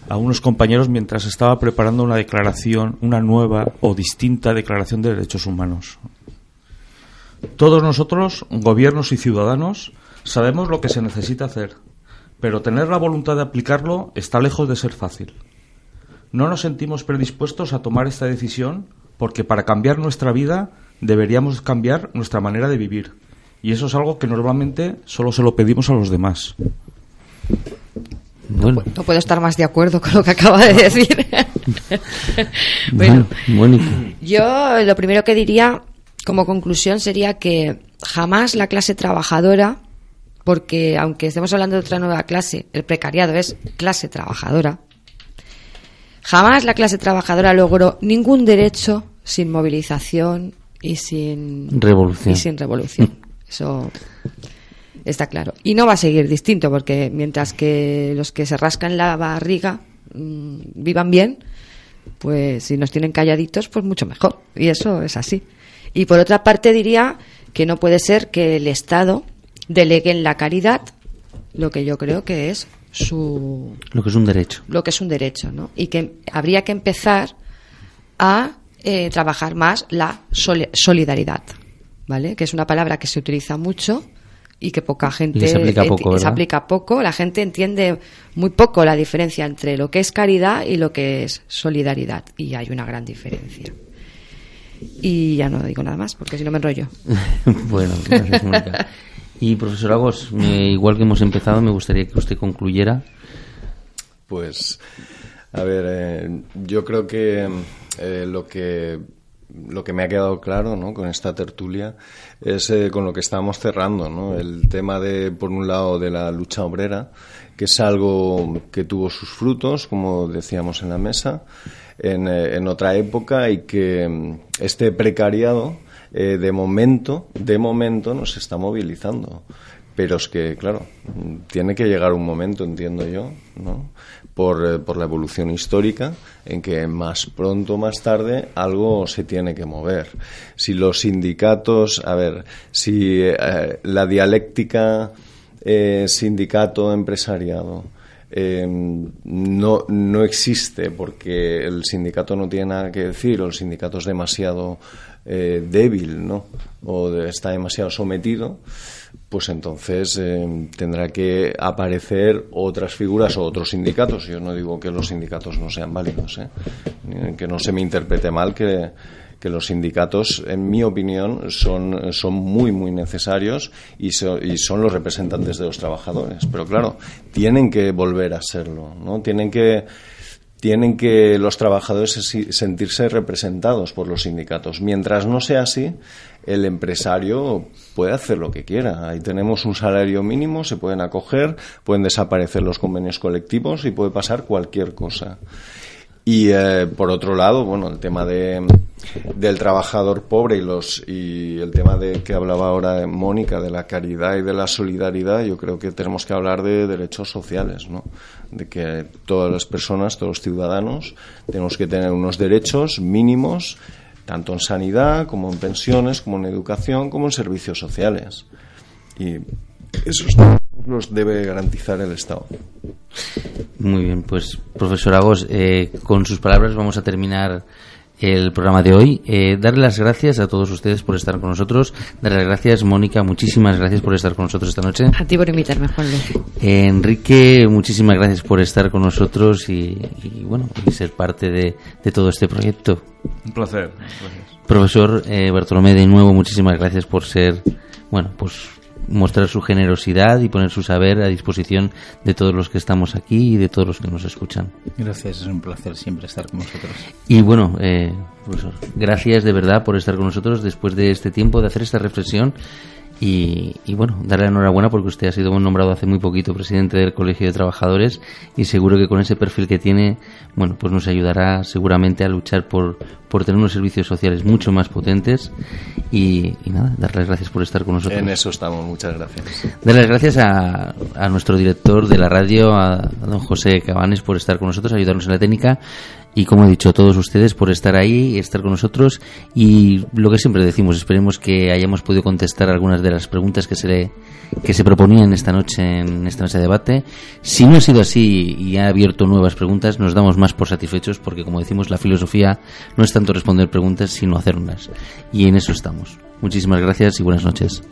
a 0.09 0.17
unos 0.17 0.41
compañeros 0.41 0.89
mientras 0.89 1.25
estaba 1.25 1.59
preparando 1.59 2.03
una 2.03 2.15
declaración, 2.15 2.97
una 3.01 3.19
nueva 3.19 3.73
o 3.81 3.95
distinta 3.95 4.53
declaración 4.53 5.01
de 5.01 5.13
derechos 5.13 5.45
humanos. 5.45 5.99
Todos 7.57 7.83
nosotros, 7.83 8.45
gobiernos 8.49 9.11
y 9.11 9.17
ciudadanos, 9.17 9.93
sabemos 10.23 10.69
lo 10.69 10.79
que 10.79 10.89
se 10.89 11.01
necesita 11.01 11.45
hacer, 11.45 11.75
pero 12.39 12.61
tener 12.61 12.87
la 12.87 12.97
voluntad 12.97 13.35
de 13.35 13.41
aplicarlo 13.41 14.11
está 14.15 14.39
lejos 14.39 14.69
de 14.69 14.75
ser 14.75 14.93
fácil. 14.93 15.33
No 16.31 16.47
nos 16.47 16.61
sentimos 16.61 17.03
predispuestos 17.03 17.73
a 17.73 17.81
tomar 17.81 18.07
esta 18.07 18.25
decisión 18.25 18.87
porque 19.17 19.43
para 19.43 19.65
cambiar 19.65 19.99
nuestra 19.99 20.31
vida 20.31 20.71
deberíamos 21.01 21.61
cambiar 21.61 22.09
nuestra 22.13 22.39
manera 22.39 22.69
de 22.69 22.77
vivir. 22.77 23.13
Y 23.63 23.71
eso 23.71 23.87
es 23.87 23.95
algo 23.95 24.19
que 24.19 24.27
normalmente 24.27 24.97
solo 25.05 25.31
se 25.31 25.41
lo 25.41 25.55
pedimos 25.55 25.89
a 25.89 25.93
los 25.93 26.09
demás. 26.09 26.53
Bueno, 28.49 28.83
No 28.95 29.03
puedo 29.03 29.17
estar 29.17 29.39
más 29.39 29.55
de 29.55 29.63
acuerdo 29.63 30.01
con 30.01 30.13
lo 30.13 30.21
que 30.23 30.31
acaba 30.31 30.63
de 30.65 30.73
decir. 30.73 31.25
bueno, 32.91 33.25
Mónica. 33.47 33.85
yo 34.21 34.83
lo 34.83 34.95
primero 34.97 35.23
que 35.23 35.33
diría 35.33 35.81
como 36.25 36.45
conclusión 36.45 36.99
sería 36.99 37.35
que 37.35 37.79
jamás 38.05 38.53
la 38.55 38.67
clase 38.67 38.95
trabajadora, 38.95 39.77
porque 40.43 40.97
aunque 40.97 41.27
estemos 41.27 41.53
hablando 41.53 41.77
de 41.77 41.81
otra 41.81 41.99
nueva 41.99 42.23
clase, 42.23 42.67
el 42.73 42.83
precariado 42.83 43.33
es 43.33 43.55
clase 43.77 44.09
trabajadora, 44.09 44.79
jamás 46.21 46.65
la 46.65 46.73
clase 46.73 46.97
trabajadora 46.97 47.53
logró 47.53 47.97
ningún 48.01 48.43
derecho 48.43 49.05
sin 49.23 49.49
movilización 49.51 50.53
y 50.81 50.97
sin 50.97 51.79
Revolución. 51.79 52.33
Y 52.33 52.37
sin 52.37 52.57
revolución. 52.57 53.22
Eso 53.53 53.91
está 55.05 55.27
claro. 55.27 55.53
Y 55.63 55.75
no 55.75 55.85
va 55.85 55.93
a 55.93 55.97
seguir 55.97 56.27
distinto, 56.27 56.69
porque 56.71 57.11
mientras 57.13 57.53
que 57.53 58.13
los 58.15 58.31
que 58.31 58.45
se 58.45 58.57
rascan 58.57 58.97
la 58.97 59.15
barriga 59.15 59.81
mm, 60.13 60.57
vivan 60.75 61.11
bien, 61.11 61.37
pues 62.17 62.63
si 62.65 62.77
nos 62.77 62.91
tienen 62.91 63.11
calladitos, 63.11 63.69
pues 63.69 63.85
mucho 63.85 64.05
mejor. 64.05 64.41
Y 64.55 64.67
eso 64.69 65.01
es 65.03 65.15
así. 65.17 65.43
Y 65.93 66.05
por 66.05 66.19
otra 66.19 66.43
parte 66.43 66.73
diría 66.73 67.17
que 67.53 67.65
no 67.65 67.77
puede 67.77 67.99
ser 67.99 68.31
que 68.31 68.55
el 68.55 68.67
Estado 68.67 69.23
delegue 69.67 70.11
en 70.11 70.23
la 70.23 70.35
caridad 70.35 70.81
lo 71.53 71.69
que 71.69 71.85
yo 71.85 71.97
creo 71.99 72.23
que 72.25 72.49
es 72.49 72.67
su 72.91 73.75
Lo 73.91 74.01
que 74.03 74.09
es 74.09 74.15
un 74.15 74.25
derecho. 74.25 74.63
lo 74.67 74.83
que 74.83 74.89
es 74.89 74.99
un 75.01 75.07
derecho, 75.07 75.51
¿no? 75.51 75.69
Y 75.75 75.87
que 75.87 76.13
habría 76.31 76.63
que 76.63 76.71
empezar 76.71 77.35
a 78.17 78.51
eh, 78.83 79.09
trabajar 79.11 79.53
más 79.55 79.85
la 79.89 80.21
soli- 80.31 80.69
solidaridad, 80.73 81.43
¿vale? 82.07 82.35
Que 82.35 82.43
es 82.43 82.53
una 82.53 82.67
palabra 82.67 82.97
que 82.97 83.07
se 83.07 83.19
utiliza 83.19 83.57
mucho 83.57 84.03
y 84.59 84.71
que 84.71 84.81
poca 84.81 85.11
gente 85.11 85.39
Y 85.39 85.41
que 85.41 85.47
se 85.47 85.57
aplica 85.57 85.83
poco, 85.85 86.17
se 86.17 86.27
aplica 86.27 86.67
poco. 86.67 87.01
La 87.03 87.11
gente 87.11 87.41
entiende 87.41 87.99
muy 88.35 88.49
poco 88.51 88.85
la 88.85 88.95
diferencia 88.95 89.45
entre 89.45 89.77
lo 89.77 89.91
que 89.91 89.99
es 89.99 90.11
caridad 90.11 90.65
y 90.65 90.77
lo 90.77 90.93
que 90.93 91.23
es 91.23 91.41
solidaridad. 91.47 92.23
Y 92.37 92.55
hay 92.55 92.69
una 92.71 92.85
gran 92.85 93.03
diferencia. 93.03 93.73
Y 95.01 95.35
ya 95.37 95.49
no 95.49 95.61
digo 95.63 95.81
nada 95.83 95.97
más, 95.97 96.15
porque 96.15 96.37
si 96.37 96.43
no 96.43 96.51
me 96.51 96.57
enrollo. 96.57 96.87
bueno, 97.45 97.93
gracias, 98.07 98.43
Mónica. 98.43 98.87
Y 99.39 99.55
profesor 99.55 99.91
Agos, 99.93 100.31
me- 100.31 100.71
igual 100.71 100.95
que 100.97 101.03
hemos 101.03 101.21
empezado, 101.21 101.61
me 101.61 101.71
gustaría 101.71 102.05
que 102.07 102.17
usted 102.17 102.37
concluyera. 102.37 103.01
Pues, 104.27 104.79
a 105.51 105.63
ver, 105.63 105.85
eh, 105.87 106.41
yo 106.65 106.83
creo 106.85 107.05
que 107.05 107.47
eh, 107.99 108.25
lo 108.27 108.47
que 108.47 108.99
lo 109.69 109.83
que 109.83 109.93
me 109.93 110.03
ha 110.03 110.07
quedado 110.07 110.41
claro 110.41 110.75
¿no? 110.75 110.93
con 110.93 111.07
esta 111.07 111.35
tertulia 111.35 111.95
es 112.41 112.69
eh, 112.69 112.89
con 112.91 113.05
lo 113.05 113.13
que 113.13 113.19
estamos 113.19 113.59
cerrando, 113.59 114.09
¿no? 114.09 114.35
el 114.35 114.67
tema 114.67 114.99
de, 114.99 115.31
por 115.31 115.49
un 115.51 115.67
lado, 115.67 115.99
de 115.99 116.09
la 116.09 116.31
lucha 116.31 116.63
obrera, 116.63 117.11
que 117.55 117.65
es 117.65 117.79
algo 117.79 118.61
que 118.71 118.83
tuvo 118.83 119.09
sus 119.09 119.29
frutos, 119.29 119.87
como 119.87 120.27
decíamos 120.27 120.81
en 120.81 120.89
la 120.89 120.97
mesa, 120.97 121.43
en, 121.99 122.27
eh, 122.27 122.55
en 122.55 122.67
otra 122.67 122.95
época 122.95 123.49
y 123.49 123.59
que 123.59 124.07
mm, 124.07 124.39
este 124.59 124.91
precariado, 124.91 125.77
eh, 126.13 126.37
de 126.37 126.51
momento, 126.51 127.27
de 127.33 127.57
momento 127.57 128.13
nos 128.13 128.37
está 128.37 128.57
movilizando. 128.57 129.43
Pero 129.95 130.15
es 130.15 130.27
que, 130.27 130.55
claro, 130.57 130.87
mm, 131.13 131.47
tiene 131.51 131.75
que 131.75 131.85
llegar 131.85 132.13
un 132.13 132.25
momento, 132.25 132.63
entiendo 132.63 133.07
yo, 133.07 133.31
¿no? 133.55 133.91
Por, 134.33 134.65
eh, 134.65 134.79
por 134.79 134.97
la 134.97 135.05
evolución 135.05 135.51
histórica, 135.51 136.13
en 136.45 136.61
que 136.61 136.87
más 136.87 137.27
pronto 137.27 137.75
o 137.75 137.77
más 137.77 138.01
tarde 138.01 138.49
algo 138.55 139.07
se 139.07 139.23
tiene 139.23 139.53
que 139.53 139.65
mover. 139.65 140.07
Si 140.55 140.73
los 140.73 141.01
sindicatos, 141.01 142.01
a 142.03 142.15
ver, 142.15 142.43
si 142.71 143.21
eh, 143.21 143.79
la 143.83 144.05
dialéctica 144.05 145.11
eh, 145.65 146.05
sindicato-empresariado 146.07 147.85
eh, 148.35 148.65
no, 148.67 149.85
no 149.87 150.23
existe 150.23 150.89
porque 150.89 151.65
el 151.65 151.83
sindicato 151.85 152.35
no 152.35 152.49
tiene 152.49 152.65
nada 152.65 152.91
que 152.91 153.05
decir 153.05 153.39
o 153.41 153.45
el 153.45 153.53
sindicato 153.53 153.99
es 153.99 154.05
demasiado 154.05 154.79
eh, 155.23 155.63
débil, 155.69 156.25
¿no? 156.25 156.47
O 156.83 157.13
está 157.21 157.51
demasiado 157.51 157.91
sometido, 157.91 158.57
pues 159.33 159.49
entonces 159.49 160.15
eh, 160.21 160.69
tendrá 160.77 161.09
que 161.09 161.55
aparecer 161.57 162.45
otras 162.51 162.93
figuras 162.93 163.35
o 163.35 163.41
otros 163.41 163.71
sindicatos. 163.71 164.27
Yo 164.27 164.39
no 164.39 164.53
digo 164.53 164.79
que 164.79 164.91
los 164.91 165.07
sindicatos 165.07 165.57
no 165.57 165.71
sean 165.71 165.91
válidos, 165.91 166.37
¿eh? 166.37 166.49
Que 167.35 167.47
no 167.47 167.57
se 167.57 167.71
me 167.71 167.81
interprete 167.81 168.29
mal 168.29 168.53
que, 168.53 168.91
los 169.49 169.65
sindicatos, 169.65 170.43
en 170.47 170.69
mi 170.69 170.83
opinión, 170.83 171.49
son, 171.49 172.13
son 172.13 172.33
muy, 172.35 172.71
muy 172.71 172.91
necesarios 172.91 173.71
y, 173.97 174.09
y 174.09 174.57
son 174.59 174.81
los 174.83 174.93
representantes 174.93 175.57
de 175.57 175.65
los 175.65 175.79
trabajadores. 175.79 176.45
Pero 176.51 176.67
claro, 176.67 176.97
tienen 177.31 177.71
que 177.71 177.91
volver 177.91 178.35
a 178.35 178.41
serlo, 178.43 178.93
¿no? 178.93 179.19
Tienen 179.21 179.49
que 179.49 179.85
tienen 180.61 180.95
que 180.95 181.37
los 181.39 181.57
trabajadores 181.57 182.11
se- 182.13 182.53
sentirse 182.53 183.09
representados 183.09 183.91
por 183.91 184.07
los 184.07 184.21
sindicatos. 184.21 184.79
Mientras 184.79 185.25
no 185.25 185.41
sea 185.41 185.63
así, 185.63 185.93
el 186.45 186.65
empresario 186.65 187.65
puede 187.95 188.13
hacer 188.13 188.37
lo 188.37 188.51
que 188.51 188.65
quiera. 188.65 189.09
Ahí 189.09 189.19
tenemos 189.19 189.65
un 189.65 189.75
salario 189.75 190.23
mínimo, 190.23 190.63
se 190.63 190.77
pueden 190.77 191.01
acoger, 191.01 191.55
pueden 191.83 192.03
desaparecer 192.03 192.61
los 192.61 192.79
convenios 192.79 193.19
colectivos 193.19 193.85
y 193.85 193.91
puede 193.91 194.11
pasar 194.11 194.43
cualquier 194.43 194.93
cosa. 194.93 195.37
Y 196.25 196.51
eh, 196.51 196.87
por 196.87 197.11
otro 197.11 197.35
lado, 197.35 197.65
bueno, 197.65 197.89
el 197.89 197.99
tema 197.99 198.25
de, 198.25 198.65
del 199.35 199.59
trabajador 199.59 200.23
pobre 200.23 200.55
y 200.55 200.61
los 200.61 201.03
y 201.05 201.59
el 201.59 201.71
tema 201.71 201.97
de 201.97 202.23
que 202.23 202.33
hablaba 202.33 202.67
ahora 202.67 203.05
Mónica 203.07 203.59
de 203.59 203.69
la 203.69 203.87
caridad 203.87 204.37
y 204.37 204.41
de 204.41 204.53
la 204.53 204.67
solidaridad, 204.67 205.43
yo 205.43 205.57
creo 205.57 205.77
que 205.77 205.91
tenemos 205.91 206.25
que 206.25 206.31
hablar 206.31 206.63
de 206.63 206.87
derechos 206.87 207.29
sociales, 207.29 207.89
¿no? 207.89 208.05
De 208.51 208.69
que 208.69 209.05
todas 209.25 209.51
las 209.51 209.65
personas, 209.65 210.17
todos 210.17 210.37
los 210.37 210.41
ciudadanos, 210.41 211.13
tenemos 211.45 211.77
que 211.77 211.87
tener 211.87 212.11
unos 212.11 212.37
derechos 212.37 212.99
mínimos, 213.01 213.77
tanto 214.25 214.53
en 214.53 214.59
sanidad 214.59 215.27
como 215.27 215.51
en 215.51 215.57
pensiones, 215.57 216.21
como 216.21 216.37
en 216.37 216.45
educación, 216.45 217.09
como 217.09 217.25
en 217.25 217.31
servicios 217.31 217.79
sociales. 217.79 218.45
Y 219.19 219.37
esos 220.05 220.35
los 220.87 221.13
debe 221.13 221.45
garantizar 221.45 221.99
el 222.01 222.11
Estado. 222.11 222.45
Muy 223.79 224.05
bien, 224.05 224.23
pues 224.23 224.57
profesor 224.77 225.13
Agos, 225.13 225.45
eh, 225.49 225.91
con 226.03 226.25
sus 226.25 226.39
palabras 226.39 226.75
vamos 226.75 226.97
a 226.97 227.03
terminar 227.03 227.63
el 228.23 228.53
programa 228.53 228.81
de 228.81 228.93
hoy. 228.93 229.21
Eh, 229.25 229.57
darle 229.59 229.81
las 229.81 229.99
gracias 229.99 230.39
a 230.39 230.47
todos 230.47 230.71
ustedes 230.71 231.03
por 231.03 231.15
estar 231.15 231.39
con 231.41 231.49
nosotros. 231.49 231.93
Darle 232.21 232.39
las 232.39 232.47
gracias, 232.47 232.83
Mónica, 232.83 233.21
muchísimas 233.21 233.77
gracias 233.77 233.99
por 233.99 234.15
estar 234.15 234.33
con 234.33 234.45
nosotros 234.45 234.69
esta 234.69 234.81
noche. 234.81 235.05
A 235.13 235.25
ti 235.25 235.37
por 235.37 235.49
invitarme, 235.49 235.89
Juan 235.89 236.09
Luis. 236.09 236.31
Eh, 236.61 236.85
Enrique, 236.87 237.67
muchísimas 237.69 238.15
gracias 238.15 238.41
por 238.41 238.61
estar 238.61 238.89
con 238.89 239.01
nosotros 239.01 239.67
y, 239.69 239.97
y, 240.23 240.43
bueno, 240.45 240.69
y 240.85 240.91
ser 240.91 241.11
parte 241.11 241.49
de, 241.51 241.75
de 242.01 242.11
todo 242.11 242.29
este 242.29 242.47
proyecto. 242.47 243.01
Un 243.45 243.51
placer. 243.51 243.91
Gracias. 243.97 244.21
Profesor 244.65 245.23
eh, 245.27 245.51
Bartolomé, 245.51 245.93
de 245.93 246.07
nuevo, 246.07 246.33
muchísimas 246.33 246.79
gracias 246.79 247.05
por 247.05 247.25
ser, 247.25 247.61
bueno, 248.09 248.31
pues 248.37 248.69
mostrar 249.07 249.47
su 249.47 249.61
generosidad 249.61 250.39
y 250.39 250.49
poner 250.49 250.69
su 250.69 250.83
saber 250.83 251.21
a 251.21 251.27
disposición 251.27 251.91
de 252.23 252.33
todos 252.33 252.53
los 252.53 252.69
que 252.69 252.77
estamos 252.77 253.15
aquí 253.15 253.53
y 253.53 253.57
de 253.57 253.69
todos 253.69 253.87
los 253.87 253.99
que 253.99 254.09
nos 254.09 254.23
escuchan. 254.25 254.71
Gracias, 254.97 255.41
es 255.41 255.47
un 255.47 255.61
placer 255.61 255.95
siempre 255.95 256.27
estar 256.27 256.47
con 256.47 256.59
vosotros. 256.59 256.91
Y 257.27 257.41
bueno, 257.41 257.75
eh, 257.79 258.13
profesor, 258.45 258.73
gracias 258.95 259.43
de 259.43 259.53
verdad 259.53 259.83
por 259.83 259.95
estar 259.95 260.15
con 260.15 260.25
nosotros 260.25 260.63
después 260.63 260.95
de 260.95 261.11
este 261.11 261.31
tiempo, 261.31 261.61
de 261.61 261.67
hacer 261.67 261.81
esta 261.81 261.99
reflexión 261.99 262.53
Y, 263.25 263.77
y, 263.85 263.95
bueno, 263.95 264.17
darle 264.21 264.47
la 264.47 264.51
enhorabuena 264.51 264.89
porque 264.89 265.07
usted 265.07 265.27
ha 265.27 265.31
sido 265.31 265.57
nombrado 265.57 265.91
hace 265.91 266.05
muy 266.05 266.19
poquito 266.19 266.53
presidente 266.53 266.97
del 266.97 267.13
Colegio 267.13 267.47
de 267.47 267.53
Trabajadores 267.53 268.19
y 268.57 268.65
seguro 268.65 268.97
que 268.97 269.07
con 269.07 269.21
ese 269.21 269.37
perfil 269.37 269.65
que 269.65 269.79
tiene, 269.79 270.17
bueno, 270.57 270.75
pues 270.77 270.91
nos 270.91 271.07
ayudará 271.07 271.63
seguramente 271.63 272.25
a 272.25 272.27
luchar 272.27 272.67
por, 272.67 272.97
por 273.29 273.45
tener 273.45 273.59
unos 273.59 273.71
servicios 273.71 274.07
sociales 274.07 274.43
mucho 274.43 274.73
más 274.73 274.89
potentes 274.89 275.53
y, 276.11 276.57
y 276.65 276.69
nada, 276.71 276.93
darle 276.97 277.19
las 277.19 277.27
gracias 277.29 277.49
por 277.49 277.63
estar 277.63 277.85
con 277.85 277.93
nosotros. 277.93 278.19
En 278.19 278.27
eso 278.27 278.49
estamos, 278.49 278.85
muchas 278.85 279.15
gracias. 279.17 279.67
Darle 279.81 280.01
las 280.01 280.09
gracias 280.09 280.37
a, 280.39 280.93
a 281.15 281.29
nuestro 281.29 281.55
director 281.55 282.09
de 282.09 282.17
la 282.17 282.27
radio, 282.27 282.73
a, 282.73 282.95
a 282.95 283.25
don 283.25 283.39
José 283.39 283.79
Cabanes, 283.79 284.21
por 284.21 284.35
estar 284.35 284.59
con 284.59 284.67
nosotros, 284.67 284.91
ayudarnos 284.91 285.27
en 285.27 285.31
la 285.31 285.39
técnica 285.39 285.79
y 286.35 286.45
como 286.45 286.65
he 286.65 286.69
dicho 286.69 286.93
todos 286.93 287.15
ustedes 287.17 287.53
por 287.53 287.69
estar 287.69 287.95
ahí 287.95 288.37
estar 288.37 288.61
con 288.61 288.71
nosotros. 288.71 289.21
Y 289.53 290.05
lo 290.13 290.29
que 290.31 290.37
siempre 290.37 290.65
decimos 290.65 290.97
esperemos 290.97 291.39
que 291.39 291.71
hayamos 291.71 292.01
podido 292.01 292.23
contestar 292.23 292.69
algunas 292.69 293.01
de 293.01 293.11
las 293.11 293.27
preguntas 293.27 293.67
que 293.67 293.75
se 293.75 293.87
le, 293.87 294.11
que 294.63 294.73
se 294.73 294.83
proponían 294.83 295.33
esta 295.33 295.51
noche 295.51 295.99
en 295.99 296.27
esta 296.27 296.43
noche 296.43 296.57
de 296.57 296.63
debate. 296.63 297.03
Si 297.41 297.65
no 297.65 297.77
ha 297.77 297.81
sido 297.81 298.01
así 298.01 298.55
y 298.57 298.77
ha 298.77 298.87
abierto 298.87 299.25
nuevas 299.25 299.55
preguntas 299.55 299.99
nos 299.99 300.13
damos 300.13 300.37
más 300.37 300.53
por 300.53 300.67
satisfechos 300.67 301.19
porque 301.19 301.43
como 301.43 301.59
decimos 301.59 301.89
la 301.89 301.97
filosofía 301.97 302.59
no 302.97 303.03
es 303.03 303.13
tanto 303.13 303.33
responder 303.33 303.69
preguntas 303.69 304.11
sino 304.11 304.37
hacerlas 304.37 304.89
y 305.31 305.47
en 305.47 305.55
eso 305.55 305.71
estamos. 305.71 306.17
Muchísimas 306.41 306.81
gracias 306.81 307.19
y 307.19 307.23
buenas 307.23 307.45
noches 307.45 307.83